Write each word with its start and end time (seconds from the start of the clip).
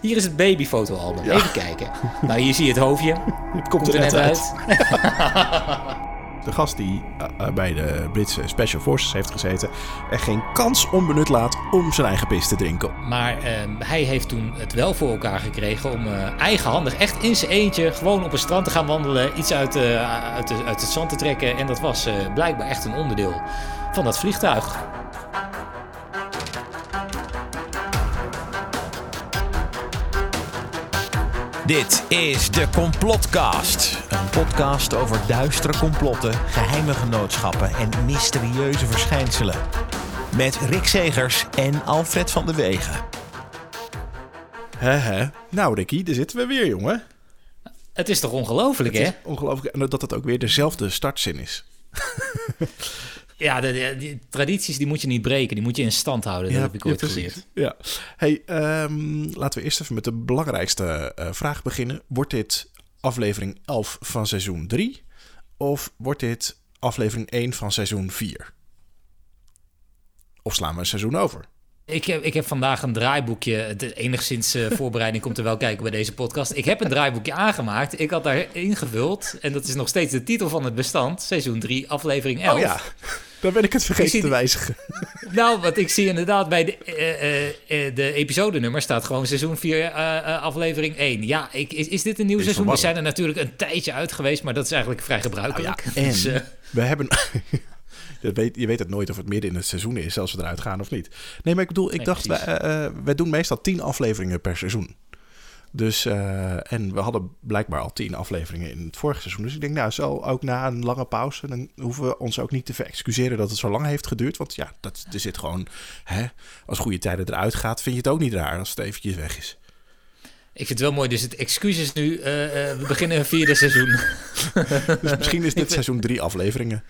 Hier 0.00 0.16
is 0.16 0.24
het 0.24 0.36
babyfotoalbum. 0.36 1.24
Even 1.30 1.52
kijken. 1.52 1.90
Nou, 2.20 2.40
hier 2.40 2.54
zie 2.54 2.64
je 2.66 2.72
het 2.72 2.80
hoofdje. 2.80 3.14
Het 3.56 3.68
Komt 3.68 3.94
er 3.94 4.00
net 4.00 4.14
uit. 4.14 4.52
De 6.44 6.52
gast 6.52 6.76
die 6.76 7.02
eh, 7.18 7.46
eh, 7.46 7.54
bij 7.54 7.74
de 7.74 8.08
Britse 8.12 8.42
Special 8.44 8.80
Forces 8.82 9.12
heeft 9.12 9.30
gezeten... 9.30 9.68
er 10.10 10.18
geen 10.18 10.42
kans 10.52 10.90
onbenut 10.90 11.28
laat 11.28 11.56
om 11.70 11.92
zijn 11.92 12.06
eigen 12.06 12.26
pis 12.26 12.48
te 12.48 12.56
drinken. 12.56 12.90
Maar 13.08 13.38
ehm, 13.42 13.70
hij 13.78 14.02
heeft 14.02 14.28
toen 14.28 14.52
het 14.56 14.72
wel 14.72 14.94
voor 14.94 15.10
elkaar 15.10 15.38
gekregen 15.40 15.92
om 15.92 16.06
eh, 16.06 16.40
eigenhandig, 16.40 16.94
echt 16.96 17.22
in 17.22 17.36
zijn 17.36 17.50
eentje, 17.50 17.92
gewoon 17.92 18.24
op 18.24 18.32
een 18.32 18.38
strand 18.38 18.64
te 18.64 18.70
gaan 18.70 18.86
wandelen, 18.86 19.30
iets 19.38 19.52
uit, 19.52 19.76
eh, 19.76 20.32
uit, 20.34 20.48
de- 20.48 20.64
uit 20.66 20.80
het 20.80 20.90
zand 20.90 21.08
te 21.08 21.16
trekken. 21.16 21.56
En 21.56 21.66
dat 21.66 21.80
was 21.80 22.06
eh, 22.06 22.14
blijkbaar 22.34 22.66
echt 22.68 22.84
een 22.84 22.94
onderdeel 22.94 23.40
van 23.92 24.04
dat 24.04 24.18
vliegtuig. 24.18 24.76
Dit 31.66 32.04
is 32.08 32.50
de 32.50 32.68
Complotcast. 32.74 33.98
Een 34.10 34.30
podcast 34.30 34.94
over 34.94 35.20
duistere 35.26 35.78
complotten, 35.78 36.34
geheime 36.34 36.94
genootschappen 36.94 37.70
en 37.74 38.04
mysterieuze 38.04 38.86
verschijnselen. 38.86 39.54
Met 40.36 40.56
Rick 40.56 40.84
Segers 40.84 41.46
en 41.56 41.84
Alfred 41.84 42.30
van 42.30 42.46
de 42.46 42.54
Wegen. 42.54 43.04
Hè 44.78 44.90
hè. 44.90 45.26
Nou 45.50 45.74
Ricky, 45.74 46.02
daar 46.02 46.14
zitten 46.14 46.36
we 46.36 46.46
weer 46.46 46.66
jongen. 46.66 47.02
Het 47.92 48.08
is 48.08 48.20
toch 48.20 48.32
ongelooflijk, 48.32 48.94
hè? 48.94 49.04
Het 49.04 49.14
is 49.14 49.30
ongelooflijk 49.30 49.74
en 49.74 49.86
dat 49.88 50.00
het 50.00 50.14
ook 50.14 50.24
weer 50.24 50.38
dezelfde 50.38 50.90
startzin 50.90 51.38
is. 51.38 51.64
Ja, 53.36 53.60
de, 53.60 53.72
de- 53.72 53.96
die 53.98 54.18
tradities 54.28 54.76
die 54.78 54.86
moet 54.86 55.00
je 55.00 55.06
niet 55.06 55.22
breken, 55.22 55.54
die 55.54 55.64
moet 55.64 55.76
je 55.76 55.82
in 55.82 55.92
stand 55.92 56.24
houden. 56.24 56.52
Dat 56.52 56.62
heb 56.62 56.74
ik 56.74 56.86
ooit 56.86 57.02
geleerd. 57.02 57.46
Ja. 57.54 57.76
Hey, 58.16 58.42
ehm, 58.46 59.22
laten 59.38 59.58
we 59.58 59.64
eerst 59.64 59.80
even 59.80 59.94
met 59.94 60.04
de 60.04 60.12
belangrijkste 60.12 60.84
eh, 61.14 61.32
vraag 61.32 61.62
beginnen. 61.62 62.02
Wordt 62.06 62.30
dit 62.30 62.70
aflevering 63.00 63.58
11 63.64 63.98
van 64.00 64.26
seizoen 64.26 64.66
3? 64.66 65.02
Of 65.56 65.92
wordt 65.96 66.20
dit 66.20 66.58
aflevering 66.78 67.30
1 67.30 67.52
van 67.52 67.72
seizoen 67.72 68.10
4? 68.10 68.52
Of 70.42 70.54
slaan 70.54 70.74
we 70.74 70.80
een 70.80 70.86
seizoen 70.86 71.16
over? 71.16 71.44
Ik 71.92 72.04
heb, 72.04 72.22
ik 72.22 72.34
heb 72.34 72.46
vandaag 72.46 72.82
een 72.82 72.92
draaiboekje. 72.92 73.54
Het 73.54 73.94
enigszins 73.96 74.54
eh, 74.54 74.66
voorbereiding 74.70 75.22
komt 75.22 75.38
er 75.38 75.44
wel 75.44 75.56
kijken 75.56 75.82
bij 75.82 75.90
deze 75.90 76.12
podcast. 76.12 76.52
Ik 76.54 76.64
heb 76.64 76.80
een 76.80 76.88
draaiboekje 76.88 77.32
aangemaakt. 77.32 78.00
Ik 78.00 78.10
had 78.10 78.24
daar 78.24 78.46
ingevuld. 78.52 79.34
En 79.40 79.52
dat 79.52 79.64
is 79.64 79.74
nog 79.74 79.88
steeds 79.88 80.12
de 80.12 80.22
titel 80.22 80.48
van 80.48 80.64
het 80.64 80.74
bestand. 80.74 81.22
Seizoen 81.22 81.58
3, 81.58 81.90
aflevering 81.90 82.42
11. 82.42 82.54
Oh 82.54 82.60
ja, 82.60 82.80
dan 83.40 83.52
ben 83.52 83.62
ik 83.62 83.72
het 83.72 83.80
Ik 83.80 83.86
vergeten 83.86 84.10
zie 84.10 84.20
te 84.20 84.28
wijzigen. 84.28 84.76
Nou, 85.30 85.60
wat 85.60 85.76
ik 85.76 85.88
zie 85.88 86.06
inderdaad 86.06 86.48
bij 86.48 86.64
de, 86.64 86.76
eh, 86.78 87.46
eh, 87.46 87.94
de 87.94 88.12
episodenummer 88.12 88.82
staat 88.82 89.04
gewoon 89.04 89.26
seizoen 89.26 89.56
4, 89.56 89.78
eh, 89.80 90.16
eh, 90.16 90.42
aflevering 90.42 90.94
1. 90.98 91.26
Ja, 91.26 91.48
ik, 91.52 91.72
is, 91.72 91.88
is 91.88 92.02
dit 92.02 92.18
een 92.18 92.26
nieuw 92.26 92.38
Is 92.38 92.44
seizoen? 92.44 92.66
We 92.66 92.76
zijn 92.76 92.96
er 92.96 93.02
natuurlijk 93.02 93.38
een 93.38 93.56
tijdje 93.56 93.92
uit 93.92 94.12
geweest, 94.12 94.42
maar 94.42 94.54
dat 94.54 94.64
is 94.64 94.70
eigenlijk 94.70 95.02
vrij 95.02 95.18
Nou 95.18 95.28
gebruikelijk. 95.28 95.82
ja, 95.84 95.92
en 95.94 96.08
Dus, 96.08 96.22
we 96.70 96.80
hebben... 96.80 97.08
Je 98.20 98.32
weet, 98.32 98.56
je 98.56 98.66
weet 98.66 98.78
het 98.78 98.88
nooit 98.88 99.10
of 99.10 99.16
het 99.16 99.28
midden 99.28 99.50
in 99.50 99.56
het 99.56 99.66
seizoen 99.66 99.96
is 99.96 100.18
als 100.18 100.32
we 100.32 100.40
eruit 100.40 100.60
gaan 100.60 100.80
of 100.80 100.90
niet. 100.90 101.08
Nee, 101.42 101.54
maar 101.54 101.62
ik 101.62 101.68
bedoel, 101.68 101.90
ik 101.90 101.96
Nee, 101.96 102.06
dacht, 102.06 102.26
wij, 102.26 102.38
eh, 102.38 102.84
eh, 102.84 102.92
wij 103.04 103.14
doen 103.14 103.30
meestal 103.30 103.60
tien 103.60 103.80
afleveringen 103.80 104.40
per 104.40 104.56
seizoen. 104.56 104.96
Dus, 105.70 106.06
eh, 106.06 106.72
en 106.72 106.94
we 106.94 107.00
hadden 107.00 107.30
blijkbaar 107.40 107.80
al 107.80 107.92
tien 107.92 108.14
afleveringen 108.14 108.70
in 108.70 108.84
het 108.86 108.96
vorige 108.96 109.20
seizoen. 109.20 109.42
Dus 109.42 109.54
ik 109.54 109.60
denk, 109.60 109.74
nou, 109.74 109.90
zo 109.90 110.18
ook 110.18 110.42
na 110.42 110.66
een 110.66 110.84
lange 110.84 111.04
pauze, 111.04 111.46
dan 111.46 111.70
hoeven 111.76 112.04
we 112.04 112.18
ons 112.18 112.38
ook 112.38 112.50
niet 112.50 112.66
te 112.66 112.74
verexcuseren 112.74 113.38
dat 113.38 113.50
het 113.50 113.58
zo 113.58 113.70
lang 113.70 113.86
heeft 113.86 114.06
geduurd. 114.06 114.36
Want 114.36 114.54
ja, 114.54 114.72
dat, 114.80 115.06
er 115.12 115.20
zit 115.20 115.38
gewoon, 115.38 115.66
hè, 116.04 116.26
als 116.66 116.78
goede 116.78 116.98
tijden 116.98 117.28
eruit 117.28 117.54
gaat, 117.54 117.82
vind 117.82 117.94
je 117.96 118.00
het 118.00 118.10
ook 118.10 118.20
niet 118.20 118.32
raar 118.32 118.58
als 118.58 118.70
het 118.70 118.78
eventjes 118.78 119.14
weg 119.14 119.38
is. 119.38 119.58
ik 120.52 120.66
vind 120.66 120.68
het 120.68 120.80
wel 120.80 120.92
mooi. 120.92 121.08
Dus 121.08 121.22
het 121.22 121.34
excuus 121.34 121.78
is 121.78 121.92
nu, 121.92 122.20
we 122.22 122.84
beginnen 122.88 123.18
een 123.18 123.24
vierde 123.24 123.54
seizoen. 123.54 123.98
Dus 125.02 125.16
misschien 125.16 125.44
is 125.44 125.54
dit 125.54 125.72
seizoen 125.72 126.00
drie 126.00 126.20
afleveringen. 126.20 126.84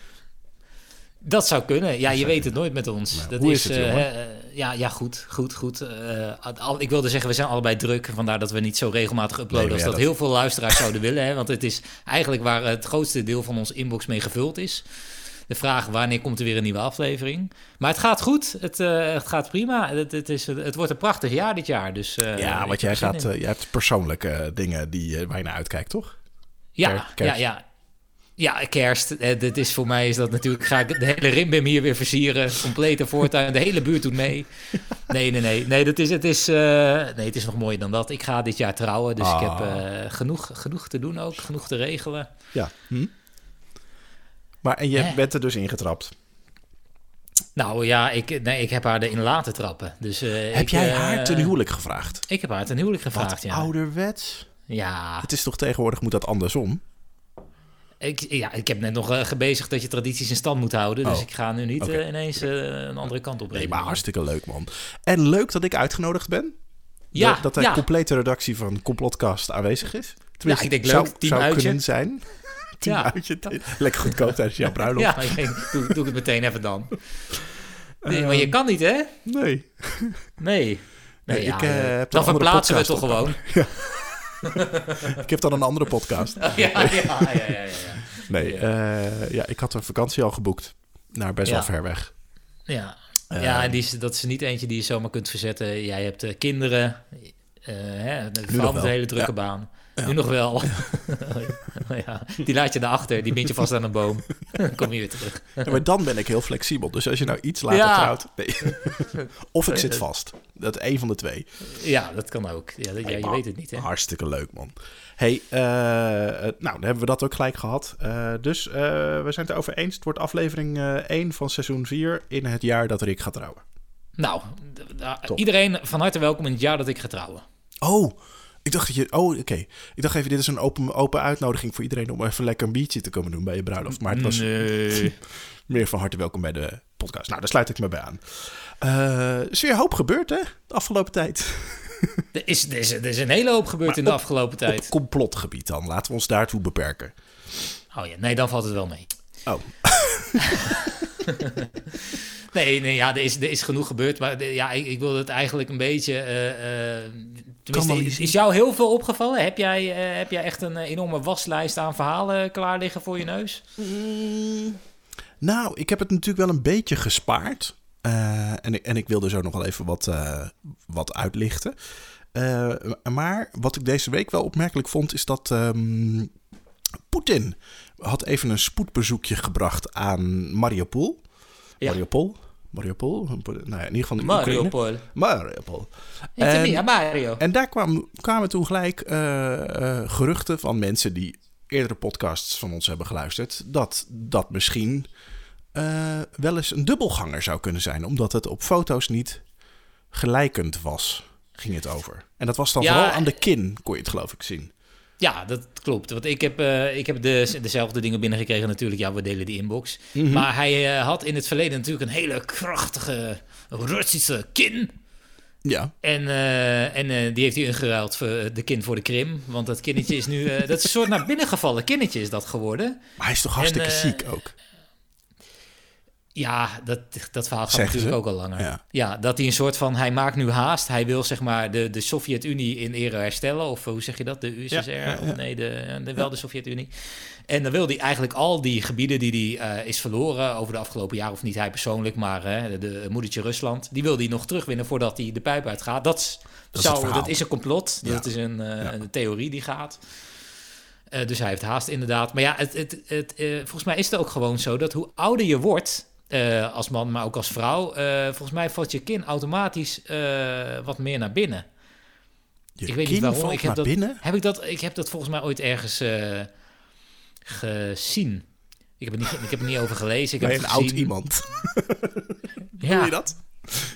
Dat 1.28 1.46
zou 1.46 1.62
kunnen. 1.62 1.98
Ja, 2.00 2.10
je 2.10 2.26
weet 2.26 2.44
het 2.44 2.54
nooit 2.54 2.72
met 2.72 2.86
ons. 2.86 3.16
Nou, 3.16 3.28
dat 3.28 3.40
hoe 3.40 3.52
is 3.52 3.64
het, 3.64 3.72
eh, 3.72 4.06
eh, 4.22 4.26
ja, 4.52 4.72
ja, 4.72 4.88
goed, 4.88 5.26
goed, 5.28 5.54
goed. 5.54 5.80
Eh, 5.80 6.32
al- 6.58 6.80
ik 6.80 6.90
wilde 6.90 7.08
zeggen, 7.08 7.28
we 7.28 7.34
zijn 7.34 7.48
allebei 7.48 7.76
druk. 7.76 8.10
Vandaar 8.14 8.38
dat 8.38 8.50
we 8.50 8.60
niet 8.60 8.76
zo 8.76 8.88
regelmatig 8.88 9.38
uploaden 9.38 9.64
Nee, 9.68 9.72
als 9.72 9.80
ja, 9.82 9.86
dat, 9.86 9.96
dat- 9.96 10.04
heel 10.06 10.14
veel 10.14 10.28
luisteraars 10.28 10.76
zouden 10.76 11.00
willen. 11.00 11.24
Hè? 11.24 11.34
Want 11.34 11.48
het 11.48 11.62
is 11.64 11.80
eigenlijk 12.04 12.42
waar 12.42 12.64
het 12.64 12.84
grootste 12.84 13.22
deel 13.22 13.42
van 13.42 13.58
ons 13.58 13.70
inbox 13.72 14.06
mee 14.06 14.20
gevuld 14.20 14.58
is. 14.58 14.84
De 15.46 15.54
vraag, 15.54 15.86
wanneer 15.86 16.20
komt 16.20 16.38
er 16.38 16.44
weer 16.44 16.56
een 16.56 16.62
nieuwe 16.62 16.78
aflevering? 16.78 17.52
Maar 17.78 17.90
het 17.90 17.98
gaat 17.98 18.20
goed. 18.22 18.56
Het, 18.60 18.78
het 18.78 19.26
gaat 19.26 19.48
prima. 19.50 19.88
Het, 19.88 20.12
het, 20.12 20.28
is, 20.28 20.46
het 20.46 20.74
wordt 20.74 20.90
een 20.90 20.96
prachtig 20.96 21.30
jaar 21.32 21.54
dit 21.54 21.66
jaar. 21.66 21.92
Dus, 21.92 22.14
ja, 22.14 22.66
want 22.66 22.80
jij, 22.80 22.96
gaat, 22.96 23.22
jij 23.22 23.38
hebt 23.38 23.68
persoonlijke 23.70 24.50
dingen 24.54 24.90
die, 24.90 25.26
waar 25.26 25.36
je 25.38 25.44
naar 25.44 25.54
uitkijkt, 25.54 25.90
toch? 25.90 26.16
Ja, 26.72 27.06
ja, 27.14 27.34
ja. 27.34 27.64
Ja, 28.38 28.52
kerst. 28.68 29.10
Eh, 29.10 29.38
dit 29.38 29.56
is 29.56 29.72
voor 29.74 29.86
mij 29.86 30.08
is 30.08 30.16
dat 30.16 30.30
natuurlijk. 30.30 30.64
Ga 30.64 30.80
ik 30.80 30.88
de 31.00 31.04
hele 31.04 31.28
rimbim 31.28 31.64
hier 31.64 31.82
weer 31.82 31.94
versieren. 31.96 32.50
Complete 32.62 33.06
voortuin. 33.06 33.52
De 33.52 33.58
hele 33.58 33.82
buurt 33.82 34.02
doet 34.02 34.12
mee. 34.12 34.46
Nee, 35.08 35.30
nee, 35.30 35.40
nee. 35.40 35.66
Nee, 35.66 35.84
dat 35.84 35.98
is, 35.98 36.10
het, 36.10 36.24
is, 36.24 36.48
eh, 36.48 36.54
nee 37.16 37.26
het 37.26 37.36
is 37.36 37.44
nog 37.44 37.56
mooier 37.56 37.78
dan 37.78 37.90
dat. 37.90 38.10
Ik 38.10 38.22
ga 38.22 38.42
dit 38.42 38.56
jaar 38.56 38.74
trouwen. 38.74 39.16
Dus 39.16 39.32
ik 39.32 39.40
heb 39.40 39.48
Ah. 39.50 40.00
eh, 40.04 40.10
genoeg, 40.12 40.50
genoeg 40.52 40.88
te 40.88 40.98
doen 40.98 41.18
ook. 41.18 41.36
Genoeg 41.36 41.66
te 41.68 41.76
regelen. 41.76 42.28
Ja. 42.52 42.70
Hm? 42.88 43.06
Maar 44.60 44.76
en 44.76 44.90
je 44.90 44.98
Hè? 44.98 45.14
bent 45.14 45.34
er 45.34 45.40
dus 45.40 45.56
ingetrapt. 45.56 46.08
Nou 47.52 47.86
ja, 47.86 48.10
ik, 48.10 48.42
nee, 48.42 48.62
ik 48.62 48.70
heb 48.70 48.84
haar 48.84 49.02
erin 49.02 49.20
laten 49.20 49.52
trappen. 49.52 49.94
Dus, 50.00 50.22
eh, 50.22 50.30
Heb 50.32 50.62
ik, 50.62 50.68
jij 50.70 50.88
eh, 50.90 50.96
haar 50.98 51.24
ten 51.24 51.36
huwelijk 51.36 51.68
gevraagd? 51.68 52.24
Ik 52.28 52.40
heb 52.40 52.50
haar 52.50 52.64
ten 52.64 52.76
huwelijk 52.76 53.02
gevraagd, 53.02 53.30
Wat 53.30 53.42
ja. 53.42 53.54
ouderwets. 53.54 54.46
Ja, 54.64 55.18
Het 55.20 55.32
is 55.32 55.42
toch 55.42 55.56
tegenwoordig 55.56 56.00
moet 56.00 56.10
dat 56.12 56.26
andersom? 56.26 56.80
Ik, 57.98 58.26
ja, 58.28 58.52
ik 58.52 58.68
heb 58.68 58.80
net 58.80 58.92
nog 58.92 59.10
eh, 59.10 59.24
gebezigd 59.24 59.70
dat 59.70 59.82
je 59.82 59.88
tradities 59.88 60.30
in 60.30 60.36
stand 60.36 60.60
moet 60.60 60.72
houden. 60.72 61.04
Dus 61.04 61.16
Oh, 61.16 61.22
ik 61.22 61.30
ga 61.30 61.52
nu 61.52 61.64
niet 61.64 61.88
eh, 61.88 62.06
ineens 62.06 62.40
eh, 62.40 62.50
een 62.50 62.96
andere 62.96 63.20
kant 63.20 63.42
op 63.42 63.52
Nee, 63.52 63.68
maar 63.68 63.82
hartstikke 63.82 64.22
leuk, 64.22 64.46
man. 64.46 64.66
En 65.02 65.28
leuk 65.28 65.52
dat 65.52 65.64
ik 65.64 65.74
uitgenodigd 65.74 66.28
ben. 66.28 66.54
Ja, 67.10 67.32
dat, 67.32 67.42
dat 67.42 67.54
de 67.54 67.60
ja. 67.60 67.72
complete 67.72 68.14
redactie 68.14 68.56
van 68.56 68.82
Complotcast 68.82 69.50
aanwezig 69.50 69.94
is. 69.94 70.14
Ja, 70.38 70.60
ik 70.60 70.70
denk 70.70 70.84
leuk, 70.84 70.92
zou, 70.92 71.06
team 71.06 71.32
zou 71.32 71.42
uitje. 71.42 71.60
kunnen 71.60 71.82
zijn. 71.82 72.22
team 72.78 72.96
Ja. 72.96 73.12
uitje. 73.14 73.38
Lekker 73.78 74.00
goedkoop 74.00 74.34
tijdens 74.34 74.56
jouw 74.56 74.72
bruiloft. 74.72 75.36
Ja, 75.36 75.54
doe, 75.72 75.86
doe 75.86 75.98
ik 75.98 76.04
het 76.04 76.14
meteen 76.14 76.44
even 76.44 76.60
dan. 76.60 76.88
Nee, 78.00 78.22
maar 78.24 78.34
je 78.34 78.48
kan 78.48 78.66
niet, 78.66 78.80
hè? 78.80 79.02
Nee. 79.22 79.42
Nee. 79.42 79.64
Nee, 80.36 80.78
Nee, 81.24 81.44
ja, 81.44 81.54
ik, 81.54 81.60
heb 81.60 82.10
dan 82.10 82.24
verplaatsen 82.24 82.74
we 82.74 82.80
het 82.80 82.88
toch 82.88 82.98
gewoon. 82.98 83.34
Ik 85.24 85.30
heb 85.30 85.40
dan 85.40 85.52
een 85.52 85.62
andere 85.62 85.86
podcast. 85.86 86.36
Ja, 86.40 86.50
ja, 86.56 86.90
ja, 86.92 87.32
ja, 87.32 87.62
ja. 87.62 87.66
Nee, 88.28 88.56
eh, 88.56 89.30
ja, 89.30 89.46
ik 89.46 89.58
had 89.58 89.74
een 89.74 89.82
vakantie 89.82 90.22
al 90.22 90.30
geboekt. 90.30 90.74
Naar 91.12 91.34
best 91.34 91.50
wel 91.50 91.62
ver 91.62 91.82
weg. 91.82 92.14
Ja, 92.64 92.96
ja 93.28 93.62
en 93.62 93.70
die 93.70 93.80
is, 93.80 93.90
dat 93.90 94.14
is 94.14 94.24
niet 94.24 94.42
eentje 94.42 94.66
die 94.66 94.76
je 94.76 94.82
zomaar 94.82 95.10
kunt 95.10 95.28
verzetten. 95.28 95.84
Jij 95.84 96.04
hebt 96.04 96.22
eh, 96.22 96.34
kinderen, 96.38 96.96
eh 97.60 97.74
hè, 97.76 98.26
een 98.26 98.80
hele 98.80 99.06
drukke 99.06 99.32
baan. 99.32 99.70
Nu 100.04 100.12
nog 100.12 100.26
wel. 100.26 100.62
ja, 102.06 102.22
die 102.44 102.54
laat 102.54 102.72
je 102.72 102.78
daarachter, 102.78 103.22
die 103.22 103.32
bind 103.32 103.48
je 103.48 103.54
vast 103.54 103.72
aan 103.72 103.82
een 103.82 103.90
boom. 103.90 104.22
Dan 104.52 104.74
kom 104.80 104.92
je 104.92 104.98
weer 104.98 105.08
terug. 105.08 105.42
Maar 105.70 105.84
dan 105.84 106.04
ben 106.04 106.18
ik 106.18 106.26
heel 106.26 106.40
flexibel. 106.40 106.90
Dus 106.90 107.08
als 107.08 107.18
je 107.18 107.24
nou 107.24 107.38
iets 107.40 107.62
later 107.62 107.94
trouwt... 107.94 108.26
Nee. 108.36 108.56
of 109.52 109.68
ik 109.68 109.76
zit 109.76 109.96
vast. 109.96 110.32
Dat 110.54 110.82
een 110.82 110.98
van 110.98 111.08
de 111.08 111.14
twee. 111.14 111.46
Ja, 111.82 112.10
dat 112.14 112.28
kan 112.28 112.48
ook. 112.48 112.70
Ja, 112.76 112.92
dat- 112.92 113.08
je 113.08 113.30
weet 113.30 113.44
het 113.44 113.56
niet, 113.56 113.70
hè? 113.70 113.78
Hartstikke 113.78 114.28
leuk, 114.28 114.52
man. 114.52 114.70
hey, 115.16 115.40
eh, 115.48 116.28
eh, 116.28 116.42
nou, 116.42 116.54
dan 116.58 116.82
hebben 116.82 116.98
we 117.00 117.06
dat 117.06 117.22
ook 117.22 117.34
gelijk 117.34 117.56
gehad. 117.56 117.94
Eh, 117.98 118.32
dus 118.40 118.64
we 118.64 119.22
zijn 119.28 119.46
het 119.46 119.50
erover 119.50 119.74
eens. 119.74 119.94
Het 119.94 120.04
wordt 120.04 120.18
aflevering 120.18 120.78
eh 120.78 120.94
1 120.94 121.32
van 121.32 121.50
seizoen 121.50 121.86
4 121.86 122.22
in 122.28 122.44
het 122.46 122.62
jaar 122.62 122.88
dat 122.88 123.02
Rick 123.02 123.20
gaat 123.20 123.32
trouwen. 123.32 123.62
Nou, 124.14 124.40
Top. 125.22 125.38
iedereen 125.38 125.78
van 125.82 126.00
harte 126.00 126.18
welkom 126.18 126.46
in 126.46 126.52
het 126.52 126.60
jaar 126.60 126.76
dat 126.76 126.88
ik 126.88 126.98
ga 126.98 127.08
trouwen. 127.08 127.42
Oh, 127.78 128.18
ik 128.66 128.72
dacht 128.72 128.86
dat 128.86 128.96
je... 128.96 129.12
Oh, 129.12 129.38
oké. 129.38 129.54
Ik 129.94 130.02
dacht 130.02 130.14
even, 130.14 130.28
dit 130.30 130.38
is 130.38 130.46
een 130.46 130.58
open, 130.58 130.94
open 130.94 131.20
uitnodiging 131.22 131.74
voor 131.74 131.82
iedereen... 131.82 132.10
om 132.10 132.24
even 132.24 132.44
lekker 132.44 132.66
een 132.66 132.72
biertje 132.72 133.00
te 133.00 133.10
komen 133.10 133.30
doen 133.30 133.44
bij 133.44 133.54
je 133.56 133.62
bruiloft. 133.62 134.00
Maar 134.00 134.14
het 134.14 134.22
was 134.22 134.38
Nee. 134.38 135.14
meer 135.66 135.86
van 135.86 135.98
harte 135.98 136.16
welkom 136.16 136.40
bij 136.40 136.52
de 136.52 136.80
podcast. 136.96 137.28
Nou, 137.28 137.40
daar 137.40 137.48
sluit 137.48 137.68
ik 137.68 137.78
me 137.78 137.88
bij 137.88 138.00
aan. 138.00 138.20
Er 138.78 139.50
is 139.50 139.60
weer 139.62 139.70
een 139.70 139.76
hoop 139.76 139.94
gebeurd, 139.94 140.30
hè? 140.30 140.40
De 140.66 140.74
afgelopen 140.74 141.12
tijd. 141.12 141.46
Er 142.32 142.42
is, 142.44 142.70
er, 142.70 142.76
is, 142.78 142.92
er 142.92 143.04
is 143.04 143.18
een 143.18 143.28
hele 143.28 143.50
hoop 143.50 143.66
gebeurd 143.66 143.88
Maar 143.88 143.98
in 143.98 144.04
de 144.04 144.10
op- 144.10 144.16
afgelopen 144.16 144.56
tijd. 144.58 144.78
Op 144.80 144.88
complotgebied 144.88 145.66
dan. 145.66 145.86
Laten 145.86 146.06
we 146.06 146.12
ons 146.12 146.26
daartoe 146.26 146.60
beperken. 146.60 147.12
Oh 147.96 148.06
ja, 148.06 148.14
nee, 148.18 148.34
dan 148.34 148.48
valt 148.48 148.64
het 148.64 148.72
wel 148.72 148.86
mee. 148.86 149.06
Oh, 149.44 149.60
Nee, 152.52 152.80
nee 152.80 152.94
ja, 152.94 153.10
er 153.16 153.22
is, 153.22 153.36
er 153.36 153.50
is 153.50 153.62
genoeg 153.62 153.86
gebeurd. 153.86 154.18
Maar 154.18 154.44
ja, 154.44 154.70
ik, 154.70 154.86
ik 154.86 154.98
wilde 154.98 155.18
het 155.18 155.28
eigenlijk 155.28 155.68
een 155.68 155.76
beetje. 155.76 156.18
eh, 156.18 156.96
eh, 157.04 157.10
is, 157.74 158.18
is 158.18 158.32
jou 158.32 158.54
heel 158.54 158.72
veel 158.72 158.92
opgevallen? 158.92 159.42
Heb 159.42 159.58
jij, 159.58 159.92
eh, 159.92 160.16
heb 160.18 160.30
jij 160.30 160.42
echt 160.42 160.62
een 160.62 160.76
eh, 160.76 160.90
enorme 160.90 161.20
waslijst 161.20 161.78
aan 161.78 161.94
verhalen 161.94 162.50
klaar 162.50 162.78
liggen 162.78 163.02
voor 163.02 163.18
je 163.18 163.24
neus? 163.24 163.62
Nou, 165.38 165.74
ik 165.74 165.88
heb 165.88 165.98
het 165.98 166.10
natuurlijk 166.10 166.46
wel 166.46 166.56
een 166.56 166.62
beetje 166.62 166.96
gespaard. 166.96 167.74
Eh, 168.06 168.64
en, 168.64 168.74
ik, 168.74 168.86
en 168.86 168.96
ik 168.96 169.08
wilde 169.08 169.28
zo 169.28 169.40
nog 169.40 169.52
wel 169.52 169.64
even 169.64 169.84
wat, 169.84 170.06
eh, 170.06 170.48
wat 170.86 171.14
uitlichten. 171.14 171.74
Eh, 172.32 172.74
maar 173.10 173.50
wat 173.60 173.76
ik 173.76 173.84
deze 173.84 174.10
week 174.10 174.30
wel 174.30 174.42
opmerkelijk 174.42 174.88
vond, 174.88 175.14
is 175.14 175.24
dat 175.24 175.50
ehm, 175.50 176.26
Poetin 177.08 177.54
had 177.96 178.24
even 178.24 178.50
een 178.50 178.58
spoedbezoekje 178.58 179.36
gebracht 179.36 179.94
aan 179.94 180.54
Mariupol. 180.58 181.22
Ja. 181.78 181.88
Mariupol? 181.88 182.36
Mariupol? 182.76 183.28
Nou 183.44 183.64
ja, 183.68 183.78
in 183.78 183.94
ieder 183.94 184.06
geval 184.06 184.24
Mariupol. 184.24 184.64
Oekraïne. 184.64 184.98
Mariupol. 185.14 185.88
It's 186.34 186.74
En- 186.74 186.84
Mario. 186.84 187.34
En 187.38 187.52
daar 187.52 187.68
kwamen, 187.68 188.08
kwamen 188.20 188.48
toen 188.48 188.66
gelijk 188.66 189.00
eh, 189.00 190.00
eh, 190.00 190.10
geruchten 190.10 190.58
van 190.58 190.78
mensen 190.78 191.12
die 191.14 191.38
eerdere 191.66 191.94
podcasts 191.94 192.58
van 192.58 192.72
ons 192.72 192.86
hebben 192.86 193.06
geluisterd, 193.06 193.62
dat 193.66 194.06
dat 194.08 194.50
misschien 194.50 195.06
eh, 195.72 196.20
wel 196.36 196.56
eens 196.56 196.70
een 196.70 196.84
dubbelganger 196.84 197.42
zou 197.42 197.60
kunnen 197.60 197.82
zijn, 197.82 198.04
omdat 198.04 198.32
het 198.32 198.46
op 198.46 198.62
foto's 198.62 199.08
niet 199.08 199.42
gelijkend 200.10 200.82
was, 200.82 201.24
ging 201.52 201.74
het 201.74 201.86
over. 201.86 202.24
En 202.36 202.46
dat 202.46 202.56
was 202.56 202.72
dan 202.72 202.82
Ja, 202.82 202.92
vooral 202.92 203.10
aan 203.10 203.24
de 203.24 203.32
kin, 203.32 203.76
kon 203.82 203.94
je 203.94 204.00
het 204.00 204.10
geloof 204.10 204.32
ik 204.32 204.42
zien. 204.42 204.72
Ja, 205.18 205.44
dat 205.44 205.66
klopt. 205.82 206.10
Want 206.10 206.24
ik 206.24 206.40
heb, 206.40 206.60
eh, 206.60 206.96
ik 206.96 207.06
heb 207.06 207.22
de, 207.22 207.58
dezelfde 207.62 208.00
dingen 208.00 208.20
binnengekregen 208.20 208.68
natuurlijk. 208.68 209.00
Ja, 209.00 209.12
we 209.12 209.22
delen 209.22 209.46
die 209.46 209.58
inbox. 209.58 209.98
Mhm. 210.12 210.32
Maar 210.32 210.54
hij 210.54 210.98
eh, 210.98 211.04
had 211.04 211.24
in 211.24 211.34
het 211.34 211.46
verleden 211.46 211.78
natuurlijk 211.78 212.04
een 212.10 212.16
hele 212.16 212.44
krachtige 212.44 213.40
Russische 213.68 214.46
kin. 214.52 214.90
Ja, 215.62 215.92
En, 216.00 216.28
eh, 216.28 216.96
en 216.96 217.34
die 217.34 217.44
heeft 217.44 217.56
hij 217.56 217.64
ingeruild 217.64 218.16
voor 218.16 218.50
de 218.52 218.62
kin 218.64 218.82
voor 218.82 218.94
de 218.94 219.02
Krim. 219.02 219.42
Want 219.44 219.66
dat 219.66 219.80
kinnetje 219.80 220.16
is 220.16 220.26
nu... 220.26 220.44
dat 220.66 220.78
is 220.78 220.84
een 220.84 220.90
soort 220.90 221.08
naar 221.08 221.26
binnen 221.26 221.46
gevallen 221.46 221.84
kinnetje 221.84 222.20
is 222.20 222.30
dat 222.30 222.46
geworden. 222.46 223.00
maar 223.16 223.26
hij 223.26 223.34
is 223.34 223.42
toch 223.42 223.54
hartstikke 223.54 223.90
ziek 223.90 224.24
ook. 224.28 224.52
Ja, 226.36 226.80
dat, 226.84 226.98
dat 227.32 227.48
verhaal 227.48 227.66
gaat 227.66 227.78
natuurlijk 227.78 228.08
ze? 228.08 228.14
ook 228.14 228.26
al 228.26 228.32
langer. 228.32 228.60
Ja. 228.60 228.80
Ja. 228.90 229.16
dat 229.16 229.36
hij 229.38 229.46
een 229.46 229.52
soort 229.52 229.76
van... 229.76 229.94
Hij 229.96 230.10
maakt 230.10 230.36
nu 230.36 230.50
haast. 230.50 230.88
Hij 230.88 231.06
wil 231.06 231.22
zeg 231.22 231.40
maar 231.40 231.70
de, 231.70 231.90
de 231.90 232.00
Sovjet-Unie 232.00 232.76
in 232.76 232.92
ere 232.92 233.16
herstellen. 233.16 233.64
Of 233.64 233.84
hoe 233.84 234.02
zeg 234.02 234.18
je 234.18 234.24
dat? 234.24 234.40
De 234.40 234.64
USSR? 234.64 234.90
Ja, 234.90 235.18
nee, 235.36 235.56
de, 235.56 236.00
de, 236.04 236.14
wel 236.14 236.30
de 236.30 236.36
Sovjet-Unie. 236.36 236.88
En 237.46 237.62
dan 237.62 237.72
wil 237.72 237.86
hij 237.86 237.98
eigenlijk 237.98 238.32
al 238.32 238.60
die 238.60 238.82
gebieden 238.82 239.18
die 239.18 239.58
hij 239.58 239.78
eh, 239.80 239.86
is 239.86 240.00
verloren... 240.00 240.54
over 240.56 240.72
de 240.72 240.78
afgelopen 240.78 241.16
jaren, 241.16 241.32
of 241.32 241.42
niet 241.42 241.54
hij 241.54 241.70
persoonlijk... 241.70 242.14
maar 242.16 242.42
hè, 242.44 242.78
de 242.78 243.06
moedertje 243.10 243.40
Rusland... 243.40 243.88
die 243.92 244.02
wil 244.02 244.16
hij 244.16 244.26
nog 244.26 244.46
terugwinnen 244.46 244.86
voordat 244.86 245.16
hij 245.16 245.30
de 245.32 245.40
pijp 245.40 245.66
uitgaat. 245.66 246.04
Dat, 246.04 246.18
is- 246.18 246.38
Dat 246.70 246.80
is 246.82 246.88
zou, 246.88 246.98
verhaal. 247.00 247.18
dat 247.20 247.28
is 247.28 247.40
een 247.40 247.46
complot. 247.46 248.00
Dat 248.08 248.26
is 248.26 248.34
een, 248.34 248.60
eh, 248.60 248.92
een 248.92 249.10
theorie 249.10 249.50
die 249.50 249.62
gaat... 249.62 249.98
Eh, 251.08 251.26
dus 251.26 251.38
hij 251.38 251.48
heeft 251.48 251.62
haast 251.62 251.88
inderdaad. 251.88 252.32
Maar 252.34 252.42
ja, 252.42 252.54
het, 252.56 252.72
het, 252.72 252.98
het, 253.06 253.34
volgens 253.58 253.84
mij 253.84 253.96
is 253.96 254.10
het 254.10 254.20
ook 254.20 254.28
gewoon 254.28 254.58
zo 254.58 254.76
dat 254.76 254.92
hoe 254.92 255.10
ouder 255.14 255.46
je 255.46 255.58
wordt 255.58 256.06
eh, 256.28 256.72
als 256.74 256.88
man, 256.88 257.10
maar 257.10 257.24
ook 257.24 257.36
als 257.36 257.48
vrouw, 257.48 257.92
eh, 257.92 258.24
volgens 258.24 258.50
mij 258.50 258.70
valt 258.70 258.92
je 258.92 258.98
kin 258.98 259.24
automatisch 259.24 260.02
eh, 260.02 260.78
wat 260.84 260.98
meer 260.98 261.18
naar 261.18 261.32
binnen. 261.32 261.66
Je 262.72 262.86
ik 262.86 262.94
weet 262.94 263.10
niet 263.10 263.20
waarom. 263.20 263.40
valt 263.40 263.52
Ik 263.52 263.60
heb, 263.60 263.66
naar 263.66 263.76
dat, 263.76 263.84
binnen. 263.84 264.16
heb 264.20 264.34
ik 264.34 264.42
dat, 264.42 264.64
ik 264.64 264.80
heb 264.80 264.94
dat 264.94 265.10
volgens 265.10 265.30
mij 265.30 265.42
ooit 265.42 265.60
ergens 265.60 266.02
gezien. 267.38 268.44
Ik 268.98 269.10
heb, 269.10 269.12
er 269.14 269.18
niet, 269.18 269.32
ik 269.42 269.50
heb 269.50 269.60
er 269.60 269.66
niet 269.66 269.78
over 269.78 269.96
gelezen. 269.96 270.34
Ik 270.34 270.40
Bij 270.40 270.52
heb 270.52 270.58
een 270.58 270.68
het 270.68 270.76
oud 270.76 270.90
iemand. 270.90 271.40
Ja, 272.78 273.04
je 273.04 273.10
dat? 273.10 273.36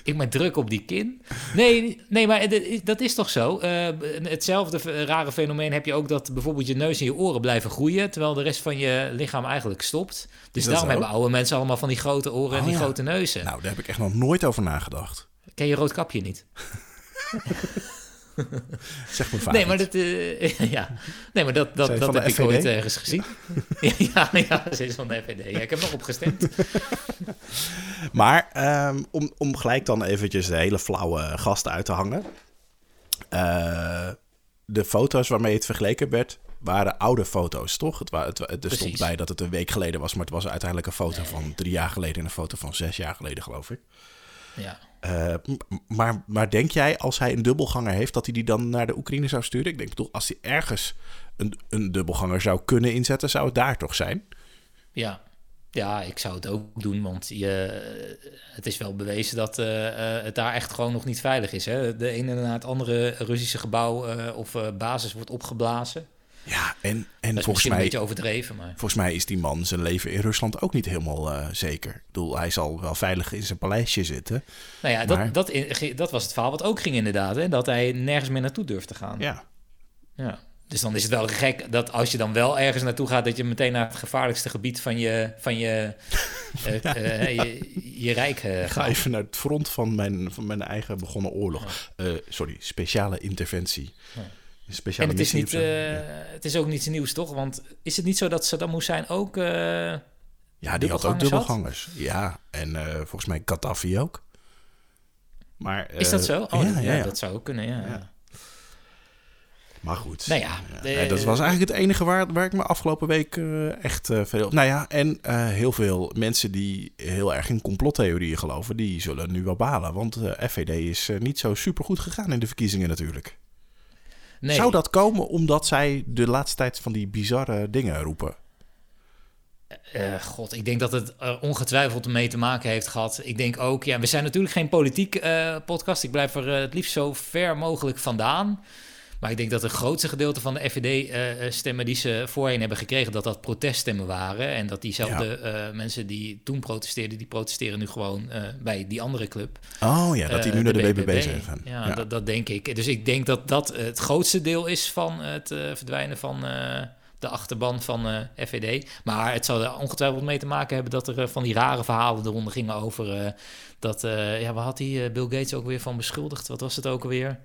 Ik 0.03 0.15
met 0.15 0.31
druk 0.31 0.57
op 0.57 0.69
die 0.69 0.81
kin. 0.85 1.21
Nee, 1.53 2.01
nee 2.09 2.27
maar 2.27 2.47
dat 2.83 2.99
is- 3.01 3.15
toch 3.15 3.29
zo? 3.29 3.57
Eh, 3.57 3.87
hetzelfde 4.23 4.79
v- 4.79 5.05
rare 5.05 5.31
fenomeen 5.31 5.73
heb 5.73 5.85
je 5.85 5.93
ook 5.93 6.07
dat 6.07 6.33
bijvoorbeeld 6.33 6.67
je 6.67 6.75
neus 6.75 6.99
en 6.99 7.05
je 7.05 7.13
oren 7.13 7.41
blijven 7.41 7.69
groeien, 7.69 8.11
terwijl 8.11 8.33
de 8.33 8.41
rest 8.43 8.61
van 8.61 8.77
je 8.77 9.09
lichaam 9.13 9.45
eigenlijk 9.45 9.81
stopt. 9.81 10.27
Dus 10.51 10.63
dat 10.63 10.71
daarom 10.73 10.89
hebben 10.89 11.07
oude 11.07 11.29
mensen 11.29 11.57
allemaal 11.57 11.77
van 11.77 11.87
die 11.89 11.97
grote 11.97 12.33
oren 12.33 12.53
en 12.53 12.59
Oh, 12.59 12.65
die 12.65 12.73
ja. 12.77 12.79
grote 12.81 13.01
neuzen. 13.03 13.43
Nou, 13.45 13.61
daar 13.61 13.69
heb 13.71 13.79
ik 13.79 13.87
echt 13.87 13.99
nog 13.99 14.13
nooit 14.13 14.43
over 14.45 14.63
nagedacht. 14.63 15.27
Ken 15.53 15.67
je 15.67 15.75
rood 15.75 15.93
kapje 15.93 16.21
niet? 16.21 16.45
Zeg 19.11 19.31
me 19.31 19.39
vaak. 19.39 19.53
Nee, 19.53 19.65
maar 19.65 19.77
dat, 19.77 19.93
eh, 19.95 20.71
ja. 20.71 20.89
nee, 21.33 21.43
maar 21.43 21.53
dat, 21.53 21.75
dat, 21.75 21.99
dat 21.99 22.13
heb 22.13 22.27
ik 22.27 22.39
ooit 22.39 22.65
ergens 22.65 22.97
gezien. 22.97 23.23
ja, 24.13 24.29
ja, 24.33 24.63
ze 24.75 24.85
is 24.85 24.95
van 24.95 25.07
de 25.07 25.23
FVD. 25.27 25.49
Ja, 25.51 25.59
ik 25.59 25.69
heb 25.69 25.81
nog 25.81 25.93
opgestemd. 25.93 26.47
Maar 28.13 28.49
ehm, 28.53 29.03
om, 29.11 29.31
om 29.37 29.57
gelijk 29.57 29.85
dan 29.85 30.03
eventjes 30.03 30.47
de 30.47 30.55
hele 30.57 30.79
flauwe 30.79 31.37
gasten 31.37 31.71
uit 31.71 31.85
te 31.85 31.91
hangen. 31.91 32.23
Eh, 33.29 34.09
de 34.65 34.85
foto's 34.85 35.27
waarmee 35.27 35.53
het 35.53 35.65
vergeleken 35.65 36.09
werd, 36.09 36.39
waren 36.59 36.97
oude 36.97 37.25
foto's, 37.25 37.77
toch? 37.77 37.99
Het, 37.99 38.11
het, 38.11 38.39
wa- 38.39 38.47
er 38.61 38.71
stond 38.71 38.97
bij 38.97 39.15
dat 39.15 39.29
het 39.29 39.41
een 39.41 39.49
week 39.49 39.71
geleden 39.71 39.99
was, 40.01 40.13
maar 40.13 40.25
het 40.25 40.33
was 40.33 40.47
uiteindelijk 40.47 40.87
een 40.87 40.93
foto 40.93 41.23
van 41.23 41.53
drie 41.55 41.71
jaar 41.71 41.89
geleden 41.89 42.15
en 42.17 42.23
een 42.25 42.29
foto 42.29 42.57
van 42.57 42.73
zes 42.73 42.97
jaar 42.97 43.15
geleden, 43.15 43.43
geloof 43.43 43.69
ik. 43.69 43.79
Ja. 44.55 44.79
Eh, 44.99 45.35
maar, 45.87 46.23
maar 46.27 46.49
denk 46.49 46.71
jij, 46.71 46.97
als 46.97 47.19
hij 47.19 47.33
een 47.33 47.41
dubbelganger 47.41 47.93
heeft, 47.93 48.13
dat 48.13 48.25
hij 48.25 48.33
die 48.33 48.43
dan 48.43 48.69
naar 48.69 48.87
de 48.87 48.97
Oekraïne 48.97 49.27
zou 49.27 49.43
sturen? 49.43 49.71
Ik 49.71 49.77
denk, 49.77 49.89
bedoel, 49.89 50.09
als 50.11 50.27
hij 50.27 50.37
ergens 50.51 50.95
een, 51.37 51.59
een 51.69 51.91
dubbelganger 51.91 52.41
zou 52.41 52.61
kunnen 52.65 52.93
inzetten, 52.93 53.29
zou 53.29 53.45
het 53.45 53.55
daar 53.55 53.77
toch 53.77 53.95
zijn? 53.95 54.23
Ja. 54.91 55.21
ja, 55.71 56.01
ik 56.01 56.19
zou 56.19 56.35
het 56.35 56.47
ook 56.47 56.81
doen, 56.81 57.01
want 57.01 57.27
je, 57.27 57.81
het 58.51 58.65
is 58.65 58.77
wel 58.77 58.95
bewezen 58.95 59.37
dat 59.37 59.59
eh, 59.59 60.17
eh, 60.17 60.23
het 60.23 60.35
daar 60.35 60.53
echt 60.53 60.73
gewoon 60.73 60.91
nog 60.91 61.05
niet 61.05 61.19
veilig 61.19 61.51
is. 61.51 61.65
Hè? 61.65 61.95
De 61.95 62.09
ene 62.09 62.33
na 62.33 62.53
het 62.53 62.65
andere 62.65 63.09
Russische 63.09 63.57
gebouw 63.57 64.05
eh, 64.05 64.37
of 64.37 64.55
eh, 64.55 64.67
basis 64.77 65.13
wordt 65.13 65.29
opgeblazen. 65.29 66.07
Ja, 66.43 66.75
en, 66.81 66.89
en 66.91 66.95
Dat 66.95 67.07
is 67.21 67.31
volgens 67.31 67.45
misschien 67.47 67.69
mij... 67.71 67.77
een 67.79 67.83
beetje 67.83 67.99
overdreven, 67.99 68.55
maar... 68.55 68.67
Volgens 68.69 68.93
mij 68.93 69.13
is 69.13 69.25
die 69.25 69.37
man 69.37 69.65
zijn 69.65 69.81
leven 69.81 70.11
in 70.11 70.19
Rusland 70.19 70.61
ook 70.61 70.73
niet 70.73 70.85
helemaal 70.85 71.31
eh, 71.33 71.47
zeker. 71.51 71.91
Ik 71.95 72.01
bedoel, 72.07 72.37
hij 72.37 72.49
zal 72.49 72.81
wel 72.81 72.95
veilig 72.95 73.33
in 73.33 73.43
zijn 73.43 73.57
paleisje 73.57 74.03
zitten. 74.03 74.43
Nou 74.81 74.93
ja, 74.95 75.05
Maar- 75.05 75.31
dat, 75.31 75.51
dat, 75.51 75.81
dat 75.95 76.11
was 76.11 76.23
het 76.23 76.33
verhaal 76.33 76.51
wat 76.51 76.63
ook 76.63 76.79
ging 76.81 76.95
inderdaad. 76.95 77.35
Hè? 77.35 77.49
Dat 77.49 77.65
hij 77.65 77.91
nergens 77.91 78.29
meer 78.29 78.41
naartoe 78.41 78.63
durfde 78.65 78.93
te 78.93 78.99
gaan. 78.99 79.15
Ja, 79.19 79.43
Ja. 80.15 80.39
Dus 80.67 80.81
dan 80.81 80.95
is 80.95 81.01
het 81.03 81.11
wel 81.11 81.27
gek 81.27 81.71
dat 81.71 81.91
als 81.91 82.11
je 82.11 82.17
dan 82.17 82.33
wel 82.33 82.59
ergens 82.59 82.83
naartoe 82.83 83.07
gaat, 83.07 83.25
dat 83.25 83.37
je 83.37 83.43
meteen 83.43 83.71
naar 83.71 83.87
het 83.87 83.95
gevaarlijkste 83.95 84.49
gebied 84.49 84.81
van 84.81 84.97
je, 84.99 85.33
van 85.37 85.57
je, 85.57 85.93
eh, 86.65 86.85
eh, 87.21 87.35
je, 87.35 87.71
je 88.05 88.11
rijk 88.13 88.43
ik 88.43 88.51
ga 88.53 88.67
gaat. 88.67 88.87
even 88.87 89.11
naar 89.11 89.21
het 89.21 89.35
front 89.35 89.69
van 89.69 89.95
mijn, 89.95 90.31
van 90.31 90.45
mijn 90.45 90.61
eigen 90.61 90.97
begonnen 90.97 91.31
oorlog. 91.31 91.91
Sorry, 92.29 92.55
speciale 92.59 93.17
interventie. 93.17 93.93
Speciale 94.73 95.11
En 95.11 95.17
het 95.17 95.25
is, 95.25 95.33
niet, 95.33 95.53
eh, 95.53 95.61
het 96.33 96.45
is 96.45 96.55
ook 96.55 96.67
niets 96.67 96.87
nieuws, 96.87 97.13
toch? 97.13 97.33
Want 97.33 97.61
is 97.83 97.95
het 97.95 98.05
niet 98.05 98.17
zo 98.17 98.27
dat 98.27 98.45
Saddam 98.45 98.73
Hussein 98.73 99.07
ook... 99.09 99.37
eh, 99.37 99.43
ja, 100.59 100.77
die 100.77 100.89
had 100.89 101.05
ook 101.05 101.19
dubbelgangers 101.19 101.85
had? 101.85 101.95
Ja, 102.01 102.39
en 102.49 102.75
eh, 102.75 102.95
volgens 102.95 103.25
mij 103.25 103.41
Gaddafi 103.45 103.99
ook. 103.99 104.23
Maar, 105.57 105.91
is 105.93 106.09
dat 106.09 106.25
zo? 106.25 106.47
Oh, 106.49 106.63
ja, 106.63 106.79
ja, 106.79 106.93
ja. 106.93 107.03
dat 107.03 107.17
zou 107.17 107.33
ook 107.33 107.43
kunnen, 107.43 107.67
ja. 107.67 107.85
Ja. 107.87 108.11
Maar 109.79 109.95
goed. 109.95 110.27
Nou 110.27 110.41
ja, 110.41 110.59
Ja, 110.73 110.81
de- 110.81 110.89
nee, 110.89 111.07
dat 111.07 111.23
was 111.23 111.39
eigenlijk 111.39 111.71
het 111.71 111.79
enige 111.79 112.03
waar, 112.03 112.33
waar 112.33 112.45
ik 112.45 112.53
me 112.53 112.63
afgelopen 112.63 113.07
week 113.07 113.35
echt 113.81 114.09
veel... 114.23 114.49
Nou 114.51 114.67
ja, 114.67 114.87
en 114.87 115.19
heel 115.53 115.71
veel 115.71 116.11
mensen 116.17 116.51
die 116.51 116.93
heel 116.95 117.35
erg 117.35 117.49
in 117.49 117.61
complottheorieën 117.61 118.37
geloven... 118.37 118.77
die 118.77 119.01
zullen 119.01 119.31
nu 119.31 119.43
wel 119.43 119.55
balen. 119.55 119.93
Want 119.93 120.17
FVD 120.49 120.69
is 120.69 121.09
niet 121.19 121.39
zo 121.39 121.53
super 121.55 121.85
goed 121.85 121.99
gegaan 121.99 122.31
in 122.33 122.39
de 122.39 122.47
verkiezingen 122.47 122.89
natuurlijk. 122.89 123.37
Nee. 124.41 124.55
Zou 124.55 124.71
dat 124.71 124.89
komen 124.89 125.27
omdat 125.27 125.67
zij 125.67 126.03
de 126.05 126.27
laatste 126.27 126.55
tijd 126.55 126.79
van 126.79 126.91
die 126.91 127.07
bizarre 127.07 127.69
dingen 127.69 128.01
roepen? 128.01 128.35
Eh, 129.93 130.21
God, 130.21 130.53
ik 130.53 130.65
denk 130.65 130.79
dat 130.79 130.91
het 130.91 131.13
er 131.19 131.39
ongetwijfeld 131.39 132.07
mee 132.07 132.27
te 132.27 132.37
maken 132.37 132.69
heeft 132.69 132.87
gehad. 132.87 133.21
Ik 133.23 133.37
denk 133.37 133.59
ook, 133.59 133.83
ja, 133.83 133.99
we 133.99 134.05
zijn 134.05 134.23
natuurlijk 134.23 134.53
geen 134.53 134.69
politiek 134.69 135.15
eh, 135.15 135.55
podcast. 135.65 136.03
Ik 136.03 136.11
blijf 136.11 136.35
er 136.35 136.53
eh, 136.53 136.59
het 136.59 136.73
liefst 136.73 136.91
zo 136.91 137.13
ver 137.13 137.57
mogelijk 137.57 137.97
vandaan. 137.97 138.63
Maar 139.21 139.31
ik 139.31 139.37
denk 139.37 139.49
dat 139.49 139.61
het 139.61 139.71
grootste 139.71 140.07
gedeelte 140.09 140.41
van 140.41 140.53
de 140.53 140.69
FVD-stemmen 140.69 141.85
die 141.85 141.95
ze 141.95 142.23
voorheen 142.27 142.59
hebben 142.59 142.77
gekregen, 142.77 143.11
dat 143.11 143.23
dat 143.23 143.41
proteststemmen 143.41 144.05
waren. 144.05 144.47
En 144.47 144.67
dat 144.67 144.81
diezelfde 144.81 145.37
eh, 145.37 145.71
mensen 145.75 146.07
die 146.07 146.41
toen 146.43 146.59
protesteerden, 146.59 147.17
die 147.17 147.27
protesteren 147.27 147.79
nu 147.79 147.87
gewoon 147.87 148.29
eh, 148.29 148.41
bij 148.59 148.85
die 148.87 149.01
andere 149.01 149.27
club. 149.27 149.59
Oh 149.83 150.11
ja, 150.13 150.27
dat 150.27 150.43
die 150.43 150.51
Eh, 150.51 150.57
nu 150.57 150.63
naar 150.63 150.73
de 150.73 150.93
BBB 150.93 151.21
zijn. 151.21 151.61
Ja, 151.65 151.95
Dat, 151.95 152.09
dat 152.09 152.25
denk 152.25 152.49
ik. 152.49 152.75
Dus 152.75 152.87
ik 152.87 153.05
denk 153.05 153.25
dat 153.25 153.47
dat 153.47 153.75
het 153.75 153.99
grootste 153.99 154.41
deel 154.41 154.65
is 154.65 154.91
van 154.91 155.19
het 155.19 155.51
eh, 155.51 155.59
verdwijnen 155.73 156.17
van 156.17 156.45
eh, 156.45 156.81
de 157.19 157.27
achterban 157.27 157.81
van 157.81 158.07
eh, 158.07 158.45
FVD. 158.47 158.89
Maar 159.03 159.33
het 159.33 159.45
zou 159.45 159.63
er 159.63 159.77
ongetwijfeld 159.77 160.23
mee 160.23 160.37
te 160.37 160.45
maken 160.45 160.73
hebben 160.75 160.91
dat 160.93 161.07
er 161.07 161.19
eh, 161.19 161.27
van 161.27 161.43
die 161.43 161.53
rare 161.53 161.83
verhalen 161.83 162.25
eronder 162.25 162.53
gingen 162.53 162.75
over 162.75 163.13
eh, 163.25 163.31
dat, 163.79 164.03
eh, 164.03 164.41
ja, 164.41 164.53
waar 164.53 164.63
had 164.63 164.77
hij 164.77 165.05
eh, 165.05 165.11
Bill 165.11 165.23
Gates 165.23 165.53
ook 165.53 165.65
weer 165.65 165.79
van 165.79 165.97
beschuldigd? 165.97 166.47
Wat 166.47 166.61
was 166.61 166.75
het 166.75 166.87
ook 166.87 167.03
alweer? 167.03 167.39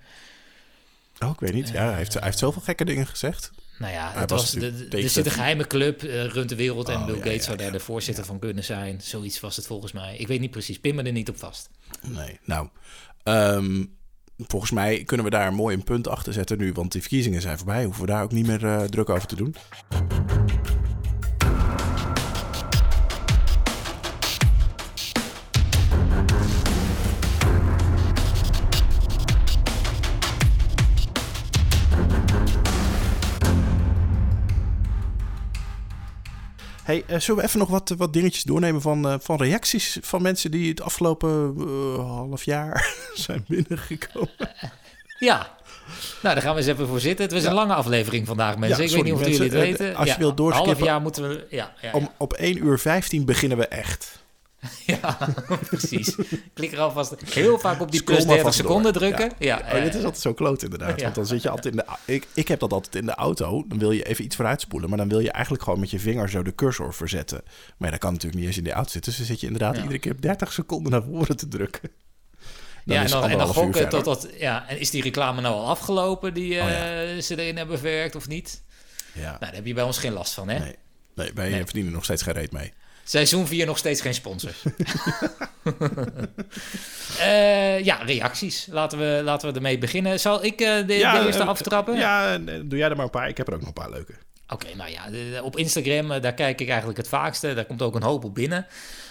Oh, 1.18 1.30
ik 1.30 1.40
weet 1.40 1.52
niet. 1.52 1.68
Ja, 1.68 1.88
hij 1.88 1.96
heeft, 1.96 2.14
hij 2.14 2.22
heeft 2.22 2.38
zoveel 2.38 2.62
gekke 2.62 2.84
dingen 2.84 3.06
gezegd. 3.06 3.50
Nou 3.78 3.92
ja, 3.92 4.12
het 4.14 4.30
was 4.30 4.54
was 4.54 4.62
de, 4.62 4.86
er 4.90 5.08
zit 5.08 5.26
een 5.26 5.32
geheime 5.32 5.66
club 5.66 6.02
eh, 6.02 6.26
rond 6.26 6.48
de 6.48 6.54
wereld 6.54 6.88
en 6.88 6.96
Oh, 6.96 7.06
Bill 7.06 7.14
ja, 7.14 7.22
Gates 7.22 7.36
ja, 7.36 7.42
zou 7.42 7.56
daar 7.56 7.66
ja. 7.66 7.72
de 7.72 7.80
voorzitter 7.80 8.24
van 8.24 8.38
kunnen 8.38 8.64
zijn. 8.64 9.00
Zoiets 9.00 9.40
was 9.40 9.56
het 9.56 9.66
volgens 9.66 9.92
mij. 9.92 10.16
Ik 10.16 10.26
weet 10.26 10.40
niet 10.40 10.50
precies, 10.50 10.80
pin 10.80 10.94
me 10.94 11.02
er 11.02 11.12
niet 11.12 11.28
op 11.28 11.38
vast. 11.38 11.70
Nee, 12.02 12.38
nou... 12.44 12.68
ehm, 13.22 13.84
volgens 14.36 14.70
mij 14.70 15.04
kunnen 15.04 15.26
we 15.26 15.32
daar 15.32 15.52
mooi 15.52 15.76
een 15.76 15.84
punt 15.84 16.08
achter 16.08 16.32
zetten 16.32 16.58
nu. 16.58 16.72
Want 16.72 16.92
die 16.92 17.00
verkiezingen 17.00 17.40
zijn 17.40 17.56
voorbij. 17.56 17.84
Hoeven 17.84 18.04
we 18.04 18.10
daar 18.10 18.22
ook 18.22 18.32
niet 18.32 18.46
meer 18.46 18.64
eh, 18.64 18.82
druk 18.82 19.08
over 19.08 19.28
te 19.28 19.36
doen. 19.36 19.54
Hey, 36.86 37.04
uh, 37.10 37.18
zullen 37.18 37.40
we 37.40 37.46
even 37.46 37.58
nog 37.58 37.68
wat, 37.68 37.94
wat 37.96 38.12
dingetjes 38.12 38.42
doornemen 38.42 38.80
van, 38.80 39.06
uh, 39.06 39.14
van 39.20 39.36
reacties 39.36 39.98
van 40.00 40.22
mensen 40.22 40.50
die 40.50 40.68
het 40.68 40.80
afgelopen 40.80 41.54
uh, 41.58 41.94
half 41.94 42.44
jaar 42.44 42.94
zijn 43.14 43.44
binnengekomen? 43.48 44.30
Ja. 45.18 45.56
Nou, 46.22 46.34
daar 46.34 46.42
gaan 46.42 46.54
we 46.54 46.60
eens 46.60 46.68
even 46.68 46.86
voor 46.86 47.00
zitten. 47.00 47.24
Het 47.24 47.34
was 47.34 47.42
ja. 47.42 47.48
een 47.48 47.54
lange 47.54 47.74
aflevering 47.74 48.26
vandaag, 48.26 48.56
mensen. 48.58 48.78
Ja, 48.78 48.84
ik 48.84 48.90
sorry, 48.90 49.04
weet 49.04 49.12
niet 49.12 49.22
of 49.22 49.28
mensen, 49.28 49.46
jullie 49.46 49.68
het 49.68 49.78
weten. 49.78 49.96
Als 49.96 50.08
je 50.08 50.18
wilt 50.18 50.36
doorskippen... 50.36 50.72
half 50.72 50.84
jaar 50.84 51.00
moeten 51.00 51.28
we... 51.28 51.46
Ja, 51.50 51.72
ja, 51.82 51.90
Om, 51.92 52.08
op 52.16 52.32
1 52.32 52.64
uur 52.64 52.78
15 52.78 53.24
beginnen 53.24 53.58
we 53.58 53.68
echt. 53.68 54.24
Ja, 54.86 55.18
precies. 55.68 56.16
Klik 56.54 56.72
er 56.72 56.78
alvast 56.78 57.14
heel 57.24 57.58
vaak 57.58 57.80
op 57.80 57.90
die 57.90 58.02
plus 58.02 58.24
30 58.24 58.54
seconden 58.54 58.92
door. 58.92 59.02
drukken. 59.02 59.32
Ja. 59.38 59.58
ja, 59.58 59.76
oh, 59.76 59.82
dit 59.82 59.94
is 59.94 60.04
altijd 60.04 60.22
zo 60.22 60.34
kloot 60.34 60.62
inderdaad. 60.62 61.00
Want 61.02 61.14
dan 61.14 61.26
zit 61.26 61.42
je 61.42 61.48
altijd 61.48 61.74
in 61.74 61.76
de... 61.76 62.12
Ik, 62.12 62.26
ik 62.34 62.48
heb 62.48 62.60
dat 62.60 62.72
altijd 62.72 62.94
in 62.94 63.06
de 63.06 63.14
auto. 63.14 63.64
Dan 63.68 63.78
wil 63.78 63.90
je 63.90 64.02
even 64.02 64.24
iets 64.24 64.36
vooruitspoelen. 64.36 64.88
Maar 64.88 64.98
dan 64.98 65.08
wil 65.08 65.20
je 65.20 65.30
eigenlijk 65.30 65.64
gewoon 65.64 65.80
met 65.80 65.90
je 65.90 65.98
vinger 65.98 66.30
zo 66.30 66.42
de 66.42 66.54
cursor 66.54 66.94
verzetten. 66.94 67.42
Maar 67.76 67.90
dat 67.90 68.00
kan 68.00 68.12
natuurlijk 68.12 68.38
niet 68.38 68.48
eens 68.48 68.58
in 68.58 68.64
de 68.64 68.72
auto 68.72 68.90
zitten. 68.90 69.10
Dus 69.10 69.20
dan 69.20 69.30
zit 69.30 69.40
je 69.40 69.46
inderdaad 69.46 69.76
iedere 69.76 69.98
keer 69.98 70.20
30 70.20 70.52
seconden 70.52 70.92
naar 70.92 71.02
voren 71.02 71.36
te 71.36 71.48
drukken. 71.48 71.90
Dan 72.84 72.96
ja, 72.96 73.02
en 73.02 73.10
dan, 73.10 73.28
en 73.28 73.38
dan 73.38 73.46
gokken 73.46 73.88
tot 73.88 74.04
dat... 74.04 74.28
Ja, 74.38 74.68
en 74.68 74.80
is 74.80 74.90
die 74.90 75.02
reclame 75.02 75.40
nou 75.40 75.54
al 75.54 75.68
afgelopen 75.68 76.34
die 76.34 76.54
uh, 76.54 76.62
oh, 76.62 76.70
ja. 76.70 77.20
ze 77.20 77.40
erin 77.40 77.56
hebben 77.56 77.78
verwerkt 77.78 78.14
of 78.14 78.28
niet? 78.28 78.62
Ja. 79.12 79.22
Nou, 79.22 79.38
daar 79.38 79.54
heb 79.54 79.66
je 79.66 79.74
bij 79.74 79.84
ons 79.84 79.98
geen 79.98 80.12
last 80.12 80.34
van, 80.34 80.48
hè? 80.48 80.58
Nee, 80.58 80.76
nee 81.14 81.30
wij 81.34 81.50
nee. 81.50 81.64
verdienen 81.64 81.92
nog 81.92 82.04
steeds 82.04 82.22
geen 82.22 82.34
reet 82.34 82.52
mee. 82.52 82.72
Seizoen 83.08 83.46
4 83.46 83.66
nog 83.66 83.78
steeds 83.78 84.00
geen 84.00 84.14
sponsor. 84.14 84.50
uh, 87.18 87.84
ja, 87.88 87.96
reacties. 87.96 88.66
Laten 88.70 88.98
we, 88.98 89.20
laten 89.24 89.48
we 89.48 89.54
ermee 89.54 89.78
beginnen. 89.78 90.20
Zal 90.20 90.44
ik 90.44 90.60
uh, 90.60 90.86
de, 90.86 90.94
ja, 90.94 91.18
de, 91.18 91.26
eerste 91.26 91.42
uh, 91.42 91.48
aftrappen? 91.48 91.96
Ja, 91.96 92.38
doe 92.38 92.78
jij 92.78 92.88
er 92.88 92.96
maar 92.96 93.04
een 93.04 93.10
paar. 93.10 93.28
Ik 93.28 93.36
heb 93.36 93.48
er 93.48 93.54
ook 93.54 93.58
nog 93.58 93.68
een 93.68 93.74
paar 93.74 93.90
leuke. 93.90 94.12
Oké, 94.48 94.66
okay, 94.66 94.76
nou 94.76 94.90
ja, 94.90 95.42
op 95.42 95.56
Instagram, 95.56 96.20
daar 96.20 96.34
kijk 96.34 96.60
ik 96.60 96.68
eigenlijk 96.68 96.98
het 96.98 97.08
vaakste. 97.08 97.54
Daar 97.54 97.64
komt 97.64 97.82
ook 97.82 97.94
een 97.94 98.02
hoop 98.02 98.24
op 98.24 98.34
binnen. 98.34 98.66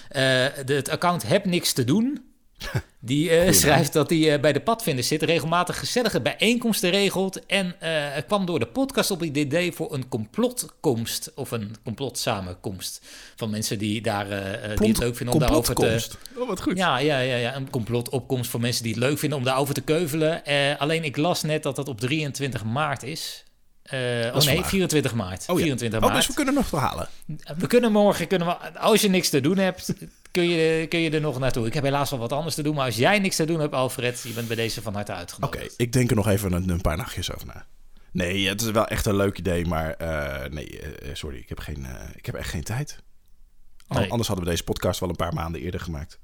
Het 0.07 0.89
account 0.89 1.27
Heb 1.27 1.45
Niks 1.45 1.73
Te 1.73 1.83
Doen 1.83 2.34
Die 2.99 3.45
uh, 3.45 3.51
schrijft 3.51 3.93
dat 3.93 4.09
hij 4.09 4.33
uh, 4.33 4.39
bij 4.39 4.53
de 4.53 4.59
padvinders 4.59 5.07
zit, 5.07 5.23
regelmatig 5.23 5.79
gezellige 5.79 6.21
bijeenkomsten 6.21 6.89
regelt. 6.89 7.45
En 7.45 7.75
uh, 7.83 8.05
kwam 8.27 8.45
door 8.45 8.59
de 8.59 8.67
podcast 8.67 9.11
op 9.11 9.19
het 9.19 9.37
idee 9.37 9.71
voor 9.71 9.93
een 9.93 10.07
complotkomst. 10.07 11.31
Of 11.35 11.51
een 11.51 11.75
complotsamenkomst. 11.83 13.01
Van 13.35 13.49
mensen 13.49 13.77
die, 13.77 14.01
daar, 14.01 14.27
die 14.75 14.87
het 14.87 14.97
leuk 14.97 15.15
vinden 15.15 15.35
om 15.35 15.39
daarover 15.39 15.75
te. 15.75 16.07
Oh, 16.37 16.47
wat 16.47 16.61
goed. 16.61 16.77
Ja, 16.77 16.97
ja, 16.97 17.19
ja, 17.19 17.35
ja, 17.35 17.55
een 17.55 17.69
complotopkomst 17.69 18.49
voor 18.49 18.59
mensen 18.59 18.83
die 18.83 18.93
het 18.93 19.01
leuk 19.01 19.17
vinden 19.19 19.37
om 19.37 19.43
daarover 19.43 19.73
te 19.73 19.81
keuvelen. 19.81 20.43
alleen 20.77 21.03
ik 21.03 21.17
las 21.17 21.43
net 21.43 21.63
dat 21.63 21.75
dat 21.75 21.87
op 21.87 21.99
23 21.99 22.63
maart 22.63 23.03
is. 23.03 23.43
oh 23.91 24.45
nee, 24.45 24.63
24 24.63 25.13
maart. 25.13 25.45
Oh, 25.47 25.57
ja. 25.57 25.63
24 25.63 25.99
maart. 25.99 26.11
Oh, 26.11 26.17
dus 26.17 26.27
we 26.27 26.33
kunnen 26.33 26.53
nog 26.53 26.67
verhalen. 26.67 27.07
We 27.57 27.67
kunnen 27.67 27.91
morgen, 27.91 28.27
kunnen 28.27 28.47
we, 28.47 28.79
als 28.79 29.01
je 29.01 29.09
niks 29.09 29.29
te 29.29 29.41
doen 29.41 29.57
hebt, 29.57 29.93
kun 30.35 30.49
je, 30.49 30.87
kun 30.87 30.99
je 30.99 31.09
er 31.09 31.21
nog 31.21 31.39
naartoe. 31.39 31.65
Ik 31.65 31.73
heb 31.73 31.83
helaas 31.83 32.09
wel 32.09 32.19
wat 32.19 32.31
anders 32.31 32.55
te 32.55 32.63
doen, 32.63 32.75
maar 32.75 32.85
als 32.85 32.95
jij 32.95 33.19
niks 33.19 33.35
te 33.35 33.45
doen 33.45 33.59
hebt, 33.59 33.73
Alfred, 33.73 34.21
je 34.21 34.33
bent 34.33 34.47
bij 34.47 34.55
deze 34.55 34.81
van 34.81 34.93
harte 34.93 35.13
uitgenodigd. 35.13 35.63
Oké, 35.63 35.73
ik 35.77 35.93
denk 35.93 36.09
er 36.09 36.15
nog 36.15 36.27
even 36.27 36.53
een, 36.53 36.69
een, 36.69 36.81
paar 36.81 36.97
nachtjes 36.97 37.33
over 37.33 37.47
na. 37.47 37.65
Nee, 38.11 38.47
het 38.47 38.61
is 38.61 38.71
wel 38.71 38.87
echt 38.87 39.05
een 39.05 39.15
leuk 39.15 39.37
idee, 39.37 39.65
maar 39.65 39.95
uh, 40.01 40.49
nee, 40.49 40.81
uh, 41.03 41.09
sorry, 41.13 41.37
ik 41.37 41.49
heb, 41.49 41.59
geen, 41.59 41.79
uh, 41.79 42.01
ik 42.15 42.25
heb 42.25 42.35
echt 42.35 42.49
geen 42.49 42.63
tijd. 42.63 42.99
Nee. 43.87 44.09
Anders 44.09 44.27
hadden 44.27 44.45
we 44.45 44.51
deze 44.51 44.63
podcast 44.63 44.99
wel 44.99 45.09
een 45.09 45.15
paar 45.15 45.33
maanden 45.33 45.61
eerder 45.61 45.79
gemaakt. 45.79 46.19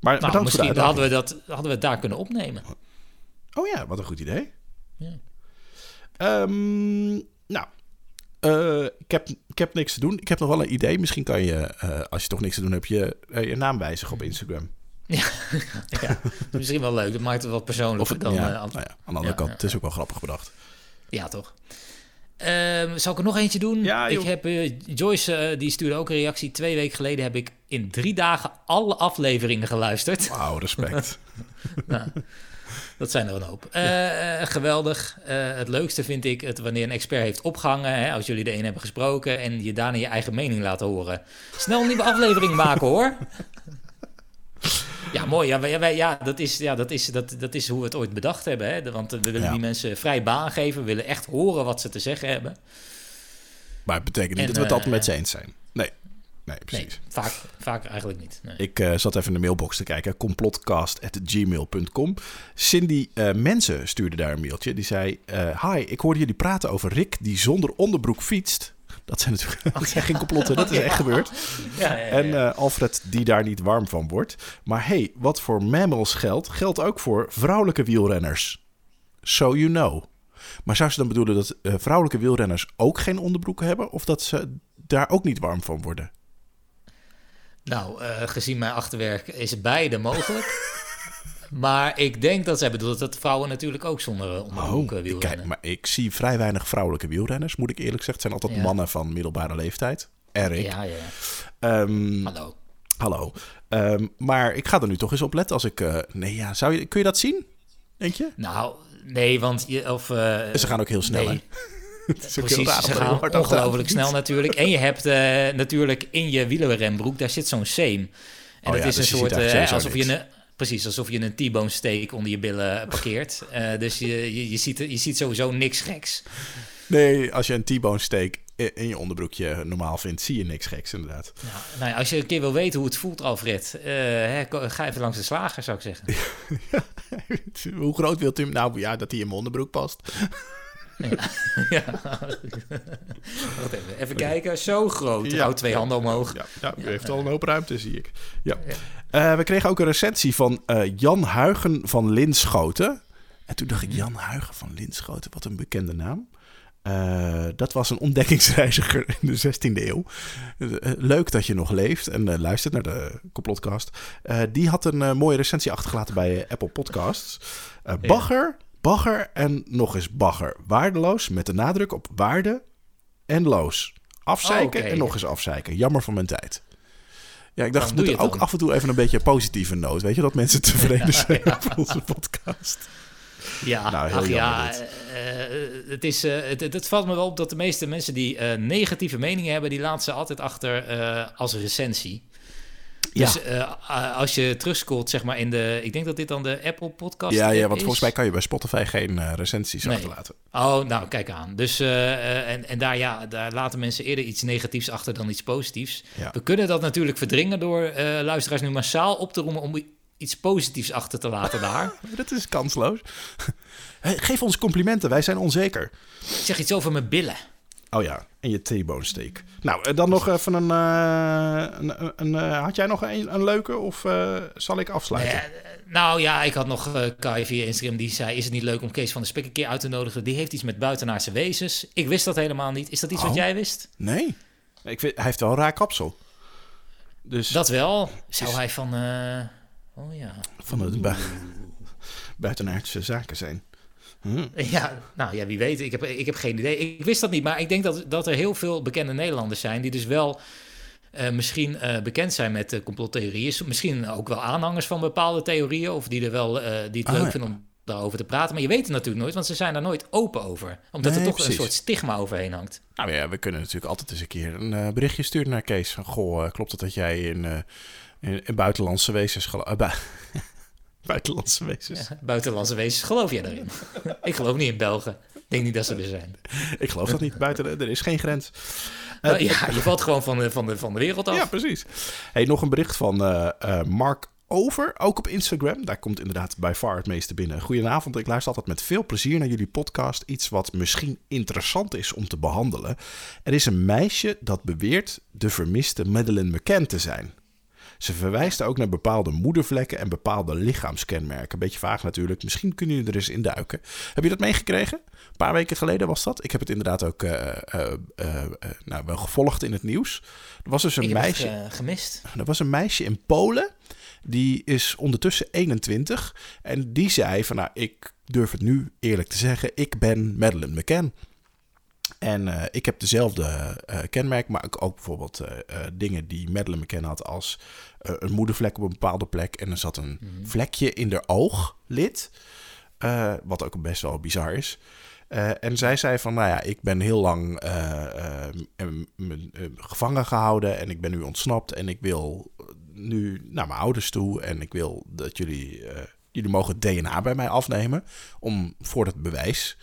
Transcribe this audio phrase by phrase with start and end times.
[0.00, 2.62] Maar nou, misschien hadden we, dat, hadden we het daar kunnen opnemen.
[3.52, 4.52] Oh ja, wat een goed idee.
[4.96, 5.18] Ja.
[6.42, 7.66] Um, nou,
[8.40, 10.18] uh, ik, heb, ik heb niks te doen.
[10.18, 10.98] Ik heb nog wel een idee.
[10.98, 13.78] Misschien kan je, uh, als je toch niks te doen hebt, je, uh, je naam
[13.78, 14.70] wijzigen op Instagram.
[15.10, 15.30] Ja,
[16.00, 16.20] ja,
[16.52, 17.12] misschien wel leuk.
[17.12, 18.34] Dat maakt het wat persoonlijker dan...
[18.34, 20.52] Ja, nou ja, aan de andere kant, het is ook wel grappig bedacht.
[21.08, 21.54] Ja, toch?
[22.38, 22.46] Uh,
[22.96, 23.82] zal ik er nog eentje doen?
[23.82, 24.44] Ja, ik heb
[24.94, 26.50] Joyce, die stuurde ook een reactie.
[26.50, 30.28] Twee weken geleden heb ik in drie dagen alle afleveringen geluisterd.
[30.28, 31.18] Wauw, respect.
[31.86, 32.08] nou,
[32.96, 33.68] dat zijn er een hoop.
[33.76, 35.18] Uh, geweldig.
[35.22, 37.94] Uh, het leukste vind ik het wanneer een expert heeft opgehangen.
[37.94, 41.22] Hè, als jullie de een hebben gesproken en je daarna je eigen mening laten horen.
[41.56, 43.16] Snel een nieuwe aflevering maken hoor.
[45.12, 45.48] Ja, mooi.
[45.48, 48.12] Ja, wij, ja, dat, is, ja dat, is, dat, dat is hoe we het ooit
[48.12, 48.74] bedacht hebben.
[48.74, 48.92] Hè?
[48.92, 49.50] Want we willen ja.
[49.50, 50.80] die mensen vrij baan geven.
[50.80, 52.56] We willen echt horen wat ze te zeggen hebben.
[53.82, 55.54] Maar het betekent niet en, dat we het altijd met ze eens zijn.
[55.72, 55.90] Nee.
[56.50, 57.00] Nee, precies.
[57.08, 58.40] vaak, vaak eigenlijk niet.
[58.42, 58.56] Nee.
[58.56, 60.16] Ik uh, zat even in de mailbox te kijken.
[60.16, 62.14] complotcast.gmail.com
[62.54, 64.74] Cindy uh, Mensen stuurde daar een mailtje.
[64.74, 65.20] Die zei...
[65.26, 68.74] Uh, Hi, ik hoorde jullie praten over Rick die zonder onderbroek fietst.
[69.04, 71.32] Dat zijn natuurlijk oh, dat zijn geen complotten, dat is echt gebeurd.
[71.78, 74.36] Ja, ja, en Alfred die daar niet warm van wordt.
[74.64, 78.66] Maar hey, wat voor mammals geldt, geldt ook voor vrouwelijke wielrenners.
[79.22, 80.04] So you know.
[80.64, 83.90] Maar zou ze dan bedoelen dat vrouwelijke wielrenners ook geen onderbroeken hebben?
[83.90, 86.10] Of dat ze daar ook niet warm van worden?
[87.70, 90.78] Nou, uh, gezien mijn achterwerk is beide mogelijk.
[91.50, 95.20] maar ik denk dat zij bedoelt dat vrouwen natuurlijk ook zonder uh, onderbroek oh, wielrennen.
[95.20, 98.12] Kijk, maar ik zie vrij weinig vrouwelijke wielrenners, moet ik eerlijk zeggen.
[98.12, 98.62] Het zijn altijd ja.
[98.62, 100.08] mannen van middelbare leeftijd.
[100.32, 100.62] Erik.
[100.62, 101.80] Ja, ja.
[101.80, 102.54] Um, hallo.
[102.96, 103.32] Hallo.
[103.68, 105.80] Um, maar ik ga er nu toch eens op letten als ik...
[105.80, 107.46] Uh, nee, ja, zou je, kun je dat zien?
[107.96, 108.28] Denk je?
[108.36, 108.74] Nou,
[109.04, 109.64] nee, want...
[109.68, 111.42] Je, of, ze gaan ook heel snel, nee.
[112.06, 114.54] Precies, ze gaan ongelooflijk snel natuurlijk.
[114.54, 115.12] En je hebt uh,
[115.54, 118.08] natuurlijk in je wielerrenbroek, daar zit zo'n seam.
[118.60, 120.22] En oh, ja, is dus een soort, uh, alsof je een...
[120.56, 123.42] Precies, alsof je een T-bone steak onder je billen parkeert.
[123.52, 126.22] Uh, dus je, je, je, ziet, je ziet sowieso niks geks.
[126.86, 130.92] Nee, als je een T-bone steak in je onderbroekje normaal vindt, zie je niks geks
[130.92, 131.32] inderdaad.
[131.42, 134.44] Nou, nou ja, als je een keer wil weten hoe het voelt, Alfred, uh, hè,
[134.50, 136.14] ga even langs de slager, zou ik zeggen.
[137.82, 138.52] hoe groot wilt u hem?
[138.52, 140.12] Nou ja, dat hij in mijn onderbroek past.
[141.70, 141.84] Ja.
[143.64, 143.98] even.
[143.98, 144.58] even kijken.
[144.58, 145.30] Zo groot.
[145.30, 146.34] Ja, Houd twee handen omhoog.
[146.34, 148.10] Ja, ja, u heeft al een hoop ruimte, zie ik.
[148.42, 148.56] Ja.
[149.10, 153.02] Uh, we kregen ook een recensie van uh, Jan Huigen van Linschoten.
[153.46, 156.28] En toen dacht ik, Jan Huigen van Linschoten, wat een bekende naam.
[156.82, 160.04] Uh, dat was een ontdekkingsreiziger in de 16e eeuw.
[160.58, 163.98] Uh, leuk dat je nog leeft en uh, luistert naar de complotcast.
[164.52, 167.40] die had een mooie recensie achtergelaten bij Apple Podcasts.
[168.00, 170.56] Bagger bagger en nog eens bagger.
[170.66, 172.62] Waardeloos met de nadruk op waarde
[173.26, 173.94] en loos.
[174.22, 175.76] Afzeiken en nog eens afzeiken.
[175.76, 176.62] Jammer van mijn tijd.
[177.54, 180.02] Ja, ik dacht, we moeten ook af en toe even een beetje een positieve noot.
[180.02, 181.70] Weet je, dat mensen tevreden zijn ja, ja.
[181.70, 182.88] op onze podcast.
[183.64, 187.36] Ja, Nou, heel ach ja, eh, eh, het, is, eh, het, valt me wel op
[187.36, 190.84] dat de meeste mensen die negatieve meningen hebben, die laten ze altijd achter
[191.36, 192.22] als recensie.
[193.12, 193.24] Ja.
[193.24, 196.60] Dus eh, als je terugscrollt, zeg maar in de, ik denk dat dit dan de
[196.64, 197.78] Apple podcast Ja, ja, want is.
[197.80, 199.94] volgens mij kan je bij Spotify geen eh, recensies Nee.
[199.94, 200.34] achterlaten.
[200.52, 201.56] Oh, nou, kijk aan.
[201.56, 205.42] Dus, eh, en, en daar, ja, daar laten mensen eerder iets negatiefs achter dan iets
[205.42, 206.04] positiefs.
[206.14, 206.30] Ja.
[206.32, 207.92] We kunnen dat natuurlijk verdringen door
[208.22, 209.84] luisteraars nu massaal op te roemen om
[210.16, 211.92] iets positiefs achter te laten daar.
[212.16, 212.98] Dat is kansloos.
[214.02, 215.90] Geef ons complimenten, wij zijn onzeker.
[216.20, 217.36] Ik zeg iets over mijn billen.
[217.90, 219.42] Oh ja, en je T-bone steak.
[219.60, 220.70] Nou, eh, dan nog even een...
[220.70, 224.04] eh, een, een, een, eh, had jij nog een, een leuke of
[224.54, 225.34] zal ik afsluiten?
[225.42, 225.48] Eh,
[225.84, 228.82] nou ja, ik had nog eh Kai via Instagram die zei: Is het niet leuk
[228.82, 230.24] om Kees van der Spek een keer uit te nodigen?
[230.24, 231.86] Die heeft iets met buitenaardse wezens.
[231.92, 232.90] Ik wist dat helemaal niet.
[232.90, 233.36] Is dat iets wat Oh.
[233.36, 233.88] jij wist?
[233.96, 234.36] Nee.
[234.84, 236.18] Ik vind, hij heeft wel een raar kapsel.
[237.22, 238.10] Dus Dat wel.
[238.28, 238.94] Zou hij van.
[238.94, 239.40] eh,
[239.94, 240.34] oh ja.
[240.58, 241.10] van het bu
[242.36, 243.62] buitenaardse zaken zijn.
[244.20, 244.46] Hm.
[244.56, 245.80] Ja, nou ja, wie weet.
[245.80, 246.78] Ik heb, ik heb geen idee.
[246.78, 249.80] Ik wist dat niet, maar ik denk dat, dat er heel veel bekende Nederlanders zijn
[249.82, 250.40] die dus wel
[251.10, 253.54] eh, misschien eh, bekend zijn met uh, complottheorieën.
[253.66, 257.14] Misschien ook wel aanhangers van bepaalde theorieën of die, er wel, eh, die het Ah,
[257.16, 257.30] leuk ja.
[257.30, 258.52] vinden om daarover te praten.
[258.52, 260.78] Maar je weet het natuurlijk nooit, want ze zijn daar nooit open over.
[260.92, 261.54] Omdat Nee, er toch precies.
[261.54, 262.82] een soort stigma overheen hangt.
[262.94, 265.90] Nou ja, we kunnen natuurlijk altijd eens een keer een berichtje sturen naar Kees.
[265.90, 267.44] Van, goh, klopt het dat jij in,
[268.20, 269.46] in, in buitenlandse wezens...
[271.02, 272.08] buitenlandse wezens.
[272.08, 273.68] Ja, buitenlandse wezens, geloof jij daarin?
[274.22, 275.16] ik geloof niet in Belgen.
[275.34, 276.36] Ik denk niet dat ze er zijn.
[276.78, 277.38] Ik geloof dat niet.
[277.38, 278.50] Buiten, er is geen grens.
[279.20, 281.36] Nou, ja, je valt gewoon van de, van de, van de wereld af.
[281.36, 281.84] Ja, precies.
[282.32, 285.84] Hey, nog een bericht van eh, eh, Mark Over, ook op Instagram.
[285.84, 287.60] Daar komt inderdaad bij far het meeste binnen.
[287.60, 290.22] Goedenavond, ik luister altijd met veel plezier naar jullie podcast.
[290.26, 292.96] Iets wat misschien interessant is om te behandelen.
[293.42, 297.32] Er is een meisje dat beweert de vermiste Madeleine McCann te zijn.
[298.00, 301.58] Ze verwijst ook naar bepaalde moedervlekken en bepaalde lichaamskenmerken.
[301.58, 302.42] Beetje vaag natuurlijk.
[302.42, 303.80] Misschien kunnen jullie er eens in duiken.
[304.14, 305.00] Heb je dat meegekregen?
[305.10, 306.44] Een paar weken geleden was dat.
[306.44, 308.44] Ik heb het inderdaad ook eh, eh, eh,
[308.84, 310.22] nou, wel gevolgd in het nieuws.
[310.64, 311.46] Er was dus een ik heb meisje.
[311.46, 312.22] het gemist.
[312.38, 313.70] Er was een meisje in Polen.
[314.22, 316.36] Die is ondertussen 21.
[316.62, 319.70] En die zei van nou, ik durf het nu eerlijk te zeggen.
[319.74, 321.12] Ik ben Madeleine McCann.
[322.20, 323.42] En eh, ik heb dezelfde
[323.86, 327.60] eh, kenmerk, maar ook, ook bijvoorbeeld eh, dingen die Madeleine McCann had als
[327.98, 329.54] een moedervlek op een bepaalde plek.
[329.54, 332.30] En er zat een vlekje in haar ooglid,
[333.44, 334.78] wat ook best wel bizar is.
[335.60, 337.62] En zij zei van, nou ja, ik ben heel lang
[339.76, 342.52] gevangen gehouden en ik ben nu ontsnapt en ik wil
[342.92, 345.84] nu naar mijn ouders toe en ik wil dat jullie,
[346.30, 348.04] jullie mogen DNA bij mij afnemen
[348.38, 349.76] om voor het bewijs.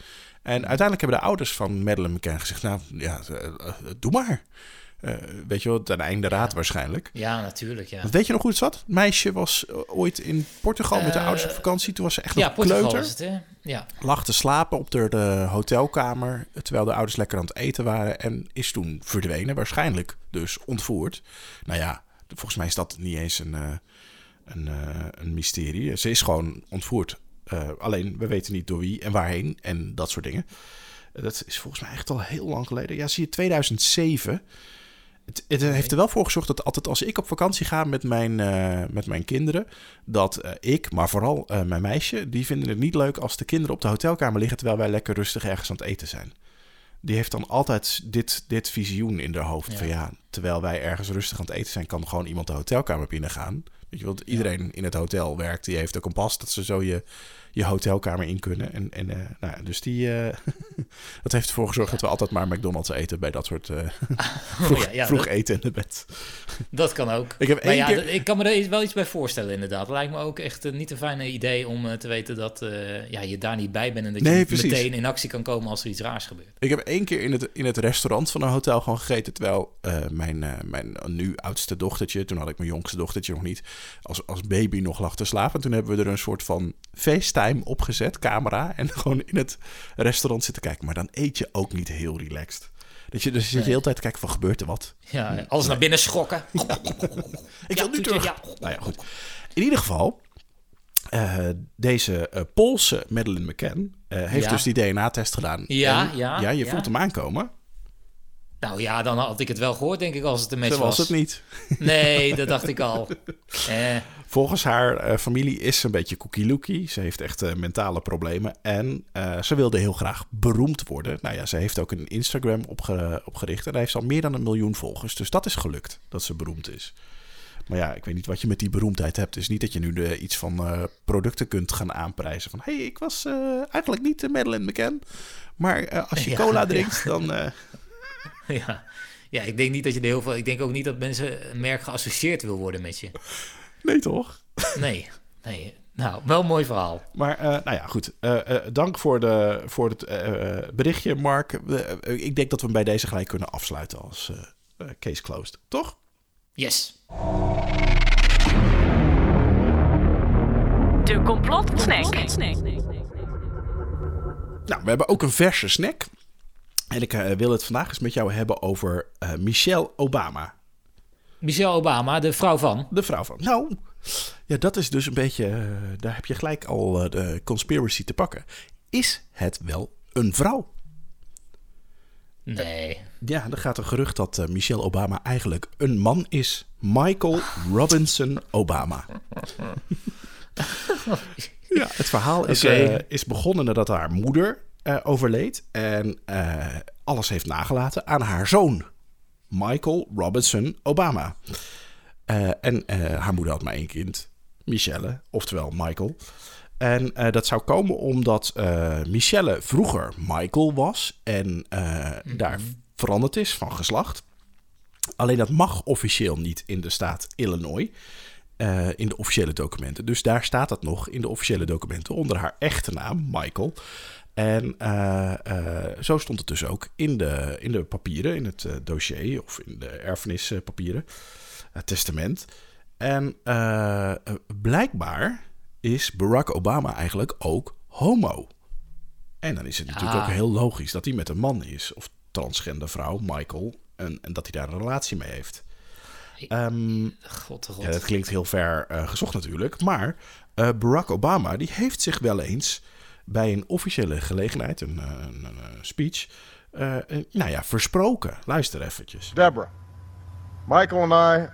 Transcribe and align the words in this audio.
En 0.48 0.68
uiteindelijk 0.68 1.02
hebben 1.02 1.20
de 1.20 1.26
ouders 1.26 1.54
van 1.54 1.84
Madeleine 1.84 2.16
McCann 2.16 2.40
gezegd, 2.40 2.62
nou 2.64 2.80
ja, 2.94 3.20
eh, 3.30 3.46
eh, 3.46 3.74
doe 4.00 4.12
maar. 4.12 4.42
Eh, 5.00 5.14
weet 5.48 5.64
je 5.64 5.70
wel, 5.70 5.84
ten 5.84 6.00
einde 6.00 6.28
raad 6.28 6.54
waarschijnlijk. 6.54 7.10
Ja, 7.14 7.42
natuurlijk. 7.42 7.88
Ja, 7.88 8.02
Want 8.02 8.14
weet 8.14 8.26
je 8.26 8.34
nog 8.34 8.42
hoe 8.42 8.52
het 8.52 8.60
zat? 8.60 8.74
Het 8.76 8.88
meisje 8.88 9.32
was 9.32 9.66
ooit 9.88 10.20
in 10.20 10.46
Portugal 10.62 11.02
met 11.02 11.14
de 11.14 11.20
ouders 11.20 11.44
op 11.44 11.52
vakantie. 11.52 11.94
Toen 11.94 12.06
was 12.06 12.14
ze 12.14 12.22
echt 12.22 12.36
ja 12.36 12.46
nog 12.46 12.56
Portugal 12.56 12.88
kleuter 12.88 13.10
het, 13.10 13.20
hè? 13.20 13.38
Ja. 13.62 13.86
lag 14.00 14.24
te 14.24 14.34
slapen 14.34 14.78
op 14.78 14.92
de, 14.92 15.10
de 15.10 15.48
hotelkamer 15.50 16.48
terwijl 16.62 16.86
de 16.86 16.94
ouders 16.94 17.16
lekker 17.16 17.38
aan 17.38 17.46
het 17.46 17.56
eten 17.56 17.84
waren 17.84 18.20
en 18.20 18.48
is 18.54 18.72
toen 18.72 19.02
verdwenen, 19.04 19.56
waarschijnlijk 19.56 20.18
dus 20.32 20.58
ontvoerd. 20.66 21.22
Nou 21.66 21.80
ja, 21.80 22.04
volgens 22.28 22.56
mij 22.56 22.68
is 22.68 22.76
dat 22.76 22.96
niet 23.00 23.18
eens 23.18 23.40
een, 23.40 23.54
een, 24.46 24.70
een 25.12 25.34
mysterie. 25.34 25.98
Ze 25.98 26.10
is 26.10 26.22
gewoon 26.22 26.64
ontvoerd. 26.70 27.18
Eh, 27.48 27.70
alleen 27.78 28.18
we 28.18 28.28
weten 28.28 28.54
niet 28.54 28.68
door 28.68 28.80
wie 28.80 29.00
en 29.00 29.12
waarheen 29.12 29.58
en 29.62 29.96
dat 29.96 30.10
soort 30.10 30.26
dingen. 30.26 30.46
Eh, 31.14 31.24
Dat 31.24 31.44
is 31.46 31.60
volgens 31.60 31.82
mij 31.84 31.92
echt 31.92 32.10
al 32.10 32.22
heel 32.22 32.48
lang 32.48 32.68
geleden. 32.68 32.96
Ja, 32.96 33.08
zie 33.08 33.24
je, 33.24 33.30
2007. 33.30 34.42
Het, 35.26 35.46
het 35.48 35.62
heeft 35.62 35.92
er 35.92 35.98
wel 35.98 36.08
voor 36.08 36.26
gezorgd 36.26 36.48
dat 36.48 36.64
altijd 36.64 36.88
als 36.88 37.02
ik 37.02 37.18
op 37.18 37.28
vakantie 37.28 37.66
ga 37.66 37.84
met 37.84 38.04
mijn, 38.04 38.40
eh, 38.40 38.84
met 38.90 39.06
mijn 39.06 39.26
kinderen, 39.26 39.68
dat 40.06 40.42
ik, 40.60 40.92
maar 40.92 41.10
vooral 41.10 41.50
mijn 41.66 41.82
meisje, 41.82 42.30
die 42.30 42.46
vinden 42.46 42.70
het 42.70 42.78
niet 42.78 42.96
leuk 42.96 43.18
als 43.18 43.38
de 43.38 43.46
kinderen 43.46 43.76
op 43.76 43.82
de 43.82 43.88
hotelkamer 43.88 44.40
liggen 44.40 44.58
terwijl 44.58 44.78
wij 44.80 44.90
lekker 44.90 45.16
rustig 45.16 45.46
ergens 45.46 45.70
aan 45.70 45.76
het 45.76 45.86
eten 45.86 46.08
zijn. 46.08 46.34
Die 47.00 47.16
heeft 47.16 47.32
dan 47.32 47.48
altijd 47.48 48.02
dit, 48.06 48.44
dit 48.48 48.70
visioen 48.70 49.20
in 49.20 49.36
haar 49.36 49.44
hoofd. 49.44 49.72
Ja. 49.72 49.78
Van 49.78 49.88
ja, 49.88 50.12
terwijl 50.30 50.62
wij 50.62 50.82
ergens 50.82 51.10
rustig 51.10 51.40
aan 51.40 51.46
het 51.46 51.56
eten 51.56 51.72
zijn, 51.72 51.86
kan 51.86 52.08
gewoon 52.08 52.26
iemand 52.26 52.48
de 52.48 52.54
hotelkamer 52.54 53.08
binnengaan. 53.08 53.64
Weet 53.90 54.00
je, 54.00 54.06
want 54.06 54.22
iedereen 54.26 54.72
in 54.72 54.84
het 54.84 54.94
hotel 54.94 55.38
werkt, 55.38 55.66
die 55.66 55.78
heeft 55.78 55.96
een 55.96 56.02
kompas 56.02 56.38
dat 56.38 56.50
ze 56.50 56.64
zo 56.64 56.84
je, 56.84 57.04
je 57.58 57.66
hotelkamer 57.66 58.28
in 58.28 58.40
kunnen. 58.40 58.74
En, 58.74 58.90
en 58.92 59.10
eh, 59.10 59.18
nou, 59.40 59.54
ja, 59.58 59.64
dus 59.64 59.82
die, 59.82 60.14
eh, 60.14 60.36
dat 61.24 61.32
heeft 61.32 61.48
ervoor 61.48 61.68
gezorgd 61.68 61.92
dat 61.92 62.02
we 62.02 62.08
altijd 62.08 62.30
maar 62.30 62.48
McDonald's 62.48 62.90
eten 62.90 63.20
bij 63.20 63.32
dat 63.32 63.46
soort 63.46 63.70
eh, 63.70 63.78
vroeg, 64.66 64.86
ja, 64.86 64.92
ja, 64.92 65.06
vroeg 65.06 65.24
dat- 65.24 65.28
eten 65.28 65.56
in 65.56 65.62
het 65.64 65.74
bed. 65.74 66.06
Dat 66.70 66.94
kan 66.94 67.10
ook. 67.10 67.36
Ik 67.38 67.48
heb 67.48 67.64
Maar 67.64 67.74
één 67.74 67.78
ja, 67.78 67.86
keer... 67.86 68.08
ik 68.08 68.24
kan 68.24 68.38
me 68.38 68.44
er 68.44 68.70
wel 68.70 68.84
iets 68.84 68.94
bij 68.94 69.06
voorstellen, 69.06 69.54
inderdaad. 69.54 69.90
Lijkt 69.90 70.12
me 70.12 70.18
ook 70.18 70.40
echt 70.40 70.72
niet 70.72 70.92
een 70.92 70.98
fijne 70.98 71.28
idee 71.32 71.68
om 71.68 71.98
te 71.98 72.08
weten 72.08 72.36
dat 72.36 72.66
ja, 73.10 73.22
je 73.22 73.38
daar 73.38 73.56
niet 73.56 73.72
bij 73.72 73.94
bent 73.94 74.06
en 74.06 74.14
dat 74.14 74.22
Nee, 74.22 74.38
je 74.38 74.46
precies. 74.46 74.72
meteen 74.72 74.94
in 74.94 75.06
actie 75.06 75.30
kan 75.30 75.44
komen 75.44 75.70
als 75.70 75.84
er 75.84 75.90
iets 75.90 76.00
raars 76.02 76.26
gebeurt. 76.26 76.50
Ik 76.60 76.70
heb 76.70 76.80
één 76.80 77.06
keer 77.06 77.22
in 77.22 77.32
het, 77.32 77.50
in 77.54 77.66
het 77.66 77.78
restaurant 77.78 78.32
van 78.32 78.42
een 78.42 78.50
hotel 78.50 78.82
gewoon 78.82 79.00
gegeten. 79.00 79.34
Terwijl 79.34 79.78
mijn, 80.12 80.46
mijn 80.66 80.98
nu 81.06 81.34
oudste 81.36 81.76
dochtertje, 81.76 82.26
toen 82.26 82.38
had 82.38 82.50
ik 82.50 82.58
mijn 82.58 82.70
jongste 82.70 82.98
dochtertje 82.98 83.34
nog 83.34 83.44
niet, 83.44 83.64
als, 84.02 84.26
als 84.26 84.42
baby 84.42 84.80
nog 84.80 85.00
lag 85.00 85.16
te 85.16 85.26
slapen. 85.26 85.56
En 85.56 85.62
toen 85.62 85.72
hebben 85.72 85.96
we 85.96 86.02
er 86.02 86.08
een 86.08 86.18
soort 86.18 86.44
van 86.44 86.74
Opgezet, 87.64 88.20
camera. 88.20 88.74
En 88.76 88.90
gewoon 89.00 89.22
in 89.26 89.38
het 89.38 89.58
restaurant 89.96 90.44
zitten 90.44 90.64
kijken. 90.64 90.86
Maar 90.86 90.94
dan 90.94 91.08
eet 91.12 91.38
je 91.38 91.50
ook 91.52 91.74
niet 91.74 91.88
heel 91.88 92.18
relaxed. 92.20 92.70
Dat 93.10 93.24
je, 93.24 93.32
dus 93.32 93.44
je 93.44 93.50
zit 93.50 93.64
de 93.64 93.70
hele 93.70 93.82
tijd 93.82 93.96
te 93.96 94.02
kijken 94.02 94.20
van 94.20 94.30
gebeurt 94.30 94.62
er 94.62 94.68
wat? 94.68 94.96
Ja, 95.00 95.46
alles 95.48 95.68
naar 95.68 95.78
binnen 95.78 96.00
schokken. 96.00 96.44
Ik 97.68 97.78
wil 97.78 97.90
nu 97.90 98.02
terug. 98.02 98.24
ja. 98.24 98.36
Nou 98.60 98.74
ja, 98.74 98.80
goed. 98.82 98.96
In 99.54 99.64
ieder 99.64 99.80
geval, 99.80 100.22
eh, 101.10 101.50
deze 101.76 102.30
eh, 102.30 102.42
Poolse 102.54 103.06
Madeleine 103.10 103.46
McCann 103.52 103.96
eh, 104.08 104.24
heeft 104.26 104.46
Ja. 104.46 104.52
dus 104.52 104.64
die 104.64 104.74
DNA-test 104.74 105.34
gedaan. 105.34 105.64
Ja, 105.68 106.12
En, 106.12 106.18
ja, 106.18 106.42
Ja, 106.42 106.50
je 106.50 106.66
ja. 106.66 106.72
voelt 106.72 106.86
hem 106.86 106.98
aankomen. 106.98 107.50
Nou 108.60 108.82
ja, 108.82 109.02
dan 109.02 109.18
had 109.18 109.40
ik 109.40 109.48
het 109.48 109.58
wel 109.58 109.74
gehoord, 109.74 110.00
denk 110.00 110.14
ik, 110.14 110.24
als 110.24 110.42
het 110.42 110.52
een 110.52 110.60
match 110.60 110.74
Zo 110.74 110.80
was 110.80 110.98
het 110.98 111.10
niet. 111.10 111.42
Nee, 111.80 112.36
dat 112.36 112.48
dacht 112.48 112.68
ik 112.68 112.80
al. 112.80 113.08
Eh, 113.70 113.96
Volgens 114.30 114.64
haar 114.64 114.98
eh, 114.98 115.18
familie 115.18 115.60
is 115.60 115.80
ze 115.80 115.86
een 115.86 115.92
beetje 115.92 116.18
cookie-lookie. 116.18 116.90
Ze 116.90 117.00
heeft 117.00 117.22
echt 117.22 117.42
eh, 117.42 117.54
mentale 117.54 118.02
problemen. 118.02 118.56
En 118.62 119.04
eh, 119.12 119.42
ze 119.42 119.56
wilde 119.56 119.80
heel 119.80 119.94
graag 119.94 120.24
beroemd 120.30 120.88
worden. 120.88 121.18
Nou 121.22 121.36
ja, 121.36 121.46
ze 121.46 121.58
heeft 121.58 121.80
ook 121.80 121.92
een 121.92 122.08
Instagram 122.08 122.62
opge- 122.68 123.22
opgericht. 123.26 123.66
En 123.66 123.72
daar 123.72 123.82
heeft 123.82 123.92
ze 123.94 123.98
al 124.00 124.06
meer 124.06 124.22
dan 124.22 124.34
een 124.34 124.44
miljoen 124.44 124.76
volgers. 124.76 125.16
Dus 125.16 125.30
dat 125.30 125.46
is 125.46 125.56
gelukt, 125.56 126.00
dat 126.10 126.24
ze 126.24 126.34
beroemd 126.34 126.70
is. 126.76 126.94
Maar 127.68 127.78
ja, 127.78 127.94
ik 127.94 128.06
weet 128.06 128.16
niet 128.16 128.26
wat 128.26 128.42
je 128.42 128.48
met 128.48 128.60
die 128.60 128.70
beroemdheid 128.70 129.16
hebt. 129.16 129.34
Het 129.36 129.44
is 129.44 129.50
niet 129.50 129.62
dat 129.62 129.74
je 129.74 129.80
nu 129.80 129.94
de, 129.94 130.18
iets 130.18 130.38
van 130.38 130.88
producten 131.06 131.48
kunt 131.48 131.72
gaan 131.72 131.94
aanprijzen. 131.94 132.52
Van, 132.52 132.62
hé, 132.64 132.76
hey, 132.76 132.86
ik 132.86 132.98
was 132.98 133.26
eigenlijk 133.70 134.02
niet 134.02 134.20
de 134.20 134.30
Madeleine 134.30 134.66
McCann. 134.66 135.02
Maar 135.56 136.02
als 136.08 136.24
je 136.24 136.30
Ja, 136.30 136.36
cola 136.38 136.60
ja. 136.60 136.66
drinkt, 136.66 137.04
dan... 137.14 137.32
ja. 138.66 138.84
ja, 139.30 139.42
ik 139.42 139.58
denk 139.58 139.72
niet 139.72 139.84
dat 139.84 139.94
je 139.94 140.00
er 140.00 140.06
heel 140.06 140.22
veel... 140.22 140.36
Ik 140.36 140.46
denk 140.46 140.62
ook 140.62 140.72
niet 140.72 140.86
dat 140.86 141.00
mensen 141.00 141.52
een 141.52 141.60
merk 141.60 141.82
geassocieerd 141.82 142.42
wil 142.42 142.58
worden 142.58 142.82
met 142.82 143.00
je. 143.00 143.12
nee, 143.82 144.00
toch? 144.00 144.42
Nee, 144.80 145.10
nee. 145.44 145.74
Nou, 145.98 146.22
wel 146.26 146.40
een 146.40 146.46
mooi 146.46 146.66
verhaal. 146.66 147.02
Maar, 147.14 147.38
eh, 147.38 147.44
nou 147.46 147.72
ja, 147.72 147.86
goed. 147.88 148.14
Eh, 148.20 148.56
eh, 148.56 148.62
dank 148.74 148.98
voor, 148.98 149.20
de, 149.20 149.62
voor 149.66 149.90
het 149.90 150.06
berichtje, 150.76 151.16
Mark. 151.16 151.52
Ik 152.02 152.36
denk 152.36 152.50
dat 152.50 152.60
we 152.60 152.66
hem 152.66 152.76
bij 152.76 152.84
deze 152.84 153.08
gelijk 153.08 153.28
kunnen 153.28 153.50
afsluiten 153.50 154.00
als 154.00 154.32
case 155.00 155.22
closed. 155.22 155.60
Toch? 155.68 155.98
Yes. 156.54 157.06
De 161.04 161.22
complotsnack. 161.26 162.14
Nou, 164.66 164.82
we 164.84 164.90
hebben 164.90 165.08
ook 165.08 165.22
een 165.22 165.32
verse 165.32 165.68
snack. 165.68 166.06
En 166.88 167.02
ik 167.02 167.14
eh, 167.14 167.32
wil 167.32 167.52
het 167.52 167.64
vandaag 167.64 167.88
eens 167.88 168.00
met 168.00 168.14
jou 168.14 168.34
hebben 168.34 168.62
over 168.62 169.08
eh, 169.20 169.34
Michelle 169.36 169.92
Obama. 169.96 170.54
Michelle 171.40 171.74
Obama, 171.74 172.20
de 172.20 172.34
vrouw 172.34 172.58
van... 172.58 172.88
De 172.90 173.04
vrouw 173.04 173.24
van. 173.24 173.38
Nou, 173.40 173.76
ja, 174.46 174.58
dat 174.58 174.78
is 174.78 174.90
dus 174.90 175.06
een 175.06 175.14
beetje. 175.14 175.46
eh, 175.46 175.62
daar 175.98 176.16
heb 176.16 176.26
je 176.26 176.36
gelijk 176.36 176.66
al 176.66 177.10
de 177.10 177.42
conspiracy 177.44 178.04
te 178.04 178.14
pakken. 178.14 178.46
Is 178.90 179.24
het 179.32 179.60
wel 179.64 179.96
een 180.12 180.34
vrouw? 180.34 180.72
Nee. 182.44 182.98
Ja, 183.26 183.48
er 183.52 183.58
gaat 183.58 183.78
een 183.78 183.86
gerucht 183.86 184.16
dat 184.16 184.46
Michelle 184.50 184.82
Obama 184.82 185.24
eigenlijk 185.24 185.70
een 185.78 185.98
man 185.98 186.26
is. 186.30 186.68
Michael 186.80 187.40
Robinson 187.74 188.40
Obama. 188.52 189.06
ja, 191.70 191.88
het 191.94 192.10
verhaal 192.10 192.48
is, 192.48 192.64
is 193.08 193.26
begonnen 193.26 193.66
nadat 193.66 193.88
haar 193.88 194.12
moeder 194.12 194.66
eh, 194.88 194.98
overleed. 195.04 195.64
En 195.72 196.20
eh, 196.26 196.66
alles 197.04 197.30
heeft 197.30 197.46
nagelaten 197.46 198.08
aan 198.08 198.22
haar 198.22 198.48
zoon. 198.48 198.86
Michael 199.48 200.08
Robinson 200.16 200.78
Obama. 200.84 201.36
Eh, 202.26 202.50
en 202.62 202.84
haar 203.20 203.34
moeder 203.34 203.54
had 203.54 203.64
maar 203.64 203.74
één 203.74 203.88
kind, 203.88 204.30
Michelle, 204.64 205.22
oftewel 205.30 205.72
Michael. 205.76 206.16
En 206.78 207.14
dat 207.32 207.46
zou 207.46 207.62
komen 207.62 207.98
omdat 207.98 208.54
Michelle 209.08 209.58
vroeger 209.62 210.14
Michael 210.18 210.74
was 210.74 211.20
en 211.24 211.66
eh, 211.70 212.12
daar 212.36 212.60
veranderd 212.96 213.36
is 213.36 213.54
van 213.54 213.74
geslacht. 213.74 214.24
Alleen 215.16 215.38
dat 215.38 215.50
mag 215.50 215.84
officieel 215.84 216.38
niet 216.38 216.64
in 216.66 216.82
de 216.82 216.90
staat 216.90 217.28
Illinois. 217.36 217.90
in 218.96 219.08
de 219.08 219.18
officiële 219.18 219.54
documenten. 219.54 220.06
Dus 220.06 220.22
daar 220.22 220.44
staat 220.44 220.70
dat 220.70 220.84
nog 220.84 221.10
in 221.10 221.22
de 221.22 221.28
officiële 221.28 221.66
documenten 221.66 222.16
onder 222.16 222.38
haar 222.38 222.56
echte 222.60 222.92
naam, 222.92 223.28
Michael. 223.32 223.74
En 224.38 224.76
eh, 224.78 225.34
eh, 225.46 226.02
zo 226.02 226.18
stond 226.18 226.40
het 226.40 226.48
dus 226.48 226.66
ook 226.66 226.88
in 226.96 227.18
de, 227.18 227.58
in 227.60 227.72
de 227.72 227.84
papieren, 227.84 228.36
in 228.36 228.46
het 228.46 228.66
eh, 228.66 228.76
dossier 228.84 229.44
of 229.44 229.60
in 229.60 229.80
de 229.80 229.90
erfenispapieren, 229.90 231.06
het 231.72 231.86
testament. 231.88 232.46
En 232.98 233.36
blijkbaar 234.62 235.44
is 235.80 236.12
Barack 236.12 236.56
Obama 236.56 236.96
eigenlijk 236.96 237.36
ook 237.38 237.76
homo. 237.88 238.48
En 239.40 239.56
dan 239.56 239.66
is 239.66 239.78
het 239.78 239.88
natuurlijk 239.88 240.16
ook 240.16 240.30
heel 240.30 240.52
logisch 240.52 240.92
dat 240.92 241.06
hij 241.06 241.14
met 241.14 241.30
een 241.30 241.40
man 241.40 241.64
is, 241.64 241.94
of 241.94 242.10
transgender 242.32 242.90
vrouw, 242.90 243.18
Michael, 243.22 243.76
en, 243.96 244.20
en 244.22 244.34
dat 244.34 244.48
hij 244.52 244.62
daar 244.62 244.74
een 244.74 244.80
relatie 244.80 245.18
mee 245.18 245.32
heeft. 245.32 245.64
Ehm, 246.48 247.10
God, 247.22 247.66
god. 247.66 247.84
ja, 247.84 247.92
dat 247.92 248.04
klinkt 248.04 248.30
heel 248.30 248.46
ver 248.46 248.86
gezocht 248.90 249.34
natuurlijk. 249.34 249.82
Maar 249.82 250.16
Barack 250.54 251.12
Obama 251.12 251.58
die 251.58 251.70
heeft 251.72 252.02
zich 252.02 252.20
wel 252.20 252.40
eens 252.40 252.82
bij 253.30 253.54
een 253.54 253.64
officiële 253.68 254.22
gelegenheid, 254.22 254.82
een, 254.82 255.00
eh, 255.00 255.06
een, 255.22 255.46
een, 255.46 255.58
eh, 255.58 255.68
speech, 255.82 256.28
eh, 256.72 256.96
nou 257.32 257.50
ja, 257.52 257.64
versproken. 257.64 258.38
Luister 258.46 258.82
eventjes. 258.82 259.32
Deborah, 259.34 259.70
Michael 260.68 261.12
and 261.12 261.40
I 261.42 261.50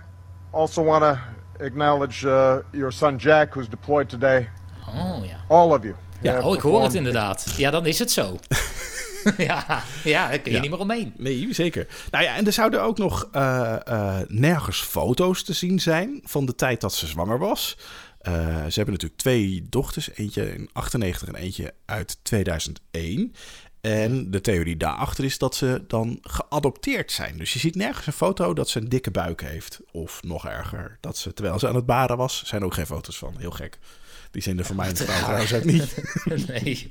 also 0.52 0.84
want 0.84 1.02
to 1.02 1.18
acknowledge 1.64 2.26
uh, 2.26 2.56
your 2.72 2.92
son 2.92 3.16
Jack, 3.16 3.50
who's 3.54 3.68
deployed 3.68 4.08
today. 4.08 4.50
Oh, 4.88 5.24
ja. 5.26 5.36
All 5.48 5.70
of 5.70 5.82
you. 5.82 5.94
Ja, 6.20 6.40
Oh, 6.42 6.54
ik 6.54 6.60
hoor 6.60 6.82
het 6.82 6.94
inderdaad. 6.94 7.54
Ja, 7.56 7.70
dan 7.70 7.86
is 7.86 7.98
het 7.98 8.10
zo. 8.10 8.38
ja, 9.36 9.82
ja, 10.04 10.28
daar 10.28 10.38
kun 10.38 10.50
je 10.50 10.56
Ja. 10.56 10.60
niet 10.62 10.70
meer 10.70 10.78
omheen. 10.80 11.14
Nee, 11.16 11.48
zeker. 11.54 11.86
Nou 12.10 12.24
ja, 12.24 12.36
en 12.36 12.46
er 12.46 12.52
zouden 12.52 12.82
ook 12.82 12.98
nog 12.98 13.28
eh, 13.32 13.76
eh, 13.86 14.16
nergens 14.28 14.80
foto's 14.80 15.42
te 15.42 15.52
zien 15.52 15.80
zijn 15.80 16.20
van 16.24 16.46
de 16.46 16.54
tijd 16.54 16.80
dat 16.80 16.92
ze 16.94 17.06
zwanger 17.06 17.38
was. 17.38 17.76
Eh, 18.24 18.32
ze 18.44 18.74
hebben 18.74 18.94
natuurlijk 18.94 19.20
twee 19.20 19.66
dochters, 19.68 20.10
eentje 20.14 20.54
in 20.54 20.70
98 20.72 21.28
en 21.28 21.34
eentje 21.34 21.74
uit 21.84 22.18
2001. 22.22 23.34
En 23.80 24.30
de 24.30 24.40
theorie 24.40 24.76
daarachter 24.76 25.24
is 25.24 25.38
dat 25.38 25.54
ze 25.54 25.84
dan 25.88 26.18
geadopteerd 26.22 27.12
zijn. 27.12 27.38
Dus 27.38 27.52
je 27.52 27.58
ziet 27.58 27.74
nergens 27.74 28.06
een 28.06 28.12
foto 28.12 28.54
dat 28.54 28.68
ze 28.68 28.78
een 28.78 28.88
dikke 28.88 29.10
buik 29.10 29.40
heeft. 29.42 29.80
Of 29.90 30.22
nog 30.22 30.46
erger, 30.46 30.98
dat 31.00 31.16
ze 31.16 31.32
terwijl 31.34 31.58
ze 31.58 31.68
aan 31.68 31.74
het 31.74 31.86
baren 31.86 32.16
was, 32.16 32.42
zijn 32.44 32.64
ook 32.64 32.74
geen 32.74 32.86
foto's 32.86 33.18
van. 33.18 33.34
Heel 33.38 33.50
gek. 33.50 33.78
Die 34.34 34.42
zijn 34.42 34.58
er 34.58 34.64
voor 34.64 34.76
mij 34.76 34.92
de 34.92 35.04
trouwens 35.04 35.54
ook 35.54 35.64
niet. 35.64 35.94
Nee, 36.48 36.88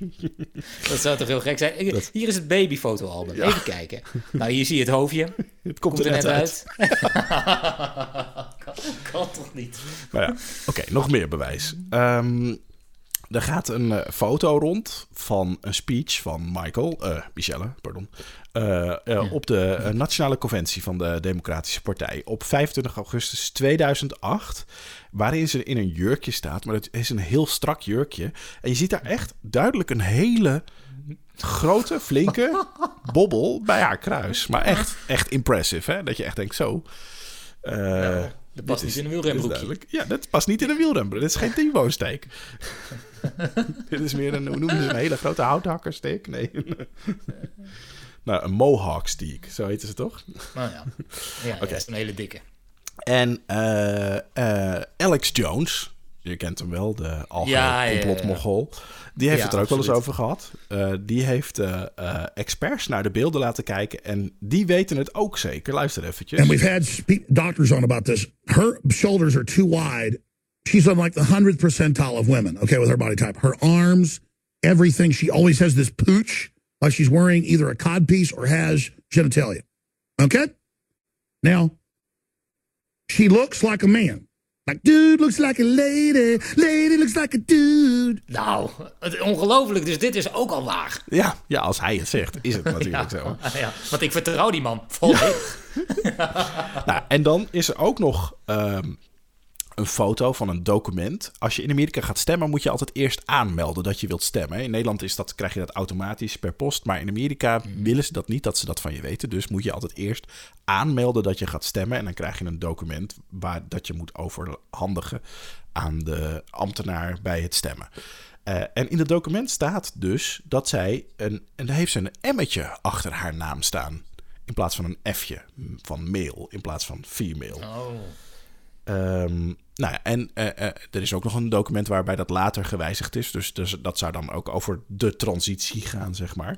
dat 0.89 0.99
zou 0.99 1.17
toch 1.17 1.27
heel 1.27 1.39
gek 1.39 1.58
zijn. 1.58 1.73
Hier 2.12 2.27
is 2.27 2.36
het 2.36 2.47
babyfotoalbum. 2.47 3.41
Even 3.41 3.63
kijken. 3.63 4.01
Nou, 4.32 4.51
hier 4.51 4.65
zie 4.65 4.75
je 4.75 4.82
het 4.82 4.91
hoofdje. 4.91 5.21
Het 5.63 5.79
komt, 5.79 5.93
Komt 5.93 6.06
er 6.06 6.12
net 6.12 6.25
uit. 6.25 6.63
kan, 8.63 8.73
kan 9.12 9.32
toch 9.32 9.53
niet? 9.53 9.79
Nou 10.12 10.25
ja, 10.25 10.36
oké, 10.65 10.84
nog 10.89 11.12
meer 11.12 11.27
bewijs. 11.27 11.75
Ehm, 11.89 12.56
er 13.34 13.41
gaat 13.41 13.67
een 13.67 13.91
eh, 13.91 14.12
foto 14.12 14.58
rond 14.58 15.08
van 15.12 15.58
een 15.62 15.74
speech 15.74 16.22
van 16.22 16.52
Michael, 16.52 16.98
eh, 17.02 17.22
Michelle, 17.34 17.74
pardon, 17.82 18.10
eh, 18.52 19.34
op 19.34 19.46
de 19.46 19.89
Nationale 19.93 20.38
Conventie 20.38 20.84
van 20.84 20.98
de 20.98 21.17
Democratische 21.22 21.82
Partij 21.82 22.22
op 22.26 22.43
25 22.43 22.96
augustus 22.96 23.50
2008, 23.50 24.65
waarin 25.12 25.50
ze 25.50 25.63
in 25.63 25.78
een 25.78 25.88
jurkje 25.88 26.32
staat, 26.32 26.65
maar 26.65 26.76
het 26.76 26.89
is 26.91 27.10
een 27.10 27.17
heel 27.17 27.48
strak 27.48 27.82
jurkje. 27.82 28.32
En 28.62 28.69
je 28.69 28.76
ziet 28.76 28.89
daar 28.89 29.06
echt 29.06 29.34
duidelijk 29.41 29.89
een 29.89 30.02
hele 30.02 30.63
grote, 31.36 32.00
flinke 32.00 32.65
bobbel 33.13 33.62
bij 33.65 33.82
haar 33.82 33.98
kruis. 33.98 34.48
Maar 34.48 34.62
echt, 34.62 34.96
echt 35.08 35.30
impressive, 35.30 35.91
hè? 35.91 36.04
Dat 36.04 36.17
je 36.17 36.24
echt 36.24 36.36
denkt, 36.36 36.56
zo... 36.56 36.84
Dat 38.54 38.66
past 38.66 38.84
niet 38.84 38.96
in 38.96 39.06
een 39.06 39.12
wielrenbroekje. 39.12 39.78
Ja, 39.88 40.06
dat 40.06 40.30
past 40.30 40.48
niet 40.48 40.62
in 40.62 40.70
een 40.70 40.78
wielrenbroek. 40.78 41.22
Dit 41.22 41.30
is 41.30 41.36
geen 41.36 41.70
T-bone-steak. 41.70 42.24
Dit 43.89 44.00
is 44.00 44.13
meer 44.13 44.34
een, 44.34 44.48
hoe 44.48 44.58
noemen 44.58 44.84
ze 44.84 44.89
een 44.89 44.96
hele 44.96 45.18
grote 45.18 45.42
houthakkersteak? 45.42 46.28
Nee. 46.28 46.52
nou, 48.24 48.44
een 48.44 48.52
mohawk 48.52 49.08
steak, 49.08 49.46
zo 49.46 49.68
heten 49.68 49.88
ze 49.88 49.94
toch? 49.94 50.24
Nou 50.56 50.72
ja, 50.72 50.84
ja 51.44 51.60
dat 51.60 51.72
is 51.72 51.88
een 51.88 51.94
hele 51.94 52.13
dikke. 52.13 52.39
En 52.96 53.42
eh, 53.46 54.16
eh, 54.18 54.82
Alex 54.98 55.30
Jones, 55.34 55.92
je 56.24 56.36
kent 56.38 56.60
hem 56.60 56.70
wel, 56.70 56.96
de 56.96 57.28
algemeen 57.28 57.60
Ja, 57.60 57.84
ja, 57.84 57.90
ja, 57.90 58.00
ja. 58.00 58.06
complotmogol. 58.06 58.70
Die 59.16 59.28
heeft 59.28 59.40
Ja, 59.40 59.46
het 59.46 59.54
er 59.54 59.62
ook 59.62 59.70
wel 59.70 59.78
eens 59.78 59.90
over 59.90 60.14
gehad. 60.14 60.52
Eh, 60.68 60.94
die 61.02 61.24
heeft 61.24 61.60
eh, 61.60 61.84
eh, 61.96 62.26
experts 62.34 62.88
naar 62.88 63.04
de 63.04 63.12
beelden 63.12 63.42
laten 63.42 63.64
kijken 63.64 64.04
en 64.04 64.36
die 64.40 64.66
weten 64.66 64.98
het 64.98 65.16
ook 65.16 65.38
zeker. 65.38 65.74
Luister 65.74 66.04
eventjes. 66.04 66.40
And 66.40 66.50
we've 66.50 66.70
had 66.70 67.04
doctors 67.28 67.72
on 67.72 67.84
about 67.84 68.06
this. 68.06 68.28
Her 68.44 68.80
shoulders 68.88 69.36
are 69.36 69.46
too 69.46 69.68
wide. 69.68 70.22
She's 70.70 70.88
on 70.88 70.98
like 70.98 71.20
the 71.20 71.34
hundredth 71.34 71.60
percentile 71.60 72.18
of 72.18 72.28
women, 72.28 72.62
okay, 72.62 72.80
with 72.80 72.88
her 72.88 72.98
body 72.98 73.16
type. 73.16 73.40
Her 73.40 73.56
arms, 73.60 74.20
everything. 74.60 75.14
She 75.14 75.30
always 75.32 75.60
has 75.60 75.74
this 75.74 75.90
pooch, 75.90 76.52
like 76.80 76.94
she's 76.94 77.10
wearing 77.10 77.44
either 77.44 77.70
a 77.70 77.76
codpiece 77.76 78.34
or 78.38 78.48
has 78.48 78.92
genitalia. 79.10 79.62
Okay? 80.22 80.48
Now, 81.42 81.72
she 83.10 83.28
looks 83.28 83.62
like 83.62 83.84
a 83.84 83.88
man. 83.88 84.28
Like, 84.65 84.80
dude 84.84 85.19
looks 85.19 85.38
like 85.39 85.60
a 85.60 85.65
lady. 85.65 86.39
Lady 86.56 86.95
looks 86.97 87.15
like 87.15 87.36
a 87.36 87.39
dude. 87.45 88.21
Nou, 88.26 88.69
het 88.99 89.21
ongelooflijk. 89.21 89.86
Dus 89.86 89.99
dit 89.99 90.15
is 90.15 90.34
ook 90.34 90.52
al 90.52 90.63
waar. 90.63 91.02
Ja, 91.06 91.36
ja, 91.47 91.60
als 91.60 91.80
hij 91.80 91.95
het 91.95 92.08
zegt, 92.08 92.38
is 92.41 92.56
het 92.56 92.63
natuurlijk 92.73 93.10
zo. 93.10 93.38
Ja, 93.54 93.73
want 93.89 94.02
ik 94.02 94.12
vertrouw 94.12 94.49
die 94.49 94.62
man 94.62 94.82
volledig. 94.88 95.60
Nou, 96.86 97.02
en 97.08 97.23
dan 97.23 97.47
is 97.52 97.69
er 97.69 97.78
ook 97.78 97.99
nog 97.99 98.34
ehm, 98.45 98.93
een 99.76 99.86
foto 99.86 100.34
van 100.34 100.50
een 100.50 100.64
document. 100.64 101.32
Als 101.40 101.56
je 101.56 101.64
in 101.64 101.72
Amerika 101.72 102.02
gaat 102.02 102.18
stemmen, 102.18 102.50
moet 102.50 102.64
je 102.64 102.70
altijd 102.70 102.96
eerst 102.96 103.22
aanmelden 103.26 103.84
dat 103.84 104.00
je 104.00 104.08
wilt 104.08 104.24
stemmen. 104.24 104.64
In 104.64 104.72
Nederland 104.72 105.04
is 105.04 105.16
dat, 105.16 105.36
krijg 105.36 105.54
je 105.54 105.60
dat 105.60 105.72
automatisch 105.72 106.36
per 106.36 106.54
post. 106.54 106.86
Maar 106.86 107.02
in 107.02 107.10
Amerika 107.10 107.62
willen 107.78 108.04
ze 108.04 108.14
dat 108.14 108.28
niet, 108.28 108.44
dat 108.44 108.58
ze 108.58 108.66
dat 108.66 108.82
van 108.82 108.94
je 108.94 109.02
weten. 109.02 109.30
Dus 109.30 109.48
moet 109.48 109.64
je 109.64 109.72
altijd 109.72 109.98
eerst 109.98 110.28
aanmelden 110.64 111.24
dat 111.24 111.40
je 111.40 111.48
gaat 111.48 111.64
stemmen. 111.64 111.98
En 111.98 112.04
dan 112.04 112.14
krijg 112.14 112.40
je 112.40 112.46
een 112.46 112.60
document 112.60 113.18
waar, 113.30 113.64
dat 113.68 113.88
je 113.88 113.94
moet 113.94 114.16
overhandigen 114.16 115.22
aan 115.72 116.00
de 116.00 116.44
ambtenaar 116.50 117.18
bij 117.22 117.42
het 117.42 117.56
stemmen. 117.56 117.88
Eh, 118.44 118.62
en 118.74 118.90
in 118.90 119.00
het 119.00 119.08
document 119.08 119.50
staat 119.50 119.92
dus 120.02 120.42
dat 120.44 120.68
zij 120.68 121.06
een. 121.16 121.48
En 121.56 121.66
daar 121.66 121.76
heeft 121.76 121.92
ze 121.92 122.00
een 122.00 122.12
emmetje 122.22 122.78
achter 122.82 123.12
haar 123.12 123.36
naam 123.36 123.62
staan. 123.62 124.02
In 124.46 124.54
plaats 124.54 124.76
van 124.76 124.86
een 124.86 125.14
F'je 125.14 125.42
van 125.82 126.12
male, 126.12 126.46
in 126.50 126.62
plaats 126.62 126.86
van 126.86 127.04
female. 127.08 127.56
Oh. 127.56 127.92
Ehm, 128.84 129.54
nou 129.76 129.94
ja, 129.94 130.04
en 130.04 130.32
eh, 130.34 130.48
eh, 130.48 130.76
er 130.92 131.02
is 131.02 131.14
ook 131.14 131.24
nog 131.24 131.36
een 131.36 131.50
document 131.50 131.88
waarbij 131.88 132.16
dat 132.16 132.30
later 132.30 132.66
gewijzigd 132.66 133.16
is. 133.16 133.32
Dus, 133.32 133.54
dus 133.54 133.78
dat 133.82 133.98
zou 133.98 134.12
dan 134.12 134.32
ook 134.32 134.50
over 134.50 134.80
de 134.88 135.16
transitie 135.16 135.82
gaan, 135.82 136.16
zeg 136.16 136.36
maar. 136.36 136.58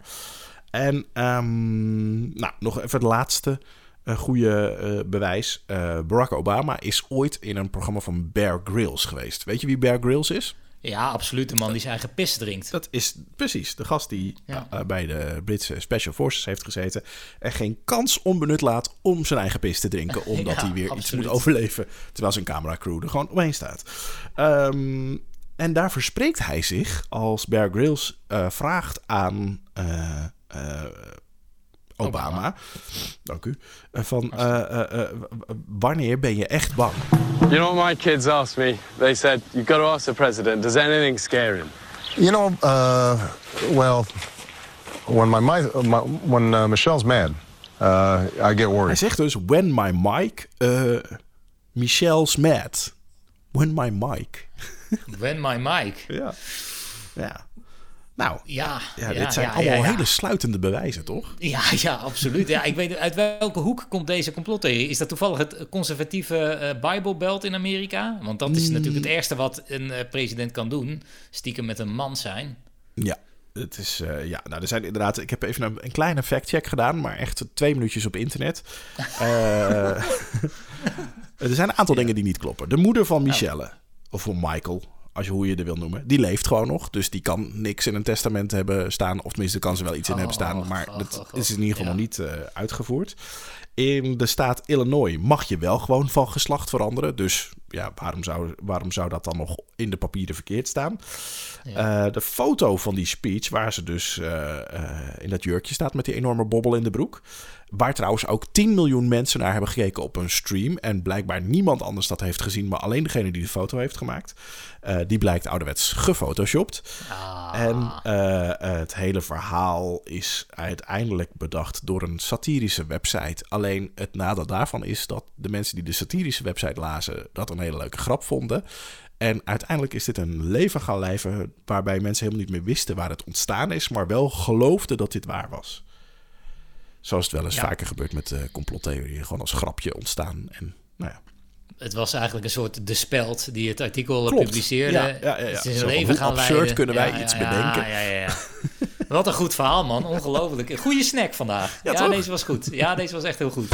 En 0.69 1.05
ehm, 1.13 2.19
nou, 2.39 2.53
nog 2.59 2.77
even 2.77 2.99
het 2.99 3.07
laatste 3.07 3.59
uh, 4.03 4.17
goede 4.17 5.03
bewijs. 5.07 5.65
Barack 6.05 6.31
Obama 6.31 6.79
is 6.79 7.05
ooit 7.09 7.35
in 7.35 7.55
een 7.55 7.69
programma 7.69 7.99
van 7.99 8.31
Bear 8.31 8.61
Grylls 8.63 9.05
geweest. 9.05 9.43
Weet 9.43 9.61
je 9.61 9.67
wie 9.67 9.77
Bear 9.77 9.97
Grylls 9.99 10.29
is? 10.29 10.55
Ja, 10.89 11.09
absoluut. 11.09 11.49
De 11.49 11.55
man 11.55 11.71
die 11.71 11.79
zijn 11.79 11.91
eigen 11.91 12.13
pis 12.13 12.37
drinkt. 12.37 12.71
Dat 12.71 12.87
is 12.91 13.15
precies 13.35 13.75
de 13.75 13.85
gast 13.85 14.09
die 14.09 14.35
uh, 14.45 14.61
bij 14.87 15.05
de 15.05 15.41
Britse 15.45 15.79
Special 15.79 16.13
Forces 16.13 16.45
heeft 16.45 16.63
gezeten. 16.63 17.03
En 17.39 17.51
geen 17.51 17.77
kans 17.85 18.21
onbenut 18.21 18.61
laat 18.61 18.95
om 19.01 19.25
zijn 19.25 19.39
eigen 19.39 19.59
pis 19.59 19.79
te 19.79 19.87
drinken. 19.87 20.25
Omdat 20.35 20.55
ja, 20.55 20.61
hij 20.61 20.73
weer 20.73 20.89
absoluut. 20.89 21.03
iets 21.03 21.11
moet 21.11 21.27
overleven. 21.27 21.87
Terwijl 22.11 22.33
zijn 22.33 22.45
cameracrew 22.45 23.03
er 23.03 23.09
gewoon 23.09 23.29
omheen 23.29 23.53
staat. 23.53 23.83
Um, 24.35 25.23
en 25.55 25.73
daar 25.73 25.91
verspreekt 25.91 26.45
hij 26.45 26.61
zich 26.61 27.05
als 27.09 27.45
Bear 27.45 27.69
Grylls 27.69 28.21
uh, 28.27 28.49
vraagt 28.49 28.99
aan 29.05 29.61
uh, 29.77 30.25
Obama. 31.97 32.07
Obama. 32.07 32.55
Dank 33.23 33.45
u. 33.45 33.55
Van 33.91 34.31
wanneer 35.79 36.19
ben 36.19 36.35
je 36.35 36.47
echt 36.47 36.75
bang? 36.75 36.93
You 37.39 37.55
know 37.55 37.75
what 37.75 37.85
my 37.85 37.95
kids 37.95 38.27
asked 38.27 38.57
me? 38.65 38.77
They 38.97 39.13
said, 39.15 39.41
you've 39.51 39.67
got 39.67 39.77
to 39.77 39.83
ask 39.83 40.05
the 40.05 40.13
president, 40.13 40.61
does 40.63 40.75
anything 40.75 41.19
scare 41.19 41.55
him? 41.55 41.69
You 42.15 42.31
know, 42.31 42.51
uh, 42.63 43.19
well, 43.73 44.05
when 45.05 45.29
my, 45.29 45.39
my, 45.39 45.61
my 45.83 45.99
when 46.23 46.53
uh, 46.53 46.67
Michelle's 46.67 47.03
mad, 47.03 47.33
uh, 47.79 48.27
I 48.41 48.53
get 48.53 48.69
worried. 48.69 48.87
Hij 48.87 48.95
zegt 48.95 49.17
dus, 49.17 49.35
when 49.45 49.73
my 49.73 49.91
mic, 49.91 50.49
uh, 50.57 50.99
Michelle's 51.71 52.35
mad. 52.35 52.93
When 53.51 53.73
my 53.73 53.89
mic. 53.89 54.47
when 55.19 55.39
my 55.39 55.57
mic. 55.57 56.05
Ja. 56.07 56.33
Ja. 57.13 57.44
Nou, 58.15 58.39
ja, 58.43 58.81
ja, 58.95 59.13
dit 59.13 59.33
zijn 59.33 59.49
allemaal 59.49 59.83
hele 59.83 60.05
sluitende 60.05 60.59
bewijzen, 60.59 61.03
toch? 61.03 61.33
Ja, 61.39 61.61
ja, 61.71 61.93
absoluut. 61.95 62.47
Ja, 62.47 62.63
ik 62.63 62.75
weet 62.75 62.95
uit 62.95 63.15
welke 63.15 63.59
hoek 63.59 63.85
komt 63.89 64.07
deze 64.07 64.31
complottheorie? 64.31 64.87
Is 64.87 64.97
dat 64.97 65.07
toevallig 65.07 65.37
het 65.37 65.65
conservatieve 65.69 66.59
uh, 66.61 66.91
Bible 66.91 67.15
Belt 67.15 67.43
in 67.43 67.55
Amerika? 67.55 68.19
Want 68.21 68.39
dat 68.39 68.55
is 68.55 68.69
natuurlijk 68.69 68.95
het 68.95 69.05
mm. 69.05 69.11
eerste 69.11 69.35
wat 69.35 69.63
een 69.67 69.85
uh, 69.85 69.95
president 70.09 70.51
kan 70.51 70.69
doen: 70.69 71.03
stiekem 71.29 71.65
met 71.65 71.79
een 71.79 71.93
man 71.95 72.17
zijn. 72.17 72.57
Ja. 72.93 73.17
Het 73.53 73.77
is, 73.77 74.01
uh, 74.01 74.25
ja, 74.25 74.41
nou, 74.49 74.61
er 74.61 74.67
zijn 74.67 74.83
inderdaad. 74.83 75.17
Ik 75.17 75.29
heb 75.29 75.43
even 75.43 75.63
een, 75.63 75.77
een 75.81 75.91
kleine 75.91 76.23
fact-check 76.23 76.67
gedaan, 76.67 77.01
maar 77.01 77.17
echt 77.17 77.45
twee 77.53 77.73
minuutjes 77.73 78.05
op 78.05 78.15
internet. 78.15 78.63
er 81.37 81.55
zijn 81.55 81.69
een 81.69 81.75
aantal 81.75 81.95
dingen 81.95 82.15
die 82.15 82.23
niet 82.23 82.37
kloppen. 82.37 82.69
De 82.69 82.77
moeder 82.77 83.05
van 83.05 83.23
Michelle, 83.23 83.71
of 84.09 84.21
van 84.21 84.35
Michael, 84.41 84.83
als 85.15 85.25
je 85.25 85.31
hoe 85.31 85.47
je 85.47 85.55
er 85.55 85.65
wil 85.65 85.75
noemen, 85.75 86.07
die 86.07 86.19
leeft 86.19 86.47
gewoon 86.47 86.67
nog. 86.67 86.89
Dus 86.89 87.09
die 87.09 87.21
kan 87.21 87.49
niks 87.53 87.87
in 87.87 87.95
een 87.95 88.03
testament 88.03 88.51
hebben 88.51 88.91
staan. 88.91 89.23
Of 89.23 89.31
tenminste, 89.31 89.59
kan 89.59 89.77
ze 89.77 89.83
wel 89.83 89.95
iets 89.95 90.09
in 90.09 90.15
hebben 90.17 90.33
staan. 90.33 90.57
Oh, 90.57 90.67
maar 90.67 90.85
dat 90.97 91.27
is 91.33 91.49
in 91.49 91.61
ieder 91.61 91.75
geval 91.75 91.91
nog 91.91 92.01
niet 92.01 92.17
uh, 92.17 92.27
uitgevoerd. 92.53 93.15
In 93.73 94.17
de 94.17 94.25
staat 94.25 94.61
Illinois 94.65 95.17
mag 95.17 95.43
je 95.43 95.57
wel 95.57 95.79
gewoon 95.79 96.09
van 96.09 96.29
geslacht 96.29 96.69
veranderen. 96.69 97.15
Dus 97.15 97.51
ja, 97.67 97.91
waarom 97.95 98.23
zou, 98.23 98.53
waarom 98.63 98.91
zou 98.91 99.09
dat 99.09 99.23
dan 99.23 99.37
nog 99.37 99.57
in 99.75 99.89
de 99.89 99.97
papieren 99.97 100.35
verkeerd 100.35 100.67
staan? 100.67 100.99
Ja. 101.63 102.05
Uh, 102.05 102.11
de 102.11 102.21
foto 102.21 102.77
van 102.77 102.95
die 102.95 103.05
speech, 103.05 103.49
waar 103.49 103.73
ze 103.73 103.83
dus 103.83 104.17
uh, 104.17 104.57
in 105.17 105.29
dat 105.29 105.43
jurkje 105.43 105.73
staat 105.73 105.93
met 105.93 106.05
die 106.05 106.13
enorme 106.13 106.45
bobbel 106.45 106.75
in 106.75 106.83
de 106.83 106.89
broek. 106.89 107.21
Waar 107.69 107.93
trouwens 107.93 108.27
ook 108.27 108.45
10 108.51 108.73
miljoen 108.73 109.07
mensen 109.07 109.39
naar 109.39 109.51
hebben 109.51 109.69
gekeken 109.69 110.03
op 110.03 110.15
een 110.15 110.29
stream. 110.29 110.77
En 110.77 111.01
blijkbaar 111.01 111.41
niemand 111.41 111.81
anders 111.81 112.07
dat 112.07 112.19
heeft 112.19 112.41
gezien, 112.41 112.67
maar 112.67 112.79
alleen 112.79 113.03
degene 113.03 113.31
die 113.31 113.41
de 113.41 113.47
foto 113.47 113.77
heeft 113.77 113.97
gemaakt. 113.97 114.33
Die 115.07 115.17
blijkt 115.17 115.47
ouderwets 115.47 115.91
gefotoshopt. 115.91 117.03
Ah. 117.09 117.51
En 117.53 117.91
het 118.79 118.95
hele 118.95 119.21
verhaal 119.21 120.01
is 120.03 120.45
uiteindelijk 120.49 121.29
bedacht 121.33 121.85
door 121.85 122.01
een 122.01 122.19
satirische 122.19 122.85
website. 122.85 123.45
Alleen 123.47 123.91
het 123.95 124.15
nadeel 124.15 124.45
daarvan 124.45 124.83
is 124.83 125.07
dat 125.07 125.23
de 125.35 125.49
mensen 125.49 125.75
die 125.75 125.83
de 125.83 125.91
satirische 125.91 126.43
website 126.43 126.79
lazen 126.79 127.27
dat 127.33 127.49
een 127.57 127.63
hele 127.63 127.77
leuke 127.77 127.97
grap 127.97 128.23
vonden. 128.23 128.63
En 129.17 129.41
uiteindelijk 129.43 129.93
is 129.93 130.03
dit 130.03 130.17
een 130.17 130.45
leven 130.45 130.81
gaan 130.81 130.99
lijven 130.99 131.53
waarbij 131.65 131.99
mensen 131.99 132.25
helemaal 132.25 132.45
niet 132.45 132.55
meer 132.55 132.63
wisten 132.63 132.95
waar 132.95 133.09
het 133.09 133.23
ontstaan 133.23 133.71
is, 133.71 133.89
maar 133.89 134.07
wel 134.07 134.29
geloofden 134.29 134.97
dat 134.97 135.11
dit 135.11 135.25
waar 135.25 135.49
was. 135.49 135.83
Zoals 137.01 137.25
het 137.25 137.33
wel 137.33 137.45
eens 137.45 137.59
vaker 137.59 137.87
gebeurt 137.87 138.13
met 138.13 138.31
uh, 138.31 138.39
complottheorieën. 138.51 139.23
Gewoon 139.23 139.41
als 139.41 139.51
grapje 139.51 139.95
ontstaan. 139.95 140.47
En, 140.49 140.75
nou 140.95 141.11
ja. 141.11 141.21
Het 141.77 141.93
was 141.93 142.13
eigenlijk 142.13 142.45
een 142.45 142.51
soort 142.51 142.87
de 142.87 142.93
speld 142.93 143.53
die 143.53 143.69
het 143.69 143.81
artikel 143.81 144.35
publiceerde. 144.35 144.97
Ja, 144.97 145.07
ja, 145.07 145.17
ja, 145.21 145.45
Het 145.45 145.65
is 145.65 145.81
een 145.81 145.87
leven 145.87 146.15
gaan 146.15 146.31
absurd 146.31 146.49
leiden. 146.51 146.75
kunnen 146.75 146.95
wij 146.95 147.21
iets 147.21 147.33
bedenken. 147.33 147.87
Ja, 147.87 147.99
ja, 147.99 148.19
ja. 148.19 148.35
Wat 149.07 149.27
een 149.27 149.33
goed 149.33 149.55
verhaal, 149.55 149.85
man. 149.85 150.05
Ongelooflijk. 150.05 150.79
Goede 150.79 151.03
snack 151.03 151.33
vandaag. 151.33 151.79
Ja, 151.83 152.07
deze 152.07 152.29
was 152.29 152.43
goed. 152.43 152.67
Ja, 152.71 152.95
deze 152.95 153.13
was 153.13 153.23
echt 153.23 153.39
heel 153.39 153.49
goed. 153.49 153.67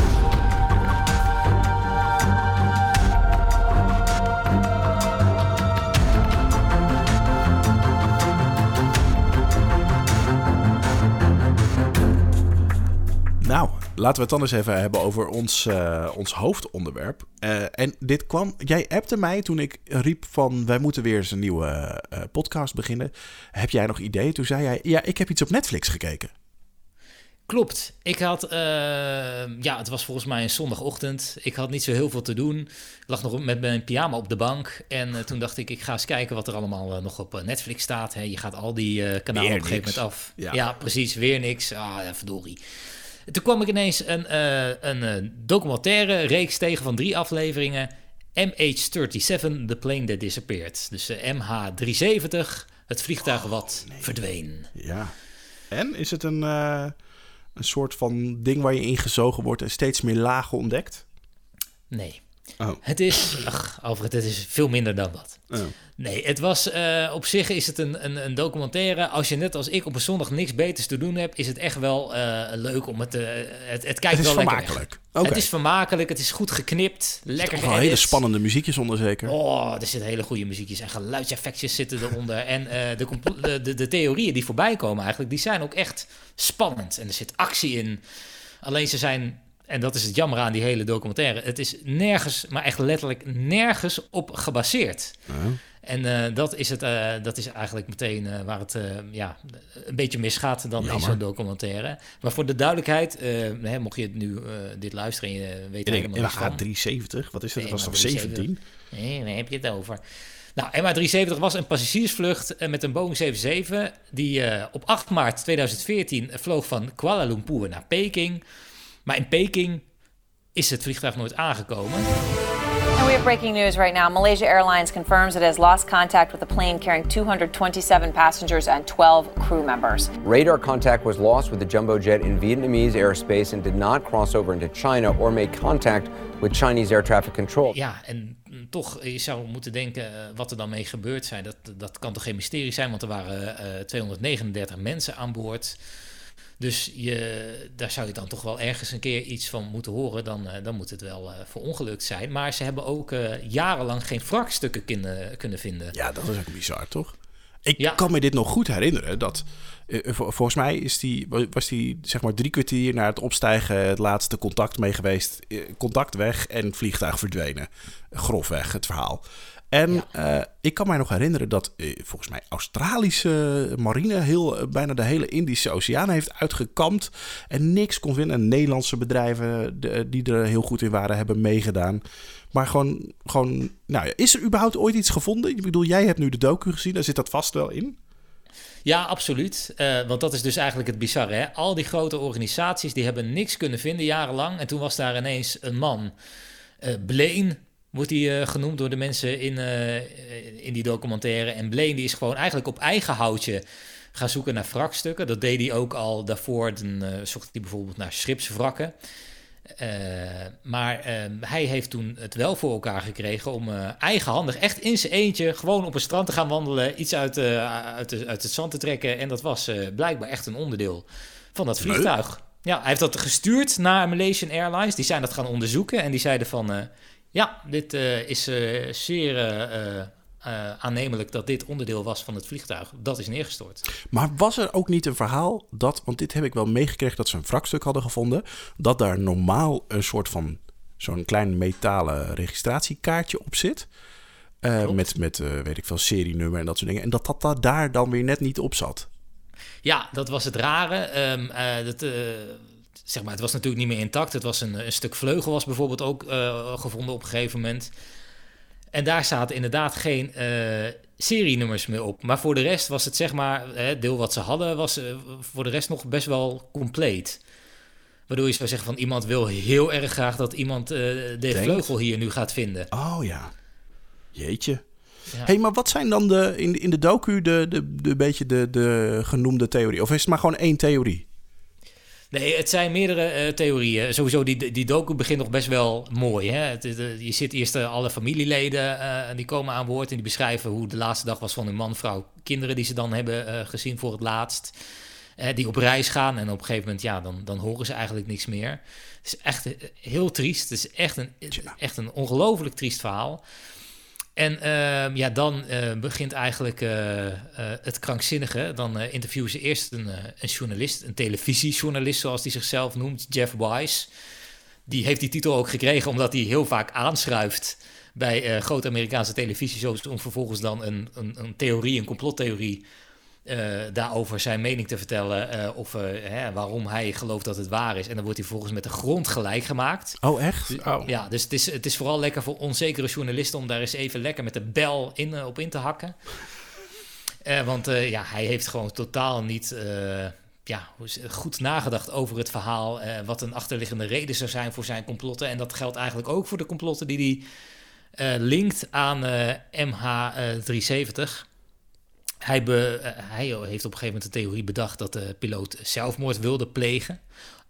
Nou, 13.52 13.70
laten 13.96 14.16
we 14.16 14.22
het 14.22 14.30
dan 14.30 14.42
eens 14.42 14.52
even 14.52 14.80
hebben 14.80 15.02
over 15.02 15.28
ons, 15.28 15.66
uh, 15.66 16.12
ons 16.16 16.34
hoofdonderwerp. 16.34 17.24
Uh, 17.44 17.64
en 17.72 17.96
dit 18.00 18.28
kwam, 18.28 18.54
jij 18.58 18.86
appte 18.88 19.18
mij 19.18 19.42
toen 19.42 19.60
ik 19.60 19.78
riep 19.84 20.26
van 20.30 20.66
wij 20.66 20.80
moeten 20.80 21.04
weer 21.04 21.18
eens 21.18 21.32
een 21.32 21.40
nieuwe 21.40 22.02
uh, 22.14 22.22
podcast 22.32 22.74
beginnen. 22.74 23.12
Heb 23.52 23.70
jij 23.70 23.86
nog 23.86 24.00
ideeën? 24.00 24.34
Toen 24.34 24.46
zei 24.46 24.64
jij, 24.64 24.80
ja, 24.84 25.04
ik 25.04 25.18
heb 25.18 25.30
iets 25.30 25.42
op 25.42 25.50
Netflix 25.50 25.88
gekeken. 25.88 26.30
Klopt. 27.46 27.98
Ik 28.02 28.20
had, 28.20 28.48
ja, 29.60 29.78
het 29.78 29.88
was 29.88 30.06
volgens 30.06 30.26
mij 30.26 30.44
een 30.44 30.50
zondagochtend. 30.50 31.38
Ik 31.42 31.56
had 31.56 31.70
niet 31.70 31.84
zo 31.84 31.92
heel 31.92 32.10
veel 32.10 32.22
te 32.22 32.34
doen. 32.34 32.58
Ik 32.58 33.04
lag 33.08 33.24
nog 33.24 33.44
met 33.44 33.62
mijn 33.62 33.84
pyjama 33.84 34.18
op 34.18 34.30
de 34.30 34.36
bank. 34.36 34.82
En 34.88 35.26
toen 35.26 35.40
dacht 35.40 35.58
ik, 35.58 35.70
ik 35.70 35.82
ga 35.82 35.92
eens 35.92 36.06
kijken 36.06 36.36
wat 36.36 36.48
er 36.48 36.54
allemaal 36.54 37.02
nog 37.02 37.20
op 37.20 37.42
Netflix 37.46 37.84
staat. 37.84 38.14
Hè, 38.14 38.22
je 38.22 38.38
gaat 38.38 38.56
al 38.56 38.74
die 38.74 39.20
kanalen 39.20 39.52
op 39.52 39.58
een 39.58 39.64
gegeven 39.64 39.90
moment 39.90 39.98
af. 39.98 40.34
Ja. 40.36 40.54
ja. 40.54 40.74
precies. 40.74 41.14
Weer 41.14 41.40
niks. 41.40 41.74
Ah, 41.74 41.98
ja, 42.04 42.16
verdorie. 42.16 42.58
Toen 43.32 43.44
kwam 43.44 43.62
ik 43.62 43.68
ineens 43.68 44.08
een, 44.08 44.26
uh, 44.30 44.82
een 44.82 45.24
uh, 45.24 45.30
documentaire 45.34 46.20
reeks 46.20 46.58
tegen 46.58 46.84
van 46.84 46.96
drie 46.96 47.18
afleveringen. 47.18 47.90
MH37, 48.40 49.66
The 49.66 49.78
Plane 49.80 50.04
That 50.04 50.20
Disappeared. 50.20 50.88
Dus 50.90 51.06
de 51.06 51.24
uh, 51.24 51.34
MH370, 51.34 52.48
het 52.86 53.02
vliegtuig 53.02 53.44
wat 53.44 53.86
oh, 53.90 53.96
verdween. 54.00 54.66
Ja. 54.74 55.14
En 55.70 55.96
is 55.96 56.12
het 56.12 56.24
een, 56.24 56.42
uh, 56.42 56.86
een 57.54 57.64
soort 57.64 57.96
van 57.96 58.44
ding 58.44 58.62
waar 58.62 58.74
je 58.74 58.82
ingezogen 58.82 59.44
wordt 59.44 59.62
en 59.62 59.72
steeds 59.72 60.02
meer 60.02 60.16
lagen 60.16 60.58
ontdekt? 60.58 61.06
Nee. 61.88 62.22
Oh. 62.58 62.72
Het 62.82 63.00
is, 63.00 63.46
ach, 63.46 63.80
Alfred, 63.82 64.14
het 64.14 64.24
is 64.24 64.46
veel 64.50 64.68
minder 64.68 64.96
dan 64.96 65.12
dat. 65.12 65.40
Oh. 65.50 65.60
Nee, 65.96 66.26
het 66.26 66.40
was 66.40 66.74
uh, 66.74 67.12
op 67.14 67.26
zich 67.26 67.50
is 67.50 67.68
het 67.68 67.78
een, 67.78 68.06
een, 68.06 68.26
een, 68.26 68.36
documentaire. 68.36 69.08
Als 69.08 69.30
je 69.30 69.36
net 69.36 69.56
als 69.56 69.68
ik 69.68 69.86
op 69.86 69.96
een 69.96 70.02
zondag 70.02 70.32
niks 70.32 70.56
beters 70.56 70.88
te 70.88 70.98
doen 70.98 71.16
hebt, 71.16 71.38
is 71.38 71.48
het 71.48 71.58
echt 71.58 71.80
wel 71.80 72.16
uh, 72.16 72.44
leuk 72.54 72.88
om 72.88 73.00
het, 73.00 73.16
uh, 73.16 73.28
het. 73.48 73.88
Het 73.88 74.00
kijkt 74.00 74.18
het 74.18 74.26
wel 74.26 74.36
vermakelijk. 74.36 75.00
Okay. 75.12 75.30
Het 75.30 75.38
is 75.38 75.50
vermakelijk, 75.50 76.10
het 76.10 76.20
is 76.20 76.32
goed 76.32 76.52
geknipt, 76.52 77.22
lekker 77.24 77.64
Er 77.64 77.80
hele 77.80 77.96
spannende 77.96 78.40
muziekjes 78.40 78.78
onder 78.78 78.98
zeker. 78.98 79.30
Oh, 79.30 79.76
er 79.80 79.88
zitten 79.88 80.10
hele 80.10 80.24
goede 80.24 80.46
muziekjes 80.46 80.80
en 80.80 80.90
geluidseffectjes 80.90 81.76
zitten 81.76 82.00
eronder. 82.04 82.38
en 82.56 82.64
de, 82.98 83.62
de, 83.62 83.74
de 83.74 83.88
theorieën 83.88 84.34
die 84.34 84.46
voorbij 84.46 84.76
komen 84.76 85.02
eigenlijk, 85.02 85.30
die 85.30 85.40
zijn 85.40 85.62
ook 85.62 85.74
echt 85.74 86.08
spannend. 86.36 86.98
En 86.98 87.08
er 87.08 87.14
zit 87.14 87.34
actie 87.36 87.78
in. 87.78 88.00
Alleen 88.60 88.88
ze 88.88 88.98
zijn 88.98 89.40
en 89.72 89.80
dat 89.80 89.96
is 89.96 90.04
het 90.04 90.16
jammer 90.16 90.40
aan 90.40 90.52
die 90.52 90.62
hele 90.62 90.84
documentaire. 90.84 91.42
Het 91.42 91.60
is 91.60 91.76
nergens, 91.84 92.46
maar 92.50 92.64
echt 92.64 92.80
letterlijk 92.80 93.36
nergens 93.36 94.10
op 94.10 94.32
gebaseerd. 94.32 95.14
En 95.82 96.00
uh, 96.00 96.36
dat, 96.36 96.56
is 96.56 96.70
het, 96.70 96.84
uh, 96.84 97.12
dat 97.24 97.38
is 97.38 97.48
eigenlijk 97.48 97.88
meteen 97.88 98.24
uh, 98.24 98.42
waar 98.42 98.60
het 98.60 98.78
ja, 99.12 99.38
een 99.86 99.96
beetje 99.96 100.20
misgaat 100.20 100.72
dan 100.72 100.90
in 100.90 101.00
zo'n 101.00 101.18
documentaire. 101.18 101.98
Maar 102.22 102.32
voor 102.32 102.46
de 102.46 102.56
duidelijkheid, 102.56 103.20
hè, 103.62 103.80
mocht 103.80 103.96
je 103.96 104.10
nu 104.14 104.40
dit 104.80 104.94
luisteren 104.94 105.30
en 105.30 105.36
je 105.36 105.68
weet 105.72 105.88
en 105.88 105.94
helemaal 105.94 106.22
niet 106.22 106.32
van... 106.32 106.56
370, 106.56 107.32
wat 107.32 107.44
is 107.44 107.54
dat? 107.54 107.64
Dat 107.64 107.72
was 107.72 107.84
toch 107.84 107.98
17? 107.98 108.60
Nee, 108.90 109.24
waar 109.24 109.36
heb 109.36 109.50
je 109.50 109.56
het 109.56 109.68
over? 109.68 110.00
Nou, 110.54 110.70
MH370 110.72 111.40
was 111.40 111.54
een 111.54 111.68
passagiersvlucht 111.68 112.56
met 112.68 112.84
een 112.84 112.92
Boeing 112.92 113.18
77... 113.18 114.00
die 114.12 114.44
op 114.72 114.84
8 114.86 115.10
maart 115.10 115.44
2014 115.44 116.30
vloog 116.34 116.66
van 116.66 116.96
Kuala 116.96 117.24
Lumpur 117.24 117.70
naar 117.70 117.86
Peking... 117.88 118.44
Maar 119.04 119.16
in 119.16 119.28
Peking 119.28 119.82
is 120.54 120.70
het 120.70 120.82
vliegtuig 120.82 121.16
nooit 121.16 121.36
aangekomen. 121.36 122.00
And 122.98 123.06
we 123.06 123.14
have 123.14 123.24
breaking 123.24 123.54
news 123.54 123.78
right 123.78 123.94
now. 123.94 124.10
Malaysia 124.10 124.46
Airlines 124.46 124.92
confirms 124.92 125.36
it 125.36 125.42
has 125.42 125.58
lost 125.58 125.88
contact 125.88 126.32
with 126.32 126.42
a 126.42 126.46
plane 126.46 126.78
carrying 126.78 127.08
227 127.08 128.12
passengers 128.12 128.68
and 128.68 128.86
12 128.88 129.34
crew 129.36 129.64
members. 129.64 130.10
Radar 130.24 130.60
contact 130.60 131.04
was 131.04 131.18
lost 131.18 131.50
with 131.50 131.60
the 131.60 131.66
jumbo 131.66 131.98
jet 131.98 132.22
in 132.22 132.40
Vietnamese 132.40 132.96
airspace 132.96 133.54
and 133.54 133.64
did 133.64 133.76
not 133.76 134.04
cross 134.04 134.36
over 134.36 134.54
into 134.54 134.68
China 134.68 135.18
or 135.18 135.32
make 135.32 135.52
contact 135.60 136.10
with 136.42 136.54
Chinese 136.54 136.92
air 136.92 137.04
traffic 137.04 137.34
control. 137.34 137.74
Ja, 137.76 138.02
en 138.06 138.38
toch, 138.70 139.04
je 139.04 139.18
zou 139.18 139.48
moeten 139.48 139.72
denken 139.72 140.06
eh, 140.06 140.26
wat 140.36 140.52
er 140.52 140.58
dan 140.58 140.70
mee 140.70 140.86
gebeurd 140.86 141.26
zijn. 141.26 141.44
Dat, 141.44 141.56
dat 141.76 142.00
kan 142.00 142.14
toch 142.14 142.24
geen 142.24 142.36
mysterie 142.36 142.72
zijn, 142.72 142.90
want 142.90 143.02
er 143.02 143.08
waren 143.08 143.58
eh, 143.58 143.80
239 143.86 144.78
mensen 144.78 145.16
aan 145.16 145.32
boord. 145.32 145.78
Dus 146.62 146.92
je, 146.96 147.70
daar 147.76 147.92
zou 147.92 148.08
je 148.08 148.14
dan 148.14 148.28
toch 148.28 148.42
wel 148.42 148.60
ergens 148.60 148.92
een 148.92 149.00
keer 149.00 149.22
iets 149.22 149.50
van 149.50 149.64
moeten 149.64 149.92
horen. 149.92 150.24
Dan, 150.24 150.48
eh, 150.48 150.64
dan 150.64 150.76
moet 150.76 150.90
het 150.90 151.02
wel 151.02 151.32
eh, 151.32 151.38
verongelukt 151.46 152.04
zijn. 152.04 152.32
Maar 152.32 152.54
ze 152.54 152.64
hebben 152.64 152.86
ook 152.86 153.12
eh, 153.12 153.50
jarenlang 153.50 154.08
geen 154.08 154.20
wrakstukken 154.30 154.86
kunnen, 154.86 155.38
kunnen 155.38 155.60
vinden. 155.60 155.88
Ja, 155.92 156.12
dat 156.12 156.28
is 156.28 156.38
ook 156.38 156.54
bizar, 156.54 156.88
toch? 156.88 157.16
Ik 157.64 157.78
Ja. 157.78 157.92
kan 157.92 158.12
me 158.12 158.20
dit 158.20 158.34
nog 158.34 158.50
goed 158.50 158.68
herinneren. 158.68 159.20
Dat, 159.20 159.44
volgens 160.14 160.56
mij 160.56 160.76
is 160.78 161.00
die, 161.00 161.28
was 161.52 161.68
die 161.68 162.00
zeg 162.02 162.22
maar 162.22 162.34
drie 162.34 162.50
kwartier 162.50 162.94
na 162.94 163.06
het 163.06 163.20
opstijgen 163.20 163.88
het 163.88 164.00
laatste 164.00 164.38
contact 164.38 164.80
mee 164.80 164.94
geweest. 164.94 165.40
Eh, 165.48 165.60
Contact 165.78 166.16
weg 166.16 166.48
en 166.48 166.74
vliegtuig 166.74 167.20
verdwenen. 167.20 167.68
Grofweg 168.12 168.72
het 168.72 168.86
verhaal. 168.86 169.24
En 169.70 170.04
eh, 170.12 170.42
ik 170.62 170.74
kan 170.74 170.88
mij 170.88 170.98
nog 170.98 171.10
herinneren 171.10 171.50
dat 171.50 171.74
eh, 171.78 171.92
volgens 172.04 172.30
mij 172.30 172.42
Australische 172.50 173.74
marine 173.80 174.20
heel, 174.20 174.58
eh, 174.60 174.68
bijna 174.68 174.94
de 174.94 175.04
hele 175.04 175.26
Indische 175.28 175.70
Oceaan 175.70 176.10
heeft 176.10 176.34
uitgekampt. 176.34 177.10
En 177.48 177.74
niks 177.74 178.00
kon 178.00 178.14
vinden. 178.14 178.36
En 178.36 178.48
Nederlandse 178.48 178.98
bedrijven 178.98 179.80
de- 179.80 180.10
die 180.10 180.24
er 180.24 180.46
heel 180.46 180.62
goed 180.62 180.82
in 180.82 180.90
waren, 180.90 181.16
hebben 181.18 181.42
meegedaan. 181.42 182.02
Maar 182.52 182.68
gewoon, 182.68 183.12
gewoon 183.26 183.70
nou 183.86 184.06
ja, 184.06 184.14
is 184.16 184.36
er 184.36 184.42
überhaupt 184.44 184.78
ooit 184.78 184.96
iets 184.96 185.10
gevonden? 185.10 185.52
Ik 185.52 185.62
bedoel, 185.62 185.84
jij 185.84 186.06
hebt 186.06 186.20
nu 186.20 186.30
de 186.30 186.38
docu 186.38 186.72
gezien, 186.72 186.94
daar 186.94 187.04
zit 187.04 187.16
dat 187.16 187.30
vast 187.30 187.54
wel 187.54 187.70
in. 187.70 187.98
Ja, 188.84 189.04
absoluut. 189.04 189.74
Eh, 189.76 190.08
want 190.08 190.22
dat 190.22 190.34
is 190.34 190.42
dus 190.42 190.56
eigenlijk 190.56 190.88
het 190.90 191.00
bizarre. 191.00 191.34
Hè? 191.34 191.54
Al 191.54 191.74
die 191.74 191.84
grote 191.84 192.18
organisaties 192.18 192.94
die 192.94 193.04
hebben 193.04 193.34
niks 193.34 193.58
kunnen 193.58 193.80
vinden 193.80 194.06
jarenlang. 194.06 194.60
En 194.60 194.68
toen 194.68 194.80
was 194.80 194.96
daar 194.96 195.18
ineens 195.18 195.58
een 195.62 195.78
man. 195.78 196.14
eh 196.80 196.94
Blaine 197.06 197.58
wordt 197.90 198.10
hij 198.10 198.42
eh, 198.42 198.48
genoemd 198.48 198.78
door 198.78 198.90
de 198.90 198.96
mensen 198.96 199.40
in, 199.40 199.58
in 200.58 200.74
die 200.74 200.84
documentaire. 200.84 201.52
En 201.52 201.70
Blaine 201.70 201.96
die 201.96 202.06
is 202.06 202.14
gewoon 202.14 202.36
eigenlijk 202.36 202.68
op 202.68 202.80
eigen 202.80 203.14
houtje 203.14 203.64
gaan 204.12 204.30
zoeken 204.30 204.54
naar 204.54 204.68
wrakstukken. 204.72 205.28
Dat 205.28 205.42
deed 205.42 205.60
hij 205.60 205.74
ook 205.74 205.94
al 205.94 206.26
daarvoor. 206.26 206.74
Dan 206.74 207.04
zocht 207.24 207.50
hij 207.52 207.62
bijvoorbeeld 207.62 207.98
naar 207.98 208.14
schipswrakken. 208.14 208.94
Eh, 209.64 209.88
maar 210.62 211.00
eh, 211.00 211.14
hij 211.40 211.64
heeft 211.64 211.90
toen 211.90 212.16
het 212.20 212.36
wel 212.36 212.56
voor 212.56 212.72
elkaar 212.72 213.02
gekregen 213.02 213.52
om 213.52 213.70
eh, 213.70 213.90
eigenhandig, 214.00 214.58
echt 214.58 214.80
in 214.80 214.98
zijn 214.98 215.14
eentje, 215.14 215.54
gewoon 215.54 215.86
op 215.86 215.94
een 215.96 216.02
strand 216.02 216.26
te 216.26 216.32
gaan 216.32 216.48
wandelen, 216.48 217.02
iets 217.02 217.16
uit, 217.16 217.38
eh, 217.38 217.94
uit, 217.96 218.12
het 218.12 218.52
zand 218.52 218.72
te 218.72 218.78
trekken. 218.78 219.18
En 219.18 219.28
dat 219.28 219.42
was 219.42 219.72
blijkbaar 219.96 220.30
echt 220.30 220.46
een 220.46 220.56
onderdeel 220.56 221.06
van 221.54 221.66
dat 221.66 221.80
vliegtuig. 221.80 222.42
Ja, 222.62 222.80
hij 222.80 222.88
heeft 222.88 223.00
dat 223.00 223.20
gestuurd 223.20 223.78
naar 223.78 224.10
Malaysian 224.10 224.52
Airlines. 224.52 224.96
Die 224.96 225.06
zijn 225.06 225.22
dat 225.22 225.34
gaan 225.34 225.48
onderzoeken 225.48 226.04
en 226.04 226.12
die 226.12 226.20
zeiden 226.20 226.48
van, 226.48 226.90
ja, 227.30 227.62
dit 227.70 227.94
is 228.28 228.50
zeer 228.92 229.36
eh, 230.42 230.78
aannemelijk 230.80 231.32
dat 231.32 231.48
dit 231.48 231.66
onderdeel 231.66 232.04
was 232.04 232.24
van 232.24 232.36
het 232.36 232.48
vliegtuig. 232.48 232.92
Dat 233.02 233.20
is 233.20 233.28
neergestort. 233.28 234.06
Maar 234.10 234.36
was 234.36 234.58
er 234.58 234.74
ook 234.74 234.88
niet 234.88 235.06
een 235.06 235.16
verhaal 235.16 235.68
dat, 235.72 236.02
want 236.06 236.18
dit 236.18 236.34
heb 236.34 236.44
ik 236.44 236.54
wel 236.54 236.66
meegekregen 236.66 237.18
dat 237.18 237.30
ze 237.30 237.38
een 237.38 237.44
wrakstuk 237.48 237.84
hadden 237.84 238.02
gevonden, 238.02 238.44
dat 238.78 238.98
daar 238.98 239.20
normaal 239.20 239.86
een 239.88 240.04
soort 240.04 240.30
van 240.30 240.58
zo'n 240.98 241.26
klein 241.26 241.58
metalen 241.58 242.36
registratiekaartje 242.36 243.40
op 243.40 243.56
zit. 243.56 243.88
Eh, 244.60 244.90
met, 244.90 245.18
met 245.18 245.40
eh, 245.40 245.60
weet 245.60 245.78
ik 245.78 245.86
veel, 245.86 245.98
serienummer 245.98 246.60
en 246.60 246.66
dat 246.66 246.78
soort 246.78 246.90
dingen. 246.90 247.04
En 247.04 247.10
dat 247.10 247.26
dat 247.26 247.42
da- 247.42 247.54
daar 247.54 247.92
dan 247.92 248.10
weer 248.10 248.24
net 248.24 248.40
niet 248.40 248.60
op 248.60 248.76
zat. 248.76 249.08
Ja, 249.82 250.10
dat 250.12 250.30
was 250.30 250.44
het 250.44 250.56
rare. 250.56 250.96
Ehm, 250.96 251.50
eh, 251.50 251.86
dat, 251.86 252.06
zeg 253.04 253.24
maar, 253.24 253.32
het 253.32 253.42
was 253.42 253.52
natuurlijk 253.52 253.82
niet 253.82 253.92
meer 253.92 254.00
intact. 254.00 254.34
Het 254.34 254.44
was 254.44 254.62
een, 254.62 254.86
een 254.86 254.92
stuk 254.92 255.16
vleugel 255.16 255.52
was 255.52 255.66
bijvoorbeeld 255.66 256.02
ook 256.02 256.24
gevonden 256.80 257.14
op 257.14 257.22
een 257.22 257.30
gegeven 257.30 257.60
moment. 257.60 257.92
En 258.92 259.04
daar 259.04 259.26
zaten 259.26 259.56
inderdaad 259.56 259.96
geen 259.96 260.34
eh, 260.34 260.48
serienummers 261.18 261.88
meer 261.88 262.04
op. 262.04 262.24
Maar 262.24 262.40
voor 262.40 262.56
de 262.56 262.62
rest 262.62 262.88
was 262.88 263.06
het 263.06 263.16
zeg 263.16 263.34
maar, 263.34 263.66
het 263.74 264.02
deel 264.02 264.18
wat 264.18 264.34
ze 264.34 264.40
hadden, 264.40 264.78
was 264.78 264.98
eh, 264.98 265.16
voor 265.40 265.64
de 265.64 265.70
rest 265.70 265.90
nog 265.90 266.06
best 266.06 266.26
wel 266.26 266.70
compleet. 266.72 267.42
Waardoor 268.28 268.48
je 268.48 268.54
zou 268.54 268.70
zeggen 268.70 268.88
van 268.88 268.98
iemand 268.98 269.26
wil 269.26 269.48
heel 269.48 269.94
erg 269.94 270.12
graag 270.12 270.36
dat 270.36 270.54
iemand 270.54 270.92
eh, 270.92 270.98
de 270.98 271.38
Denkt. 271.40 271.60
vleugel 271.60 271.98
hier 271.98 272.18
nu 272.18 272.30
gaat 272.30 272.54
vinden. 272.54 272.86
Oh 272.90 273.18
ja. 273.22 273.52
Jeetje. 274.32 274.84
Ja. 275.32 275.46
hey, 275.46 275.58
maar 275.58 275.74
wat 275.74 275.90
zijn 275.90 276.10
dan 276.10 276.28
de, 276.28 276.54
in, 276.58 276.80
in 276.80 276.90
de 276.90 277.00
docu 277.00 277.42
de, 277.42 277.66
de, 277.70 277.96
de 277.96 278.16
beetje 278.16 278.46
de, 278.46 278.70
de 278.70 279.20
genoemde 279.24 279.68
theorie? 279.68 280.02
Of 280.02 280.12
is 280.12 280.20
het 280.20 280.28
maar 280.30 280.38
gewoon 280.38 280.56
één 280.56 280.78
theorie? 280.78 281.28
Nee, 282.32 282.56
het 282.56 282.70
zijn 282.70 282.92
meerdere 282.92 283.24
eh, 283.24 283.54
theorieën. 283.54 284.14
Sowieso, 284.14 284.44
die, 284.44 284.72
die 284.72 284.86
docu 284.86 285.14
begint 285.14 285.40
nog 285.40 285.50
best 285.50 285.68
wel 285.68 286.08
mooi. 286.12 286.52
Hè? 286.52 286.58
Het, 286.58 286.86
eh, 286.86 287.22
je 287.22 287.32
ziet 287.32 287.54
eerst 287.54 287.76
eh, 287.76 287.92
alle 287.92 288.10
familieleden, 288.10 289.00
en 289.00 289.36
die 289.38 289.46
komen 289.46 289.74
aan 289.74 289.86
boord... 289.86 290.10
en 290.10 290.16
die 290.16 290.24
beschrijven 290.24 290.70
hoe 290.70 290.88
de 290.88 290.98
laatste 290.98 291.26
dag 291.26 291.40
was 291.40 291.54
van 291.54 291.66
hun 291.66 291.76
man, 291.76 291.96
vrouw, 291.96 292.28
kinderen... 292.44 292.76
die 292.76 292.86
ze 292.86 292.94
dan 292.94 293.14
hebben 293.14 293.68
gezien 293.68 294.00
voor 294.00 294.12
het 294.12 294.22
laatst. 294.22 294.78
Die 295.56 295.68
op 295.68 295.76
reis 295.76 296.10
gaan 296.10 296.38
en 296.38 296.50
op 296.50 296.60
een 296.60 296.66
gegeven 296.66 296.84
moment, 296.84 297.02
ja, 297.02 297.22
dan, 297.22 297.42
dan 297.44 297.58
horen 297.58 297.86
ze 297.86 297.94
eigenlijk 297.94 298.28
niks 298.28 298.46
meer. 298.46 298.70
Het 298.70 299.34
is 299.34 299.38
echt 299.38 299.66
heel 300.02 300.32
triest. 300.32 300.70
Het 300.70 300.72
is 300.72 300.92
echt 300.92 301.18
een, 301.18 301.34
echt 301.78 301.98
een 301.98 302.12
ongelooflijk 302.12 302.76
triest 302.76 303.00
verhaal. 303.00 303.44
En 304.42 304.62
ehm, 304.62 305.16
ja, 305.16 305.30
dan 305.30 305.66
eh, 305.66 305.94
begint 305.94 306.32
eigenlijk 306.32 306.82
eh, 306.82 307.28
eh, 307.28 307.34
het 307.82 308.00
krankzinnige. 308.00 308.72
Dan 308.76 309.00
interviewen 309.00 309.50
ze 309.50 309.60
eerst 309.60 309.94
een, 309.94 310.08
een 310.40 310.50
journalist, 310.50 311.04
een 311.04 311.14
televisiejournalist 311.14 312.20
zoals 312.20 312.44
hij 312.44 312.52
zichzelf 312.52 312.96
noemt, 312.96 313.26
Jeff 313.30 313.54
Wise. 313.58 314.08
Die 314.84 315.06
heeft 315.06 315.20
die 315.20 315.30
titel 315.30 315.56
ook 315.56 315.70
gekregen 315.70 316.12
omdat 316.12 316.34
hij 316.34 316.42
heel 316.42 316.66
vaak 316.66 316.92
aanschuift 316.92 317.78
bij 318.14 318.62
grote 318.62 318.88
Amerikaanse 318.88 319.34
televisieshows 319.34 320.08
om 320.08 320.20
vervolgens 320.20 320.60
dan 320.60 320.84
een, 320.84 321.10
een, 321.14 321.36
een 321.38 321.56
theorie, 321.56 322.00
een 322.00 322.06
complottheorie 322.06 322.86
eh, 323.44 323.80
daarover 323.94 324.40
zijn 324.40 324.62
mening 324.62 324.88
te 324.88 324.98
vertellen 324.98 325.50
eh, 325.50 325.78
of 325.78 325.96
eh, 325.96 326.02
hè, 326.30 326.52
waarom 326.52 326.88
hij 326.88 327.14
gelooft 327.14 327.46
dat 327.46 327.58
het 327.58 327.68
waar 327.68 327.98
is. 327.98 328.08
En 328.08 328.16
dan 328.16 328.24
wordt 328.24 328.38
hij 328.38 328.48
vervolgens 328.48 328.74
met 328.74 328.84
de 328.84 328.90
grond 328.90 329.28
gelijk 329.28 329.64
gemaakt. 329.64 330.18
Oh, 330.20 330.44
echt? 330.44 330.86
Oh. 330.86 331.08
Ja, 331.08 331.28
dus 331.30 331.44
het 331.44 331.54
is, 331.54 331.72
het 331.72 331.86
is 331.86 331.98
vooral 331.98 332.20
lekker 332.20 332.44
voor 332.44 332.58
onzekere 332.58 333.08
journalisten 333.08 333.60
om 333.60 333.68
daar 333.68 333.80
eens 333.80 333.94
even 333.94 334.22
lekker 334.22 334.44
met 334.44 334.54
de 334.54 334.62
bel 334.62 335.12
in, 335.14 335.46
op 335.46 335.60
in 335.60 335.70
te 335.70 335.78
hakken. 335.78 336.16
Want 337.66 337.86
ja, 337.86 338.24
hij 338.26 338.46
heeft 338.46 338.68
gewoon 338.68 338.92
totaal 338.92 339.44
niet 339.44 339.76
ja, 340.64 340.90
goed 341.30 341.60
nagedacht 341.60 342.12
over 342.12 342.38
het 342.38 342.50
verhaal. 342.50 343.00
wat 343.26 343.42
een 343.42 343.54
achterliggende 343.54 344.06
reden 344.06 344.36
zou 344.36 344.50
zijn 344.50 344.74
voor 344.74 344.86
zijn 344.86 345.04
complotten. 345.04 345.48
En 345.48 345.58
dat 345.58 345.74
geldt 345.74 345.96
eigenlijk 345.96 346.28
ook 346.28 346.48
voor 346.48 346.58
de 346.58 346.66
complotten 346.66 347.08
die 347.08 347.18
hij 347.18 347.48
linkt 348.40 348.88
aan 348.90 349.26
eh, 349.26 349.56
MH370. 349.88 351.50
Hij, 352.44 352.64
be- 352.64 353.00
eh, 353.04 353.12
hij 353.16 353.46
heeft 353.46 353.86
op 353.86 353.92
een 353.92 353.98
gegeven 353.98 354.06
moment 354.06 354.24
de 354.24 354.30
theorie 354.40 354.64
bedacht 354.64 355.00
dat 355.00 355.14
de 355.14 355.36
piloot 355.40 355.78
zelfmoord 355.84 356.40
wilde 356.40 356.68
plegen. 356.68 357.20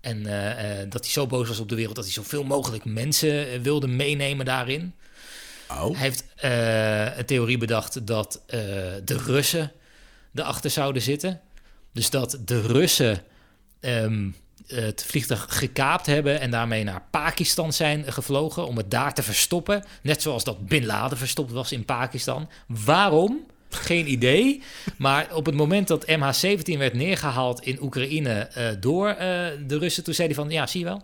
En 0.01 0.25
eh, 0.25 0.81
eh, 0.81 0.89
dat 0.89 1.01
hij 1.03 1.11
zo 1.11 1.27
boos 1.27 1.47
was 1.47 1.59
op 1.59 1.69
de 1.69 1.75
wereld 1.75 1.95
dat 1.95 2.03
hij 2.03 2.13
zoveel 2.13 2.43
mogelijk 2.43 2.85
mensen 2.85 3.61
wilde 3.61 3.87
meenemen 3.87 4.45
daarin. 4.45 4.95
Oh. 5.69 5.91
Hij 5.97 6.01
heeft 6.01 6.25
eh, 6.35 7.17
een 7.17 7.25
theorie 7.25 7.57
bedacht 7.57 8.07
dat 8.07 8.41
de 9.05 9.17
Russen 9.25 9.71
erachter 10.33 10.69
zouden 10.69 11.01
zitten. 11.01 11.41
Dus 11.93 12.09
dat 12.09 12.37
de 12.45 12.61
Russen 12.61 13.23
ehm, 13.79 14.29
het 14.67 15.03
vliegtuig 15.07 15.45
gekaapt 15.49 16.05
hebben 16.05 16.39
en 16.39 16.51
daarmee 16.51 16.83
naar 16.83 17.03
Pakistan 17.11 17.73
zijn 17.73 18.13
gevlogen 18.13 18.67
om 18.67 18.77
het 18.77 18.91
daar 18.91 19.13
te 19.13 19.23
verstoppen. 19.23 19.83
Net 20.01 20.21
zoals 20.21 20.43
dat 20.43 20.67
Bin 20.67 20.85
Laden 20.85 21.17
verstopt 21.17 21.51
was 21.51 21.71
in 21.71 21.85
Pakistan. 21.85 22.49
Waarom? 22.67 23.45
Geen 23.75 24.11
idee. 24.11 24.61
Maar 24.97 25.27
op 25.33 25.45
het 25.45 25.55
moment 25.55 25.87
dat 25.87 26.05
MH17 26.07 26.77
werd 26.77 26.93
neergehaald 26.93 27.61
in 27.61 27.81
Oekraïne 27.81 28.29
eh, 28.39 28.67
door 28.79 29.07
eh, 29.09 29.17
de 29.67 29.77
Russen, 29.77 30.03
toen 30.03 30.13
zei 30.13 30.27
hij 30.27 30.35
van, 30.35 30.49
ja, 30.49 30.67
zie 30.67 30.79
je 30.79 30.85
wel. 30.85 31.01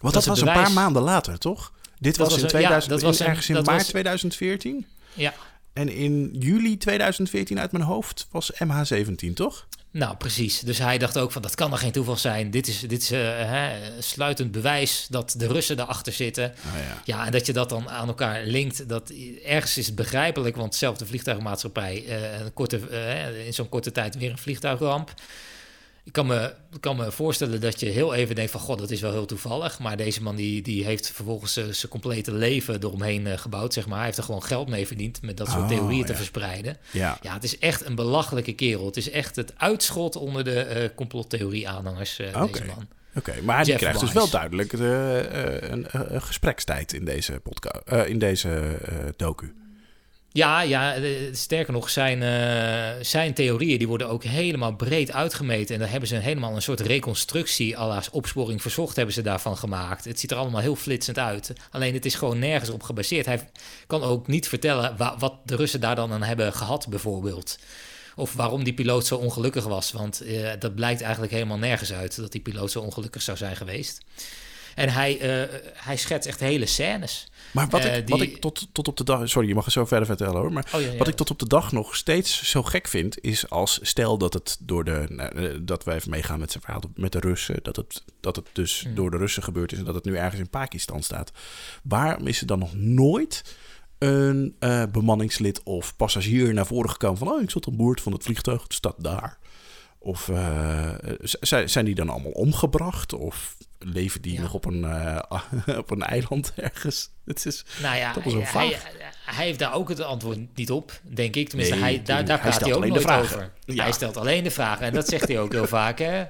Want 0.00 0.14
dat, 0.14 0.22
is 0.22 0.28
was 0.28 0.40
een 0.40 0.46
paar 0.52 0.72
maanden 0.72 1.02
later, 1.02 1.38
toch? 1.38 1.72
Dit 1.98 2.16
Dat 2.16 2.28
was, 2.30 2.40
was 2.42 2.52
in 2.52 2.56
een- 2.58 2.60
ja, 2.62 2.78
2000, 2.78 2.92
dat 2.92 3.02
was 3.02 3.20
in- 3.20 3.26
ergens 3.26 3.48
in 3.48 3.54
dat 3.54 3.66
maart 3.66 3.78
was- 3.78 3.88
2014. 3.88 4.86
Ja, 5.14 5.34
En 5.72 5.88
in 5.88 6.30
juli 6.38 6.76
2014 6.76 7.58
uit 7.60 7.72
mijn 7.72 7.84
hoofd 7.84 8.28
was 8.30 8.52
MH17, 8.54 9.32
toch? 9.34 9.66
Nou, 9.92 10.16
precies. 10.16 10.60
Dus 10.60 10.78
hij 10.78 10.98
dacht 10.98 11.18
ook 11.18 11.32
van, 11.32 11.42
dat 11.42 11.54
kan 11.54 11.72
er 11.72 11.78
geen 11.78 11.92
toeval 11.92 12.16
zijn. 12.16 12.50
Dit 12.50 12.68
is, 12.68 12.80
dit 12.80 13.02
is 13.02 13.10
eh, 13.10 13.20
hè, 13.20 13.70
sluitend 14.02 14.52
bewijs 14.52 15.06
dat 15.10 15.34
de 15.36 15.46
Russen 15.46 15.80
erachter 15.80 16.12
zitten. 16.12 16.44
Ah, 16.44 16.80
ja. 16.88 17.02
Ja, 17.04 17.26
en 17.26 17.32
dat 17.32 17.46
je 17.46 17.52
dat 17.52 17.68
dan 17.68 17.90
aan 17.90 18.08
elkaar 18.08 18.44
linkt, 18.44 18.88
dat 18.88 19.12
ergens 19.44 19.78
is 19.78 19.86
het 19.86 19.94
begrijpelijk, 19.94 20.56
want 20.56 20.74
zelf 20.74 20.96
de 20.96 21.06
vliegtuigmaatschappij, 21.06 22.04
eh, 22.06 22.40
een 22.40 22.52
korte, 22.52 22.88
eh, 22.88 23.46
in 23.46 23.54
zo'n 23.54 23.68
korte 23.68 23.92
tijd 23.92 24.16
weer 24.16 24.30
een 24.30 24.38
vliegtuigramp. 24.38 25.14
Ik 26.04 26.12
kan 26.12 26.26
me, 26.26 26.54
kan 26.80 26.96
me 26.96 27.12
voorstellen 27.12 27.60
dat 27.60 27.80
je 27.80 27.86
heel 27.86 28.14
even 28.14 28.34
denkt 28.34 28.50
van, 28.50 28.60
god, 28.60 28.78
dat 28.78 28.90
is 28.90 29.00
wel 29.00 29.12
heel 29.12 29.26
toevallig. 29.26 29.78
Maar 29.78 29.96
deze 29.96 30.22
man 30.22 30.36
die, 30.36 30.62
die 30.62 30.84
heeft 30.84 31.10
vervolgens 31.10 31.56
eh, 31.56 31.64
zijn 31.64 31.92
complete 31.92 32.32
leven 32.32 32.82
eromheen 32.82 33.26
eh, 33.26 33.38
gebouwd, 33.38 33.72
zeg 33.72 33.86
maar. 33.86 33.96
Hij 33.96 34.06
heeft 34.06 34.18
er 34.18 34.24
gewoon 34.24 34.42
geld 34.42 34.68
mee 34.68 34.86
verdiend 34.86 35.22
met 35.22 35.36
dat 35.36 35.48
soort 35.48 35.60
Oh, 35.60 35.68
theorieën 35.68 36.04
te 36.04 36.14
verspreiden. 36.14 36.76
Ja. 36.90 37.18
Ja, 37.22 37.34
het 37.34 37.44
is 37.44 37.58
echt 37.58 37.86
een 37.86 37.94
belachelijke 37.94 38.52
kerel. 38.52 38.86
Het 38.86 38.96
is 38.96 39.10
echt 39.10 39.36
het 39.36 39.52
uitschot 39.56 40.16
onder 40.16 40.44
de 40.44 40.92
complottheorie-aanhangers, 40.94 42.18
eh, 42.18 42.42
Oké. 42.42 42.52
deze 42.52 42.64
man. 42.64 42.88
Oké, 43.14 43.34
maar 43.42 43.58
die 43.64 43.66
Jeff 43.66 43.78
krijgt 43.78 44.00
dus 44.00 44.12
wel 44.12 44.30
duidelijk 44.30 44.70
de, 44.76 45.28
een, 45.60 45.86
een 45.90 46.22
gesprekstijd 46.22 46.92
in 46.92 47.04
deze 47.04 47.40
podcast, 47.42 48.08
in 48.08 48.18
deze 48.18 48.78
docu. 49.16 49.54
Ja, 50.32 50.60
ja, 50.60 50.94
eh, 50.94 51.10
sterker 51.32 51.72
nog, 51.72 51.90
zijn, 51.90 52.22
eh, 52.22 53.04
zijn 53.04 53.34
theorieën 53.34 53.78
die 53.78 53.88
worden 53.88 54.08
ook 54.08 54.24
helemaal 54.24 54.74
breed 54.76 55.12
uitgemeten. 55.12 55.74
En 55.74 55.80
daar 55.80 55.90
hebben 55.90 56.08
ze 56.08 56.16
helemaal 56.16 56.54
een 56.54 56.62
soort 56.62 56.80
reconstructie, 56.80 57.78
à 57.78 58.02
opsporing 58.12 58.62
verzocht, 58.62 58.96
hebben 58.96 59.14
ze 59.14 59.22
daarvan 59.22 59.56
gemaakt. 59.56 60.04
Het 60.04 60.20
ziet 60.20 60.30
er 60.30 60.36
allemaal 60.36 60.60
heel 60.60 60.76
flitsend 60.76 61.18
uit. 61.18 61.52
Alleen 61.70 61.94
het 61.94 62.04
is 62.04 62.14
gewoon 62.14 62.38
nergens 62.38 62.70
op 62.70 62.82
gebaseerd. 62.82 63.26
Hij 63.26 63.48
kan 63.86 64.02
ook 64.02 64.26
niet 64.26 64.48
vertellen 64.48 64.96
wa- 64.96 65.18
wat 65.18 65.34
de 65.44 65.56
Russen 65.56 65.80
daar 65.80 65.96
dan 65.96 66.12
aan 66.12 66.22
hebben 66.22 66.52
gehad, 66.52 66.86
bijvoorbeeld. 66.88 67.58
Of 68.16 68.32
waarom 68.32 68.64
die 68.64 68.74
piloot 68.74 69.06
zo 69.06 69.16
ongelukkig 69.16 69.64
was. 69.64 69.92
Want 69.92 70.20
eh, 70.20 70.50
dat 70.58 70.74
blijkt 70.74 71.00
eigenlijk 71.00 71.32
helemaal 71.32 71.58
nergens 71.58 71.92
uit 71.92 72.16
dat 72.16 72.32
die 72.32 72.40
piloot 72.40 72.70
zo 72.70 72.80
ongelukkig 72.80 73.22
zou 73.22 73.36
zijn 73.36 73.56
geweest. 73.56 74.00
En 74.74 74.88
hij, 74.88 75.18
hij 75.74 75.96
schetst 75.96 76.28
echt 76.28 76.40
hele 76.40 76.66
scènes. 76.66 77.28
Maar 77.52 77.68
wat, 77.68 77.84
Eh, 77.84 77.96
ik, 77.96 78.08
wat 78.08 78.20
ik 78.20 78.36
tot, 78.40 78.68
tot 78.72 78.88
op 78.88 78.96
de 78.96 79.04
dag... 79.04 79.28
Sorry, 79.28 79.48
je 79.48 79.54
mag 79.54 79.64
het 79.64 79.72
zo 79.72 79.84
verder 79.84 80.06
vertellen 80.06 80.40
hoor. 80.40 80.52
Maar 80.52 80.70
Oh, 80.74 80.80
ja, 80.80 80.90
ja. 80.90 80.96
wat 80.98 81.08
ik 81.08 81.14
tot 81.14 81.30
op 81.30 81.38
de 81.38 81.48
dag 81.48 81.72
nog 81.72 81.96
steeds 81.96 82.42
zo 82.50 82.62
gek 82.62 82.88
vind... 82.88 83.24
is 83.24 83.50
als 83.50 83.78
stel 83.82 84.18
dat 84.18 84.32
het 84.34 84.56
door 84.60 84.84
de... 84.84 85.06
nou, 85.08 85.36
eh, 85.36 85.58
dat 85.62 85.84
wij 85.84 85.94
even 85.94 86.10
meegaan 86.10 86.38
met 86.38 86.50
zijn 86.50 86.62
verhaal 86.62 86.82
met 86.94 87.12
de 87.12 87.20
Russen... 87.20 87.58
dat 87.62 87.76
het, 87.76 88.04
dat 88.20 88.36
het 88.36 88.46
dus 88.52 88.80
Hmm. 88.82 88.94
door 88.94 89.10
de 89.10 89.16
Russen 89.16 89.42
gebeurd 89.42 89.72
is... 89.72 89.78
en 89.78 89.84
dat 89.84 89.94
het 89.94 90.04
nu 90.04 90.16
ergens 90.16 90.40
in 90.40 90.50
Pakistan 90.50 91.02
staat. 91.02 91.32
Waarom 91.82 92.26
is 92.26 92.40
er 92.40 92.46
dan 92.46 92.58
nog 92.58 92.74
nooit 92.74 93.56
een 93.98 94.56
eh, 94.58 94.82
bemanningslid 94.92 95.62
of 95.62 95.96
passagier 95.96 96.54
naar 96.54 96.66
voren 96.66 96.90
gekomen... 96.90 97.18
van 97.18 97.28
oh, 97.28 97.42
ik 97.42 97.50
zat 97.50 97.66
aan 97.68 97.76
boord 97.76 98.00
van 98.00 98.12
het 98.12 98.22
vliegtuig, 98.22 98.62
het 98.62 98.74
staat 98.74 98.94
daar... 98.98 99.38
Of 100.02 100.28
eh, 100.28 100.94
z- 101.22 101.34
zijn 101.40 101.70
zijn 101.70 101.84
die 101.84 101.94
dan 101.94 102.08
allemaal 102.08 102.30
omgebracht? 102.30 103.12
Of 103.12 103.56
leven 103.78 104.22
die 104.22 104.32
Ja. 104.32 104.40
nog 104.40 104.54
op 104.54 104.64
een, 104.64 104.84
eh, 104.84 105.78
op 105.78 105.90
een 105.90 106.02
eiland 106.02 106.52
ergens? 106.56 107.10
Het 107.24 107.46
is, 107.46 107.64
Nou 107.82 107.96
ja, 107.96 108.12
dat 108.12 108.24
hij, 108.24 108.46
vaag. 108.46 108.82
hij, 109.24 109.44
heeft 109.46 109.58
daar 109.58 109.74
ook 109.74 109.88
het 109.88 110.00
antwoord 110.00 110.38
niet 110.54 110.70
op, 110.70 111.00
denk 111.02 111.36
ik. 111.36 111.48
Tenminste, 111.48 111.74
Nee, 111.74 111.84
hij, 111.84 112.02
daar, 112.02 112.24
daar 112.24 112.40
Hij 112.40 112.48
praat 112.50 112.60
hij, 112.60 112.74
ook 112.74 112.86
nooit 112.86 113.10
over. 113.10 113.52
Ja. 113.64 113.82
Hij 113.82 113.92
stelt 113.92 114.16
alleen 114.16 114.44
de 114.44 114.50
vragen. 114.50 114.86
En 114.86 114.92
dat 114.92 115.08
zegt 115.08 115.28
hij 115.28 115.40
ook 115.40 115.52
heel 115.52 115.66
vaak, 115.80 115.98
hè. 115.98 116.24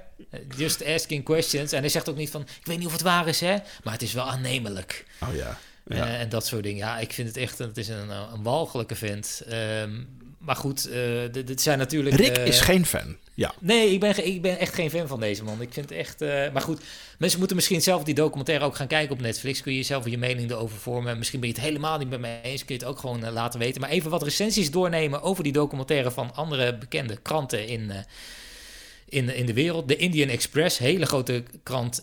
Just 0.57 0.85
asking 0.87 1.25
questions. 1.25 1.73
En 1.73 1.81
hij 1.81 1.89
zegt 1.89 2.09
ook 2.09 2.17
niet 2.17 2.31
van, 2.31 2.41
ik 2.41 2.67
weet 2.67 2.79
niet 2.79 2.87
of 2.87 2.93
het 2.93 3.01
waar 3.03 3.29
is, 3.29 3.41
hè. 3.41 3.57
Maar 3.85 3.93
het 3.93 4.03
is 4.03 4.13
wel 4.13 4.31
aannemelijk. 4.31 5.07
Oh 5.21 5.35
ja. 5.35 5.59
ja. 5.87 6.07
Eh, 6.07 6.21
en 6.21 6.29
dat 6.29 6.47
soort 6.47 6.63
dingen. 6.63 6.79
Ja, 6.87 6.99
ik 6.99 7.13
vind 7.13 7.29
het 7.29 7.37
echt, 7.37 7.59
het 7.59 7.77
is 7.77 7.89
een, 7.89 8.11
eh, 8.11 8.31
een 8.35 8.43
walgelijke 8.43 8.95
vent. 8.95 9.43
Ehm, 9.49 9.91
maar 10.39 10.57
goed, 10.57 10.89
eh, 10.89 11.03
dit 11.45 11.61
zijn 11.63 11.79
natuurlijk... 11.79 12.17
Rick 12.17 12.37
eh, 12.37 12.47
is 12.47 12.61
geen 12.61 12.87
fan. 12.87 13.17
Ja. 13.41 13.55
Nee, 13.61 13.93
ik 13.93 14.01
ben, 14.01 14.27
ik 14.27 14.43
ben 14.43 14.59
echt 14.59 14.75
geen 14.75 14.91
fan 14.91 15.07
van 15.07 15.21
deze 15.21 15.45
man. 15.45 15.61
Ik 15.61 15.73
vind 15.73 15.89
het 15.89 15.99
echt... 15.99 16.21
eh, 16.21 16.53
maar 16.53 16.63
goed, 16.63 16.83
mensen 17.19 17.39
moeten 17.39 17.57
misschien 17.57 17.83
zelf 17.83 18.05
die 18.05 18.15
documentaire 18.15 18.65
ook 18.65 18.77
gaan 18.77 18.87
kijken 18.87 19.13
op 19.15 19.21
Netflix. 19.21 19.61
Kun 19.63 19.75
je 19.75 19.83
zelf 19.83 20.09
je 20.09 20.19
mening 20.19 20.51
erover 20.51 20.79
vormen. 20.79 21.19
Misschien 21.19 21.41
ben 21.41 21.49
je 21.49 21.55
het 21.55 21.65
helemaal 21.65 21.99
niet 21.99 22.09
met 22.09 22.21
mij 22.21 22.41
eens. 22.43 22.65
Kun 22.65 22.75
je 22.75 22.81
het 22.81 22.91
ook 22.91 22.99
gewoon 22.99 23.25
eh, 23.25 23.33
laten 23.33 23.59
weten. 23.61 23.81
Maar 23.81 23.91
even 23.91 24.11
wat 24.11 24.23
recensies 24.23 24.71
doornemen 24.71 25.23
over 25.23 25.45
die 25.45 25.53
documentaire 25.53 26.11
van 26.11 26.35
andere 26.35 26.79
bekende 26.79 27.17
kranten 27.23 27.67
in... 27.67 27.91
eh, 27.91 27.97
in, 29.09 29.37
in 29.37 29.47
de 29.47 29.53
wereld. 29.53 29.89
De 29.89 29.97
Indian 29.97 30.29
Express, 30.29 30.79
hele 30.79 31.07
grote 31.07 31.43
krant 31.63 32.03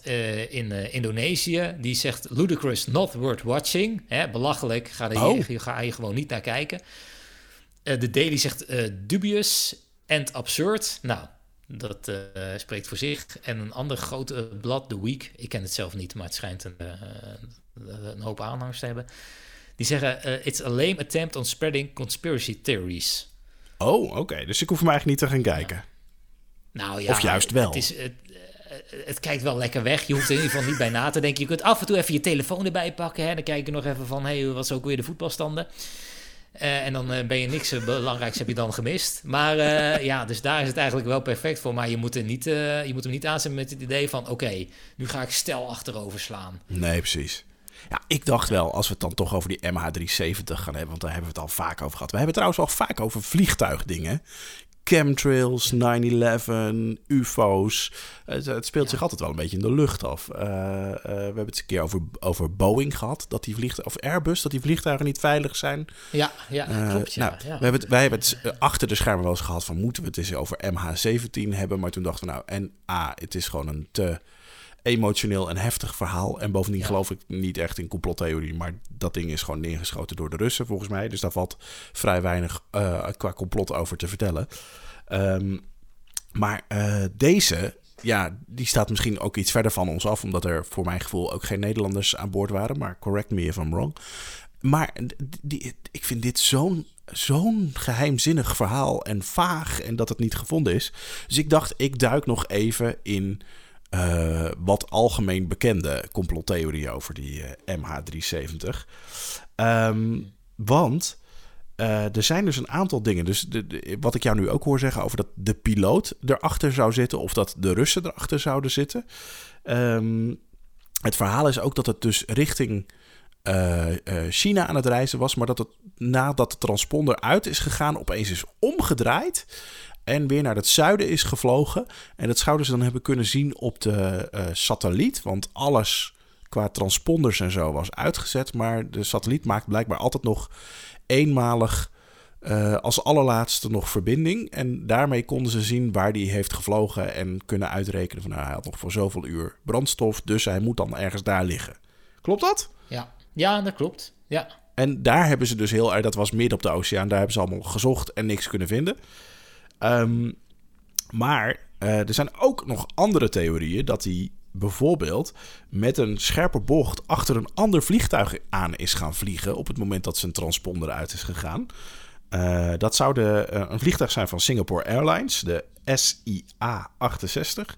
in 0.50 0.92
Indonesië, 0.92 1.76
die 1.80 1.96
zegt 1.96 2.28
ludicrous 2.30 2.88
not 2.88 3.14
worth 3.14 3.42
watching. 3.44 4.02
Hè, 4.08 4.30
belachelijk, 4.30 4.88
ga, 4.90 5.10
er 5.12 5.24
Oh. 5.24 5.46
hier, 5.48 5.60
ga 5.62 5.80
je 5.82 5.92
gewoon 5.92 6.16
niet 6.16 6.30
naar 6.30 6.42
kijken. 6.42 6.82
De 7.84 8.10
Daily 8.10 8.38
zegt 8.38 8.66
dubious 9.08 9.76
and 10.08 10.34
absurd. 10.34 11.00
Nou, 11.02 11.28
dat 11.68 12.08
eh, 12.08 12.44
spreekt 12.58 12.88
voor 12.88 12.98
zich. 12.98 13.26
En 13.42 13.60
een 13.60 13.74
ander 13.74 13.98
groot 13.98 14.60
blad, 14.62 14.90
The 14.90 15.02
Week, 15.02 15.32
ik 15.36 15.50
ken 15.50 15.62
het 15.62 15.74
zelf 15.74 15.96
niet, 15.96 16.16
maar 16.16 16.26
het 16.26 16.36
schijnt 16.36 16.64
een, 16.64 16.76
eh, 16.78 16.88
een 18.04 18.22
hoop 18.22 18.42
aanhangers 18.42 18.80
te 18.80 18.86
hebben. 18.86 19.06
Die 19.76 19.86
zeggen, 19.86 20.24
eh, 20.24 20.46
it's 20.46 20.62
a 20.62 20.70
lame 20.70 20.98
attempt 21.00 21.36
on 21.36 21.46
spreading 21.46 21.94
conspiracy 21.94 22.62
theories. 22.62 23.28
Oh, 23.78 24.18
oké. 24.18 24.46
Dus 24.46 24.62
ik 24.62 24.70
hoef 24.70 24.80
hem 24.80 24.90
eigenlijk 24.90 25.20
niet 25.20 25.30
te 25.30 25.36
gaan 25.36 25.44
kijken. 25.44 25.84
Nou 26.72 27.02
ja, 27.02 27.12
Of 27.12 27.22
juist 27.22 27.52
wel. 27.52 27.66
Het, 27.66 27.76
is, 27.76 27.98
het, 27.98 28.14
het 29.06 29.20
kijkt 29.20 29.44
wel 29.44 29.58
lekker 29.58 29.84
weg. 29.84 30.08
Je 30.08 30.14
hoeft 30.14 30.30
er 30.30 30.36
in 30.36 30.42
ieder 30.42 30.52
geval 30.52 30.70
niet 30.70 30.78
bij 30.78 30.90
na 30.90 31.10
te 31.10 31.20
denken. 31.20 31.42
Je 31.42 31.48
kunt 31.48 31.62
af 31.62 31.80
en 31.80 31.86
toe 31.86 31.98
even 31.98 32.14
je 32.14 32.20
telefoon 32.20 32.66
erbij 32.66 32.94
pakken. 32.94 33.28
Hè? 33.28 33.34
Dan 33.34 33.44
kijk 33.44 33.66
je 33.66 33.72
nog 33.72 33.86
even 33.86 34.08
van, 34.08 34.26
hey, 34.26 34.48
wat 34.48 34.64
is 34.64 34.72
ook 34.72 34.86
weer 34.86 34.98
de 34.98 35.04
voetbalstanden? 35.04 35.68
Eh, 36.58 36.86
en 36.86 36.94
dan 36.94 37.12
eh, 37.12 37.28
ben 37.28 37.38
je 37.38 37.48
niks 37.48 37.72
eh, 37.72 37.86
belangrijks 37.86 38.38
heb 38.38 38.48
je 38.48 38.54
dan 38.54 38.74
gemist. 38.74 39.22
Maar 39.24 39.56
ja, 40.04 40.26
dus 40.26 40.42
daar 40.42 40.62
is 40.62 40.68
het 40.68 40.78
eigenlijk 40.78 41.08
wel 41.08 41.22
perfect 41.22 41.60
voor. 41.60 41.74
Maar 41.74 41.90
je 41.90 41.98
moet, 41.98 42.16
er 42.16 42.24
niet, 42.24 42.44
je 42.44 42.92
moet 42.94 43.04
hem 43.04 43.12
niet 43.12 43.26
aanzetten 43.26 43.54
met 43.54 43.70
het 43.70 43.82
idee 43.82 44.10
van... 44.10 44.28
oké, 44.28 44.66
nu 44.96 45.08
ga 45.08 45.22
ik 45.22 45.32
stel 45.32 45.70
achterover 45.70 46.20
slaan. 46.20 46.62
Nee, 46.68 47.00
precies. 47.00 47.46
Ja, 47.90 48.02
ik 48.08 48.26
dacht 48.26 48.50
wel, 48.50 48.74
als 48.74 48.88
we 48.88 48.92
het 48.94 49.02
dan 49.02 49.14
toch 49.14 49.36
over 49.36 49.50
die 49.50 49.60
MH370 49.60 50.44
gaan 50.44 50.74
hebben, 50.74 50.88
want 50.88 51.02
daar 51.02 51.12
hebben 51.14 51.32
we 51.34 51.40
het 51.40 51.50
al 51.50 51.56
vaak 51.66 51.82
over 51.82 51.98
gehad. 51.98 52.12
We 52.12 52.18
hebben 52.18 52.36
het 52.36 52.44
trouwens 52.44 52.60
al 52.60 52.86
vaak 52.86 53.00
over 53.00 53.24
vliegtuigdingen. 53.24 54.22
Chemtrails, 54.88 55.74
9-11, 55.74 55.78
UFO's. 57.08 57.92
Het, 58.26 58.46
het 58.46 58.66
speelt 58.66 58.90
zich 58.90 59.02
altijd 59.02 59.20
wel 59.20 59.30
een 59.30 59.36
beetje 59.36 59.58
in 59.58 59.64
de 59.64 59.74
lucht 59.74 60.04
af. 60.04 60.30
Eh, 60.30 60.92
eh, 60.92 60.98
we 61.02 61.12
hebben 61.12 61.46
het 61.46 61.60
een 61.60 61.66
keer 61.66 61.82
over, 61.82 62.00
over 62.20 62.56
Boeing 62.56 62.98
gehad, 62.98 63.26
dat 63.28 63.44
die 63.44 63.56
vliegtuigen, 63.56 63.96
of 63.96 64.12
Airbus, 64.12 64.42
dat 64.42 64.52
die 64.52 64.62
vliegtuigen 64.62 65.06
niet 65.06 65.20
veilig 65.20 65.56
zijn. 65.56 65.86
Ja, 66.12 66.32
ja 66.50 66.68
Eh, 66.68 66.90
klopt. 66.90 67.14
Ja, 67.14 67.30
nou, 67.30 67.42
ja. 67.48 67.58
we 67.58 67.64
hebben 67.64 67.82
het, 67.82 67.90
wij 67.90 68.02
hebben 68.02 68.20
het 68.20 68.60
achter 68.60 68.88
de 68.88 68.96
schermen 68.96 69.24
wel 69.24 69.32
eens 69.32 69.42
gehad 69.42 69.66
van 69.66 69.80
moeten 69.80 70.04
we 70.04 70.08
het 70.08 70.18
eens 70.18 70.34
over 70.34 70.58
MH17 70.74 71.50
hebben. 71.50 71.80
Maar 71.80 71.92
toen 71.92 72.04
dachten 72.04 72.28
we 72.28 72.34
nou, 72.34 72.44
en 72.46 72.72
A, 72.92 73.12
het 73.16 73.36
is 73.36 73.48
gewoon 73.48 73.68
een 73.68 73.88
te 73.92 74.20
emotioneel 74.88 75.50
en 75.50 75.58
heftig 75.58 75.96
verhaal. 75.96 76.42
En 76.42 76.52
bovendien 76.52 76.82
Ja. 76.82 76.88
geloof 76.88 77.12
ik 77.12 77.20
niet 77.28 77.58
echt 77.58 77.78
in 77.78 77.88
complottheorie. 77.88 78.54
Maar 78.54 78.74
dat 78.90 79.14
ding 79.14 79.32
is 79.32 79.42
gewoon 79.42 79.60
neergeschoten 79.60 80.16
door 80.16 80.30
de 80.30 80.36
Russen 80.38 80.66
volgens 80.66 80.90
mij. 80.90 81.08
Dus 81.08 81.20
daar 81.20 81.32
valt 81.32 81.58
vrij 81.92 82.22
weinig 82.22 82.64
eh, 82.72 83.08
qua 83.18 83.34
complot 83.34 83.74
over 83.74 83.98
te 83.98 84.08
vertellen. 84.08 84.48
Ehm, 85.06 85.58
maar 86.32 86.62
eh, 86.68 87.04
deze, 87.14 87.78
ja, 88.02 88.38
die 88.46 88.66
staat 88.66 88.90
misschien 88.90 89.20
ook 89.20 89.38
iets 89.38 89.52
verder 89.52 89.72
van 89.72 89.90
ons 89.90 90.06
af. 90.08 90.24
Omdat 90.24 90.46
er 90.46 90.66
voor 90.66 90.86
mijn 90.86 91.00
gevoel 91.00 91.34
ook 91.34 91.44
geen 91.44 91.60
Nederlanders 91.60 92.16
aan 92.16 92.30
boord 92.30 92.50
waren. 92.50 92.78
Maar 92.78 92.98
correct 93.00 93.32
me 93.32 93.42
if 93.46 93.56
I'm 93.58 93.72
wrong. 93.72 93.96
Maar 94.62 94.94
die, 95.42 95.74
ik 95.92 96.06
vind 96.06 96.22
dit 96.22 96.40
zo'n 96.40 96.88
zo'n 97.12 97.72
geheimzinnig 97.74 98.56
verhaal 98.56 99.04
en 99.04 99.24
vaag 99.24 99.82
en 99.82 99.96
dat 99.96 100.10
het 100.10 100.20
niet 100.20 100.36
gevonden 100.36 100.74
is. 100.74 100.94
Dus 101.28 101.38
ik 101.38 101.50
dacht, 101.50 101.74
ik 101.78 102.00
duik 102.00 102.26
nog 102.26 102.48
even 102.48 102.96
in 103.04 103.42
eh, 103.90 104.50
wat 104.58 104.90
algemeen 104.90 105.48
bekende 105.48 106.04
complottheorieën 106.12 106.90
over 106.90 107.14
die 107.14 107.44
eh, 107.44 107.78
MH370. 107.78 108.86
Ehm, 109.56 110.20
want 110.56 111.20
eh, 111.76 112.16
er 112.16 112.24
zijn 112.24 112.46
dus 112.46 112.58
een 112.58 112.70
aantal 112.70 113.02
dingen. 113.02 113.26
Dus 113.26 113.42
de, 113.42 113.98
wat 114.00 114.16
ik 114.16 114.24
jou 114.24 114.40
nu 114.40 114.50
ook 114.50 114.64
hoor 114.64 114.80
zeggen 114.80 115.04
over 115.04 115.18
dat 115.18 115.28
de 115.36 115.54
piloot 115.54 116.14
erachter 116.26 116.74
zou 116.74 116.94
zitten 116.94 117.20
of 117.20 117.34
dat 117.34 117.56
de 117.58 117.74
Russen 117.74 118.06
erachter 118.06 118.40
zouden 118.40 118.72
zitten. 118.72 119.06
Ehm, 119.64 120.34
het 121.02 121.16
verhaal 121.16 121.48
is 121.48 121.60
ook 121.60 121.76
dat 121.76 121.86
het 121.86 122.02
dus 122.02 122.24
richting 122.26 122.90
China 124.30 124.68
aan 124.68 124.76
het 124.76 124.86
reizen 124.86 125.20
was, 125.20 125.36
maar 125.36 125.48
dat 125.48 125.58
het 125.58 125.68
nadat 125.96 126.52
de 126.52 126.58
transponder 126.58 127.20
uit 127.20 127.46
is 127.46 127.60
gegaan, 127.60 128.00
opeens 128.00 128.32
is 128.32 128.44
omgedraaid 128.60 129.46
en 130.08 130.28
weer 130.28 130.44
naar 130.44 130.56
het 130.56 130.68
zuiden 130.68 131.10
is 131.10 131.24
gevlogen. 131.24 131.86
En 132.16 132.28
dat 132.28 132.38
zouden 132.38 132.66
ze 132.66 132.72
dan 132.72 132.82
hebben 132.82 133.02
kunnen 133.02 133.26
zien 133.26 133.58
op 133.58 133.82
de 133.82 134.28
eh, 134.32 134.46
satelliet, 134.52 135.22
want 135.22 135.50
alles 135.54 136.14
qua 136.50 136.70
transponders 136.70 137.40
en 137.40 137.52
zo 137.52 137.72
was 137.72 137.92
uitgezet, 137.92 138.54
maar 138.54 138.90
de 138.90 139.04
satelliet 139.04 139.46
maakt 139.46 139.68
blijkbaar 139.68 139.98
altijd 139.98 140.24
nog 140.24 140.52
eenmalig 141.06 141.92
eh, 142.40 142.76
als 142.76 143.04
allerlaatste 143.04 143.70
nog 143.70 143.90
verbinding. 143.90 144.50
En 144.50 144.88
daarmee 144.88 145.26
konden 145.26 145.52
ze 145.52 145.62
zien 145.62 145.92
waar 145.92 146.14
die 146.14 146.32
heeft 146.32 146.54
gevlogen 146.54 147.14
en 147.14 147.40
kunnen 147.46 147.70
uitrekenen 147.70 148.22
van 148.22 148.32
nou, 148.32 148.44
hij 148.44 148.54
had 148.54 148.66
nog 148.66 148.80
voor 148.80 148.92
zoveel 148.92 149.26
uur 149.26 149.56
brandstof, 149.64 150.22
dus 150.22 150.46
hij 150.46 150.60
moet 150.60 150.78
dan 150.78 150.98
ergens 150.98 151.24
daar 151.24 151.44
liggen. 151.44 151.76
Klopt 152.22 152.42
dat? 152.42 152.70
ja. 152.88 153.14
ja, 153.34 153.62
dat 153.62 153.74
klopt. 153.74 154.14
Ja. 154.28 154.48
En 154.76 155.04
daar 155.04 155.28
hebben 155.28 155.48
ze 155.48 155.56
dus 155.56 155.72
heel 155.72 155.94
erg, 155.94 156.04
dat 156.04 156.16
was 156.16 156.32
midden 156.32 156.58
op 156.58 156.64
de 156.64 156.70
oceaan, 156.70 157.08
daar 157.08 157.18
hebben 157.18 157.36
ze 157.36 157.40
allemaal 157.40 157.62
gezocht 157.62 158.14
en 158.14 158.26
niks 158.26 158.48
kunnen 158.48 158.68
vinden. 158.68 158.98
Ehm, 159.80 160.32
maar 161.12 161.60
eh, 161.78 162.08
er 162.08 162.14
zijn 162.14 162.36
ook 162.40 162.66
nog 162.66 162.88
andere 162.96 163.30
theorieën 163.30 163.86
dat 163.86 164.04
hij 164.04 164.32
bijvoorbeeld 164.52 165.34
met 165.70 165.98
een 165.98 166.18
scherpe 166.18 166.60
bocht 166.60 167.08
achter 167.08 167.36
een 167.36 167.50
ander 167.54 167.84
vliegtuig 167.84 168.38
aan 168.50 168.76
is 168.76 168.94
gaan 168.94 169.16
vliegen 169.16 169.56
op 169.56 169.68
het 169.68 169.78
moment 169.78 170.04
dat 170.04 170.18
zijn 170.18 170.32
transponder 170.32 170.90
uit 170.90 171.14
is 171.14 171.24
gegaan. 171.24 171.66
Eh, 172.30 172.74
dat 172.78 172.96
zou 172.96 173.14
de, 173.14 173.46
eh, 173.50 173.66
een 173.70 173.80
vliegtuig 173.80 174.12
zijn 174.12 174.28
van 174.28 174.40
Singapore 174.40 174.86
Airlines, 174.86 175.40
de 175.40 175.66
SIA-68. 175.86 177.76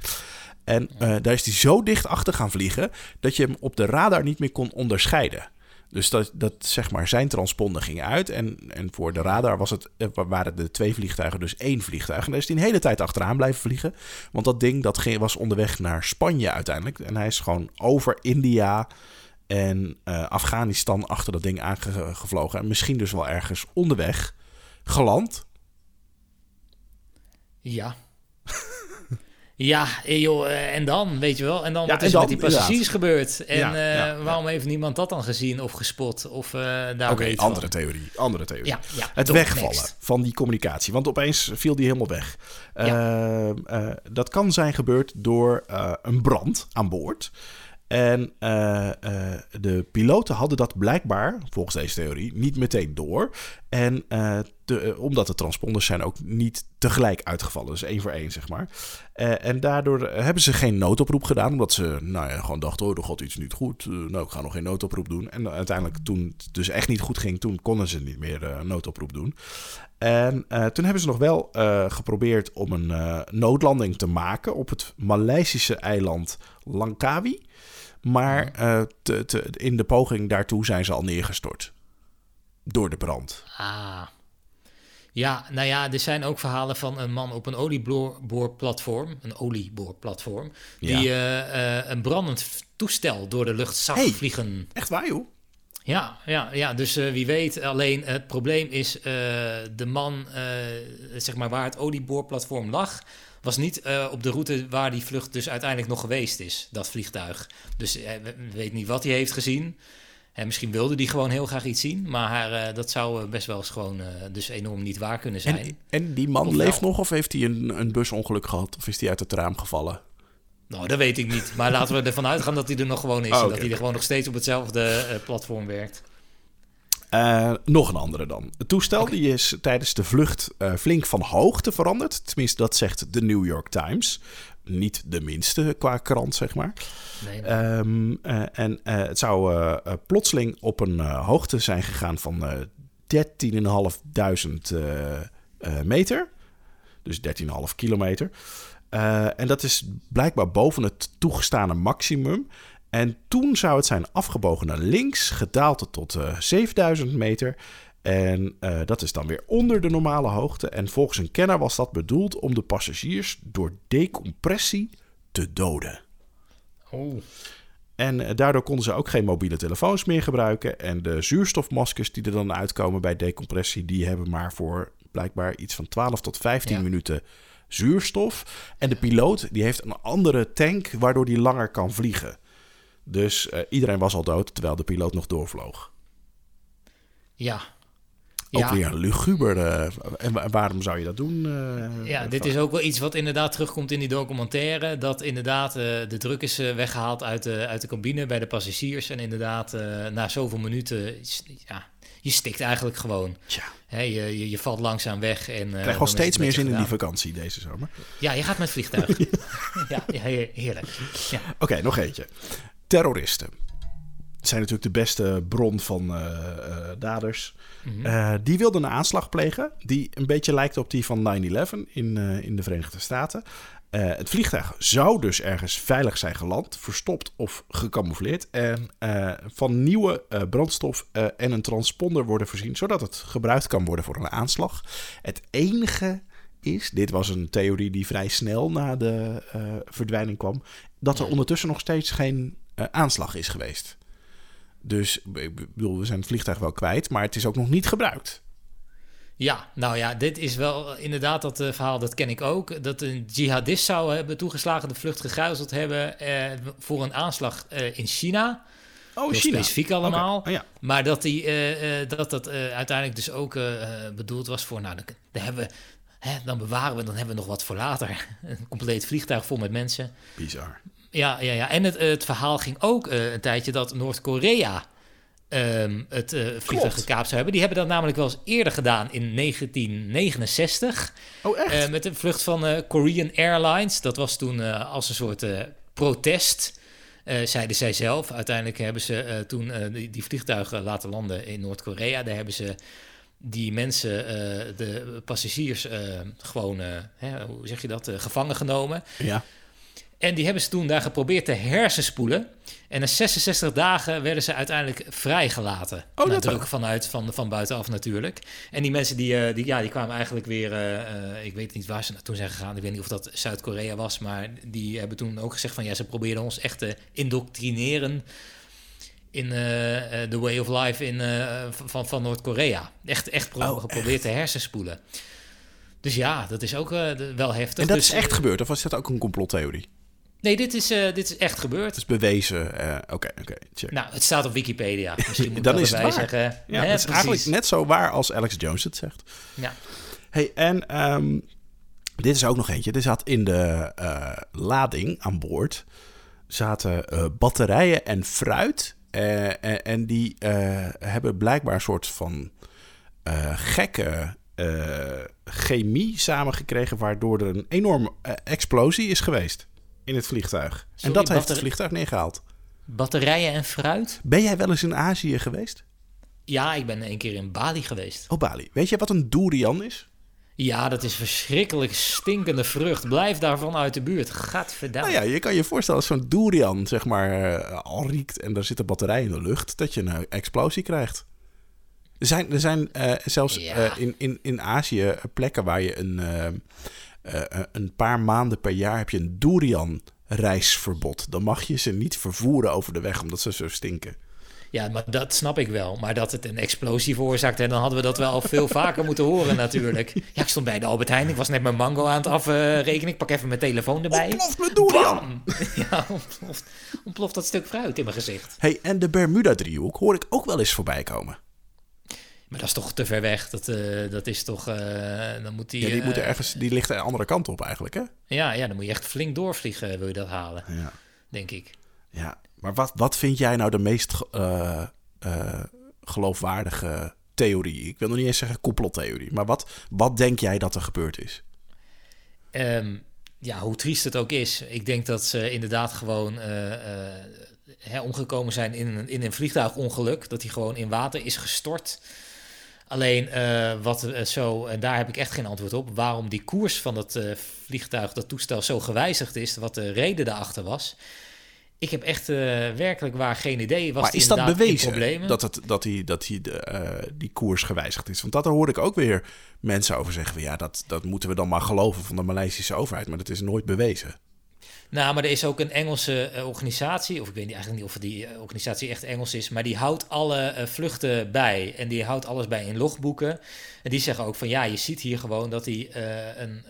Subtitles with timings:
[0.64, 4.24] En daar is hij zo dicht achter gaan vliegen dat je hem op de radar
[4.24, 5.50] niet meer kon onderscheiden.
[5.90, 8.30] Dus dat, dat zeg maar zijn transponder ging uit.
[8.30, 12.26] En, en voor de radar was het, eh, waren de twee vliegtuigen dus één vliegtuig.
[12.26, 13.96] En daar is hij een hele tijd achteraan blijven vliegen.
[14.32, 17.00] Want dat ding dat ging, was onderweg naar Spanje uiteindelijk.
[17.00, 18.88] En hij is gewoon over India
[19.48, 22.60] en eh, Afghanistan achter dat ding aangevlogen.
[22.60, 24.36] En misschien dus wel ergens onderweg
[24.84, 25.46] geland.
[27.62, 27.96] Ja.
[29.66, 31.66] Ja, eh, joh, eh, en dan, weet je wel.
[31.66, 32.92] En dan, Ja, wat is er dan, met die passagiers inderdaad.
[32.92, 33.46] gebeurd?
[33.46, 36.28] En Ja, eh, waarom heeft niemand dat dan gezien of gespot?
[36.30, 36.62] Of eh
[36.98, 37.46] daar Oké, van?
[37.46, 38.10] andere theorie.
[38.16, 38.76] Andere theorie.
[39.14, 39.96] Het top, wegvallen next.
[40.00, 40.94] van die communicatie.
[40.94, 42.38] Want opeens viel die helemaal weg.
[44.12, 45.64] Dat kan zijn gebeurd door
[46.02, 47.32] een brand aan boord.
[47.88, 48.34] En
[49.60, 53.30] de piloten hadden dat blijkbaar, volgens deze theorie, niet meteen door.
[53.70, 54.40] En eh,
[54.70, 57.72] de- eh, omdat de transponders zijn ook niet tegelijk uitgevallen.
[57.72, 58.70] Dus één voor één, zeg maar.
[59.14, 61.52] Eh, en daardoor hebben ze geen noodoproep gedaan.
[61.52, 63.84] Omdat ze nou ja, gewoon dachten, oh, er gaat iets niet goed.
[63.86, 65.30] Eh, nou, ik ga nog geen noodoproep doen.
[65.30, 68.62] En uiteindelijk, toen het dus echt niet goed ging, toen konden ze niet meer eh,
[68.62, 69.36] noodoproep doen.
[69.98, 74.56] En eh, toen hebben ze nog wel eh, geprobeerd om een eh, noodlanding te maken
[74.56, 77.42] op het Maleisische eiland Langkawi.
[78.02, 81.74] Maar eh, te, te- in de poging daartoe zijn ze al neergestort.
[82.64, 83.44] Door de brand.
[83.58, 84.02] Ah.
[85.14, 90.52] Ja, nou ja, er zijn ook verhalen van een man op een olieboorplatform, een olieboorplatform,
[90.80, 91.00] Ja.
[91.00, 94.10] die eh, eh, een brandend toestel door de lucht zag Hey.
[94.12, 94.70] vliegen.
[94.74, 95.28] Echt waar, joh?
[95.84, 97.62] Ja, ja, ja, dus eh, wie weet.
[97.62, 98.92] Alleen het probleem is,
[99.76, 100.26] de man,
[101.18, 103.04] zeg maar, waar het olieboorplatform lag,
[103.42, 103.82] was niet
[104.12, 107.50] op de route waar die vlucht dus uiteindelijk nog geweest is, dat vliegtuig.
[107.78, 109.78] Dus we weten niet wat hij heeft gezien.
[110.40, 113.48] En misschien wilde hij gewoon heel graag iets zien, maar eh, dat zou eh, best
[113.48, 115.58] wel eens gewoon eh, dus enorm niet waar kunnen zijn.
[115.58, 118.76] En, en die man Of leeft nog of heeft hij een, een busongeluk gehad?
[118.78, 120.02] Of is hij uit het raam gevallen?
[120.68, 121.54] Nou, dat weet ik niet.
[121.56, 123.32] Maar laten we ervan uitgaan dat hij er nog gewoon is.
[123.36, 123.52] Oh, en oké.
[123.52, 126.04] dat hij er gewoon nog steeds op hetzelfde platform werkt.
[127.66, 128.52] Nog een andere dan.
[128.58, 132.26] Het toestel die is tijdens de vlucht flink van hoogte veranderd.
[132.26, 134.20] Tenminste, dat zegt de New York Times.
[134.70, 136.74] Niet de minste qua krant, zeg maar.
[137.26, 137.52] Nee, nee.
[137.52, 142.60] Ehm, eh, en eh, het zou eh, plotseling op een hoogte zijn gegaan van eh
[143.10, 145.16] 13.500 eh,
[145.58, 146.30] eh, meter.
[147.04, 148.32] Dus 13,5 kilometer.
[149.36, 152.48] En dat is blijkbaar boven het toegestane maximum.
[152.90, 157.56] En toen zou het zijn afgebogen naar links, gedaald tot eh 7000 meter.
[158.02, 160.70] En eh, dat is dan weer onder de normale hoogte.
[160.70, 164.90] En volgens een kenner was dat bedoeld om de passagiers door decompressie
[165.32, 166.02] te doden.
[166.92, 167.22] Oh.
[167.96, 170.80] En eh, daardoor konden ze ook geen mobiele telefoons meer gebruiken.
[170.80, 175.76] En de zuurstofmaskers die er dan uitkomen bij decompressie, die hebben maar voor blijkbaar iets
[175.76, 176.82] van 12 tot 15 Ja.
[176.82, 177.22] minuten
[177.68, 178.46] zuurstof.
[178.78, 182.38] En de piloot die heeft een andere tank waardoor die langer kan vliegen.
[183.04, 185.92] Dus eh, iedereen was al dood terwijl de piloot nog doorvloog.
[187.34, 187.62] Ja.
[188.52, 188.74] Ook ja.
[188.74, 189.58] weer een luguber.
[189.58, 191.46] eh, en wa- waarom zou je dat doen?
[191.46, 194.98] eh, Ja, dit is ook wel iets wat inderdaad terugkomt in die documentaire.
[194.98, 198.48] Dat inderdaad eh, de druk is eh, weggehaald uit de, uit de cabine bij de
[198.48, 199.10] passagiers.
[199.10, 199.72] En inderdaad,
[200.14, 201.16] na zoveel minuten,
[201.68, 201.88] ja,
[202.22, 203.36] je stikt eigenlijk gewoon.
[203.46, 205.50] Tja, Hè, je, je, je valt langzaam weg.
[205.50, 207.90] En, krijg wel steeds meer zin in die vakantie deze zomer.
[208.20, 209.18] Ja, je gaat met vliegtuig.
[209.90, 210.88] ja, ja, he- heerlijk.
[211.30, 211.40] Ja.
[211.60, 212.28] Oké, nog eentje.
[212.88, 213.48] Terroristen.
[214.48, 217.56] Zijn natuurlijk de beste bron van eh, eh, daders.
[217.84, 218.06] Mhm.
[218.06, 222.18] Eh, die wilden een aanslag plegen die een beetje lijkt op die van 9-11 in,
[222.18, 223.44] in de Verenigde Staten.
[223.90, 228.50] Het vliegtuig zou dus ergens veilig zijn geland, verstopt of gecamoufleerd.
[228.50, 228.90] En
[229.46, 231.06] van nieuwe brandstof
[231.38, 234.84] en een transponder worden voorzien, zodat het gebruikt kan worden voor een aanslag.
[235.22, 236.22] Het enige
[236.62, 239.44] is, dit was een theorie die vrij snel na de
[239.86, 240.64] verdwijning kwam,
[241.00, 242.58] dat er ondertussen nog steeds geen
[242.92, 243.98] aanslag is geweest.
[244.82, 247.88] Dus ik bedoel, we zijn het vliegtuig wel kwijt, maar het is ook nog niet
[247.88, 248.42] gebruikt.
[249.40, 252.84] Ja, nou ja, dit is wel inderdaad dat eh, verhaal, dat ken ik ook.
[252.84, 257.98] Dat een jihadist zou hebben toegeslagen, de vlucht gegruiseld hebben eh, voor een aanslag eh,
[257.98, 258.66] in China.
[259.16, 259.58] Oh, Heel China.
[259.58, 260.38] specifiek allemaal.
[260.38, 260.66] Oh, ja.
[260.80, 261.46] Maar dat die,
[262.08, 263.54] dat, dat uiteindelijk dus ook
[264.16, 265.74] bedoeld was voor, nou, dan, dan hebben we,
[266.20, 268.28] hè, dan bewaren we, dan hebben we nog wat voor later.
[268.44, 270.12] Een compleet vliegtuig vol met mensen.
[270.36, 270.82] Bizar.
[271.12, 271.70] Ja, ja, ja.
[271.70, 274.86] En het, het verhaal ging ook eh, een tijdje dat Noord-Korea
[275.50, 277.52] ehm, het eh, vliegtuig gekaapt zou hebben.
[277.52, 281.14] Die hebben dat namelijk wel eens eerder gedaan in 1969.
[281.44, 281.74] Oh, echt?
[281.74, 284.02] Eh, met een vlucht van eh, Korean Airlines.
[284.02, 285.60] Dat was toen eh, als een soort eh,
[285.94, 286.80] protest,
[287.24, 288.32] eh, zeiden zij zelf.
[288.32, 292.24] Uiteindelijk hebben ze eh, toen eh, die, die vliegtuigen laten landen in Noord-Korea.
[292.24, 292.76] Daar hebben ze
[293.38, 294.34] die mensen, eh,
[294.76, 296.00] de passagiers, eh,
[296.38, 296.88] gewoon, eh,
[297.18, 299.04] hè, hoe zeg je dat, eh, gevangen genomen.
[299.18, 299.44] ja.
[300.20, 302.48] En die hebben ze toen daar geprobeerd te hersenspoelen.
[302.88, 306.06] En na 66 dagen werden ze uiteindelijk vrijgelaten.
[306.16, 306.66] dat ook.
[306.68, 308.40] vanuit van, van buitenaf natuurlijk.
[308.72, 310.72] En die mensen die, eh, die, ja, die kwamen eigenlijk weer...
[310.74, 311.00] eh,
[311.36, 312.76] eh, ik weet niet waar ze naartoe zijn gegaan.
[312.76, 314.20] Ik weet niet of dat Zuid-Korea was.
[314.20, 315.84] Maar die hebben toen ook gezegd van...
[315.84, 318.24] Ja, ze probeerden ons echt te indoctrineren...
[319.32, 321.22] in eh, the way of life in,
[321.86, 322.92] van, van Noord-Korea.
[323.06, 325.00] Echt, echt Oh, geprobeerd te hersenspoelen.
[326.02, 326.90] Dus ja, dat is ook
[327.36, 327.78] wel heftig.
[327.78, 329.88] En dat Dus, is echt gebeurd, of was dat ook een complottheorie?
[330.42, 331.86] Nee, dit is, eh, dit is echt gebeurd.
[331.86, 332.80] Het is bewezen.
[332.80, 333.92] eh, Oké, oké, check.
[333.92, 335.14] Nou, het staat op Wikipedia.
[335.28, 336.30] Misschien moet Dan ik is dat het erbij waar.
[336.42, 336.64] zeggen.
[336.68, 339.24] Ja, het is eigenlijk net zo waar als Alex Jones het zegt.
[339.54, 339.74] Ja.
[340.30, 341.40] Hey, en ehm,
[342.16, 342.92] dit is ook nog eentje.
[342.92, 345.86] Er zat in de eh, lading aan boord
[346.48, 347.06] zaten
[347.38, 348.96] batterijen en fruit.
[349.12, 350.36] En, en die
[351.00, 352.52] hebben blijkbaar een soort van
[353.56, 354.36] gekke
[355.46, 356.98] chemie samengekregen...
[356.98, 358.12] waardoor er een enorme
[358.44, 359.68] explosie is geweest
[360.10, 360.88] in het vliegtuig.
[361.02, 362.44] en dat heeft het vliegtuig neergehaald.
[362.86, 364.20] Batterijen en fruit?
[364.24, 365.84] Ben jij wel eens in Azië geweest?
[366.46, 368.26] Ja, ik ben een keer in Bali geweest.
[368.30, 368.70] Oh, Bali.
[368.74, 370.08] Weet je wat een durian is?
[370.56, 373.08] Ja, dat is verschrikkelijk stinkende vrucht.
[373.08, 374.30] Blijf daarvan uit de buurt.
[374.30, 375.12] Gadverdamme.
[375.12, 378.54] Nou ja, je kan je voorstellen als zo'n durian zeg maar eh, al riekt en
[378.54, 381.26] daar zit een batterij in de lucht, dat je een explosie krijgt.
[382.18, 383.76] Er zijn, er zijn eh, zelfs Ja.
[383.76, 386.20] eh, in, in, in Azië plekken waar je een,
[387.22, 387.42] eh,
[387.72, 391.32] een paar maanden per jaar heb je een durian reisverbod.
[391.32, 394.16] Dan mag je ze niet vervoeren over de weg omdat ze zo stinken.
[394.72, 395.98] Ja, maar dat snap ik wel.
[396.02, 399.06] Maar dat het een explosie veroorzaakt, hè, dan hadden we dat wel al veel vaker
[399.06, 400.14] moeten horen natuurlijk.
[400.34, 401.30] Ja, ik stond bij de Albert Heijn.
[401.30, 403.08] Ik was net mijn mango aan het afrekenen.
[403.08, 404.26] ik pak even mijn telefoon erbij.
[404.26, 405.44] Ontploft mijn durian!
[405.90, 406.64] Ja, ontploft,
[407.04, 408.56] ontploft dat stuk fruit in mijn gezicht.
[408.60, 411.38] Hey, en de Bermuda-driehoek hoor ik ook wel eens voorbij komen.
[412.50, 413.50] Maar dat is toch te ver weg.
[413.50, 414.68] Dat, eh, dat is toch...
[414.68, 417.62] eh, dan moet die, Ja, die, eh, moeten ergens, die ligt de andere kant op
[417.62, 418.02] eigenlijk, hè?
[418.26, 420.92] Ja, ja, dan moet je echt flink doorvliegen, wil je dat halen, Ja.
[421.30, 421.72] denk ik.
[422.10, 424.84] Ja, maar wat, wat vind jij nou de meest ge- eh,
[425.20, 425.64] eh,
[426.02, 427.82] geloofwaardige theorie?
[427.88, 431.20] Ik wil nog niet eens zeggen complottheorie, maar wat, wat denk jij dat er gebeurd
[431.20, 431.44] is?
[432.52, 432.96] Ehm,
[433.40, 434.62] ja, hoe triest het ook is.
[434.62, 437.24] Ik denk dat ze inderdaad gewoon eh, eh,
[437.80, 440.30] hè, omgekomen zijn in een, in een vliegtuigongeluk.
[440.30, 442.02] Dat hij gewoon in water is gestort.
[442.90, 446.44] Alleen eh, wat eh, zo, en daar heb ik echt geen antwoord op, waarom die
[446.44, 447.36] koers van dat eh,
[447.66, 450.96] vliegtuig, dat toestel zo gewijzigd is, wat de reden daarachter was.
[451.80, 452.36] Ik heb echt eh,
[452.76, 453.94] werkelijk waar geen idee.
[453.94, 457.64] Was maar is dat bewezen dat, het, dat, die, dat die, de, eh, die koers
[457.64, 458.22] gewijzigd is?
[458.22, 459.24] Want dat hoor ik ook weer
[459.60, 460.42] mensen over zeggen.
[460.42, 463.42] Ja, dat, dat moeten we dan maar geloven van de Maleisische overheid, maar dat is
[463.42, 464.16] nooit bewezen.
[464.92, 467.94] Nou, maar er is ook een Engelse eh, organisatie, of ik weet niet, eigenlijk niet
[467.96, 471.88] of die eh, organisatie echt Engels is, maar die houdt alle eh, vluchten bij en
[471.88, 473.40] die houdt alles bij in logboeken.
[473.84, 475.90] En die zeggen ook van ja, je ziet hier gewoon dat hij
[476.38, 476.64] een,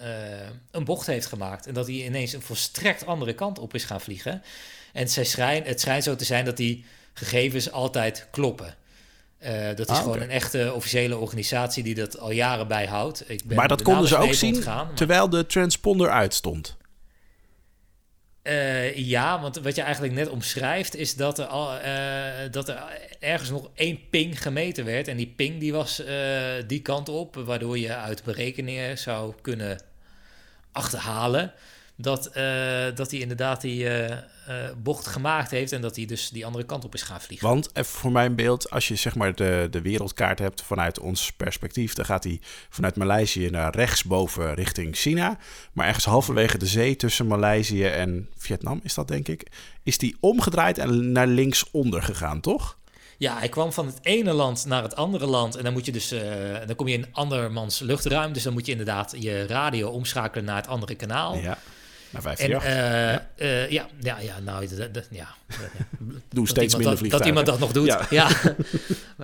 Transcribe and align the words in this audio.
een 0.71 0.83
bocht 0.83 1.07
heeft 1.07 1.25
gemaakt 1.25 1.67
en 1.67 1.73
dat 1.73 1.87
hij 1.87 1.95
ineens 1.95 2.33
een 2.33 2.41
volstrekt 2.41 3.05
andere 3.05 3.33
kant 3.33 3.59
op 3.59 3.73
is 3.73 3.83
gaan 3.83 4.01
vliegen. 4.01 4.41
En 4.93 5.09
zij 5.09 5.23
schijn, 5.25 5.63
het 5.63 5.79
schijnt 5.81 6.03
zo 6.03 6.15
te 6.15 6.25
zijn 6.25 6.45
dat 6.45 6.57
die 6.57 6.85
gegevens 7.13 7.71
altijd 7.71 8.27
kloppen. 8.31 8.75
Dat 9.75 9.89
is 9.89 9.95
Ah, 9.95 10.01
gewoon 10.01 10.21
een 10.21 10.29
echte 10.29 10.71
officiële 10.75 11.17
organisatie 11.17 11.83
die 11.83 11.95
dat 11.95 12.19
al 12.19 12.31
jaren 12.31 12.67
bijhoudt. 12.67 13.23
Ik 13.29 13.43
ben 13.45 13.57
maar 13.57 13.67
dat 13.67 13.77
de 13.77 13.83
konden 13.83 14.07
ze 14.07 14.17
ook 14.17 14.33
zien 14.33 14.63
maar- 14.63 14.93
terwijl 14.93 15.29
de 15.29 15.45
transponder 15.45 16.09
uitstond. 16.09 16.77
Eh, 18.41 18.95
ja, 18.95 19.41
want 19.41 19.59
wat 19.59 19.75
je 19.75 19.81
eigenlijk 19.81 20.13
net 20.13 20.29
omschrijft 20.29 20.95
is 20.95 21.15
dat 21.15 21.39
er, 21.39 21.45
al, 21.45 21.77
eh, 21.77 22.51
dat 22.51 22.69
er 22.69 22.83
ergens 23.19 23.49
nog 23.49 23.69
één 23.73 24.09
ping 24.09 24.41
gemeten 24.41 24.85
werd. 24.85 25.07
En 25.07 25.17
die 25.17 25.33
ping 25.35 25.59
die 25.59 25.73
was 25.73 26.03
eh, 26.03 26.53
die 26.67 26.81
kant 26.81 27.09
op, 27.09 27.35
waardoor 27.35 27.77
je 27.77 27.95
uit 27.95 28.23
berekeningen 28.23 28.97
zou 28.97 29.33
kunnen 29.41 29.81
achterhalen 30.71 31.53
dat, 32.01 32.25
eh, 32.25 32.85
dat 32.95 33.11
hij 33.11 33.19
inderdaad 33.19 33.61
die 33.61 33.87
eh, 33.89 34.11
eh, 34.11 34.21
bocht 34.77 35.07
gemaakt 35.07 35.51
heeft 35.51 35.71
en 35.71 35.81
dat 35.81 35.95
hij 35.95 36.05
dus 36.05 36.29
die 36.29 36.45
andere 36.45 36.65
kant 36.65 36.85
op 36.85 36.93
is 36.93 37.01
gaan 37.01 37.21
vliegen. 37.21 37.47
Want 37.47 37.69
even 37.73 37.91
voor 37.91 38.11
mijn 38.11 38.35
beeld, 38.35 38.69
als 38.69 38.87
je 38.87 38.95
zeg 38.95 39.15
maar 39.15 39.35
de, 39.35 39.67
de 39.71 39.81
wereldkaart 39.81 40.39
hebt 40.39 40.61
vanuit 40.61 40.99
ons 40.99 41.31
perspectief, 41.31 41.93
dan 41.93 42.05
gaat 42.05 42.23
hij 42.23 42.39
vanuit 42.69 42.95
Maleisië 42.95 43.49
naar 43.49 43.75
rechtsboven 43.75 44.53
richting 44.53 44.95
China. 44.95 45.37
Maar 45.73 45.87
ergens 45.87 46.05
halverwege 46.05 46.57
de 46.57 46.65
zee 46.65 46.95
tussen 46.95 47.27
Maleisië 47.27 47.85
en 47.85 48.29
Vietnam 48.37 48.79
is 48.83 48.93
dat 48.93 49.07
denk 49.07 49.27
ik, 49.27 49.47
is 49.83 49.97
die 49.97 50.17
omgedraaid 50.19 50.77
en 50.77 51.11
naar 51.11 51.27
linksonder 51.27 52.03
gegaan, 52.03 52.41
toch? 52.41 52.77
Ja, 53.17 53.37
hij 53.37 53.49
kwam 53.49 53.73
van 53.73 53.85
het 53.85 53.99
ene 54.01 54.33
land 54.33 54.65
naar 54.65 54.83
het 54.83 54.95
andere 54.95 55.25
land. 55.25 55.55
En 55.55 55.63
dan 55.63 55.73
moet 55.73 55.85
je 55.85 55.91
dus, 55.91 56.11
eh, 56.11 56.21
dan 56.65 56.75
kom 56.75 56.87
je 56.87 56.97
in 56.97 57.07
andermans 57.11 57.79
luchtruim. 57.79 58.33
Dus 58.33 58.43
dan 58.43 58.53
moet 58.53 58.65
je 58.65 58.71
inderdaad 58.71 59.15
je 59.19 59.47
radio 59.47 59.89
omschakelen 59.89 60.45
naar 60.45 60.55
het 60.55 60.67
andere 60.67 60.95
kanaal. 60.95 61.35
Ja, 61.35 61.57
En 62.11 62.21
548. 62.21 62.63
eh, 62.63 63.11
ja. 63.11 63.27
eh, 63.35 63.69
ja, 63.71 63.87
ja, 63.99 64.19
ja, 64.19 64.39
nou, 64.39 64.67
dat, 64.77 64.93
dat- 64.93 65.07
ja. 65.11 65.27
Doe 66.29 66.45
dat 66.45 66.47
steeds 66.47 66.73
minder 66.75 66.89
dat, 66.91 66.99
vliegtuigen. 66.99 67.09
dat 67.09 67.25
iemand 67.25 67.45
dat 67.45 67.59
nog 67.59 67.71
doet. 67.71 67.85
Ja. 67.87 68.05
Ja. 68.19 68.27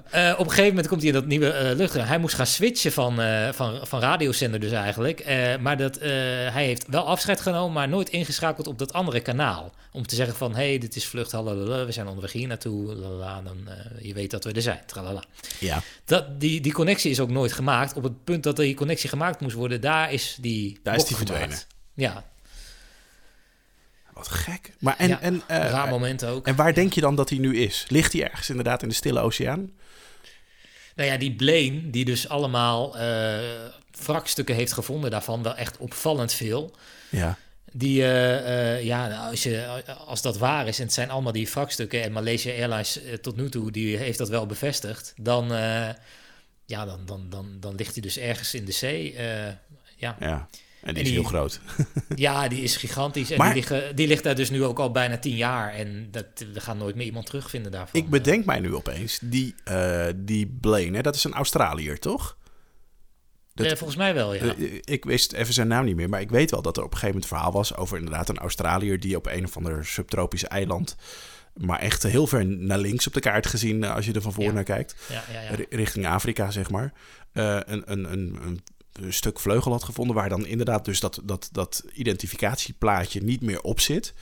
Eh, 0.09 0.33
op 0.33 0.45
een 0.45 0.49
gegeven 0.49 0.67
moment 0.69 0.87
komt 0.87 0.99
hij 1.01 1.09
in 1.09 1.15
dat 1.15 1.25
nieuwe 1.25 1.73
luchtruim. 1.75 2.07
Hij 2.07 2.17
moest 2.17 2.35
gaan 2.35 2.45
switchen 2.47 2.91
van, 2.91 3.19
van, 3.53 3.87
van 3.87 3.99
radiozender 3.99 4.59
dus 4.59 4.71
eigenlijk. 4.71 5.25
Maar 5.59 5.77
dat, 5.77 5.99
hij 5.99 6.65
heeft 6.65 6.85
wel 6.87 7.07
afscheid 7.07 7.41
genomen, 7.41 7.73
maar 7.73 7.89
nooit 7.89 8.09
ingeschakeld 8.09 8.67
op 8.67 8.79
dat 8.79 8.93
andere 8.93 9.19
kanaal. 9.19 9.73
Om 9.91 10.07
te 10.07 10.15
zeggen 10.15 10.35
van, 10.35 10.55
hé, 10.55 10.67
hey, 10.69 10.77
dit 10.77 10.95
is 10.95 11.05
vlucht, 11.05 11.31
halalala, 11.31 11.85
we 11.85 11.91
zijn 11.91 12.07
onderweg 12.07 12.31
hier 12.31 12.47
naartoe, 12.47 12.95
lalala, 12.95 13.41
dan 13.41 13.57
je 14.01 14.13
weet 14.13 14.31
dat 14.31 14.43
we 14.43 14.51
er 14.51 14.61
zijn, 14.61 14.79
tralala. 14.85 15.23
Ja. 15.59 15.81
Dat, 16.05 16.39
die, 16.39 16.61
die 16.61 16.73
connectie 16.73 17.11
is 17.11 17.19
ook 17.19 17.29
nooit 17.29 17.51
gemaakt. 17.53 17.93
Op 17.93 18.03
het 18.03 18.23
punt 18.23 18.43
dat 18.43 18.55
die 18.55 18.75
connectie 18.75 19.09
gemaakt 19.09 19.39
moest 19.39 19.55
worden, 19.55 19.81
daar 19.81 20.11
is 20.13 20.37
die 20.41 20.79
Daar 20.83 20.95
is 20.95 21.05
die 21.05 21.15
verdwenen. 21.15 21.43
gemaakt. 21.47 21.67
Ja, 21.93 22.23
Wat 24.27 24.37
gek. 24.37 24.71
Maar 24.79 24.95
en, 24.97 25.07
Ja, 25.07 25.21
en, 25.21 25.41
eh, 25.47 25.57
een 25.57 25.69
raar 25.69 25.89
moment 25.89 26.25
ook. 26.25 26.47
en 26.47 26.55
waar 26.55 26.73
denk 26.73 26.93
je 26.93 27.01
dan 27.01 27.15
dat 27.15 27.29
hij 27.29 27.37
nu 27.39 27.57
is? 27.57 27.85
Ligt 27.87 28.13
hij 28.13 28.23
ergens 28.23 28.49
inderdaad 28.49 28.81
in 28.81 28.89
de 28.89 28.95
Stille 28.95 29.19
Oceaan? 29.19 29.71
Nou 30.95 31.09
ja, 31.09 31.17
die 31.17 31.35
Blaine, 31.35 31.89
die 31.89 32.05
dus 32.05 32.29
allemaal 32.29 32.97
eh 32.97 33.39
wrakstukken 34.05 34.55
heeft 34.55 34.73
gevonden 34.73 35.11
daarvan, 35.11 35.43
wel 35.43 35.55
echt 35.55 35.77
opvallend 35.77 36.33
veel. 36.33 36.75
Ja. 37.09 37.37
Die, 37.71 38.01
eh, 38.03 38.73
eh, 38.75 38.83
ja, 38.83 39.07
nou, 39.07 39.29
als, 39.29 39.43
je, 39.43 39.83
als 40.05 40.21
dat 40.21 40.37
waar 40.37 40.67
is 40.67 40.77
en 40.79 40.83
het 40.85 40.93
zijn 40.93 41.09
allemaal 41.09 41.31
die 41.31 41.49
wrakstukken 41.49 42.03
en 42.03 42.11
Malaysia 42.11 42.51
Airlines 42.51 42.99
tot 43.21 43.35
nu 43.35 43.49
toe, 43.49 43.71
die 43.71 43.97
heeft 43.97 44.17
dat 44.17 44.29
wel 44.29 44.45
bevestigd, 44.45 45.13
dan, 45.21 45.53
eh, 45.53 45.89
ja, 46.65 46.85
dan, 46.85 46.99
dan, 47.05 47.25
dan, 47.29 47.57
dan 47.59 47.75
ligt 47.75 47.93
hij 47.93 48.01
dus 48.01 48.17
ergens 48.17 48.53
in 48.53 48.65
de 48.65 48.71
zee. 48.71 49.13
eh, 49.15 49.53
ja. 49.95 50.15
ja. 50.19 50.47
En 50.85 50.93
die 50.93 51.03
En 51.03 51.09
is 51.09 51.15
heel 51.15 51.23
groot. 51.23 51.59
Ja, 52.15 52.47
die 52.47 52.61
is 52.61 52.75
gigantisch. 52.77 53.31
En 53.31 53.37
Maar- 53.37 53.53
die, 53.53 53.55
liggen, 53.55 53.95
die 53.95 54.07
ligt 54.07 54.23
daar 54.23 54.35
dus 54.35 54.49
nu 54.49 54.63
ook 54.63 54.79
al 54.79 54.91
bijna 54.91 55.17
tien 55.17 55.35
jaar. 55.35 55.73
En 55.73 56.07
dat, 56.11 56.25
we 56.53 56.59
gaan 56.59 56.77
nooit 56.77 56.95
meer 56.95 57.05
iemand 57.05 57.25
terugvinden 57.25 57.71
daarvan. 57.71 58.01
Ik 58.01 58.09
bedenk 58.09 58.45
mij 58.45 58.59
nu 58.59 58.75
opeens, 58.75 59.19
die, 59.21 59.55
eh, 59.63 60.05
die 60.15 60.57
Blaine, 60.61 60.95
hè, 60.95 61.01
dat 61.01 61.15
is 61.15 61.23
een 61.23 61.33
Australiër, 61.33 61.99
toch? 61.99 62.37
dat- 63.53 63.65
Eh, 63.71 63.75
volgens 63.77 63.97
mij 63.97 64.13
wel, 64.13 64.33
ja. 64.33 64.41
Eh, 64.55 64.79
ik 64.83 65.05
wist 65.05 65.33
even 65.33 65.53
zijn 65.53 65.67
naam 65.67 65.85
niet 65.85 65.95
meer, 65.95 66.09
maar 66.09 66.21
ik 66.21 66.29
weet 66.29 66.51
wel 66.51 66.61
dat 66.61 66.77
er 66.77 66.83
op 66.83 66.91
een 66.91 66.97
gegeven 66.97 67.13
moment 67.15 67.31
verhaal 67.33 67.51
was 67.51 67.75
over 67.75 67.97
inderdaad 67.97 68.29
een 68.29 68.37
Australiër 68.37 68.99
die 68.99 69.15
op 69.15 69.25
een 69.27 69.45
of 69.45 69.57
ander 69.57 69.85
subtropisch 69.85 70.43
eiland, 70.43 70.95
maar 71.53 71.79
echt 71.79 72.03
heel 72.03 72.27
ver 72.27 72.45
naar 72.45 72.77
links 72.79 73.07
op 73.07 73.13
de 73.13 73.19
kaart 73.19 73.47
gezien 73.47 73.83
als 73.83 74.05
je 74.05 74.13
er 74.13 74.21
van 74.21 74.33
voor 74.33 74.43
Ja. 74.43 74.51
naar 74.51 74.63
kijkt, 74.63 74.95
ja, 75.09 75.23
ja, 75.33 75.41
ja. 75.41 75.55
ri- 75.55 75.65
richting 75.69 76.07
Afrika 76.07 76.51
zeg 76.51 76.69
maar, 76.69 76.93
een, 77.33 77.83
een, 77.91 78.11
een 78.13 78.59
stuk 79.09 79.39
vleugel 79.39 79.71
had 79.71 79.83
gevonden 79.83 80.15
waar 80.15 80.29
dan 80.29 80.45
inderdaad 80.45 80.85
dus 80.85 80.99
dat, 80.99 81.21
dat, 81.23 81.49
dat 81.51 81.83
identificatieplaatje 81.93 83.23
niet 83.23 83.41
meer 83.41 83.61
op 83.61 83.79
zit. 83.79 84.13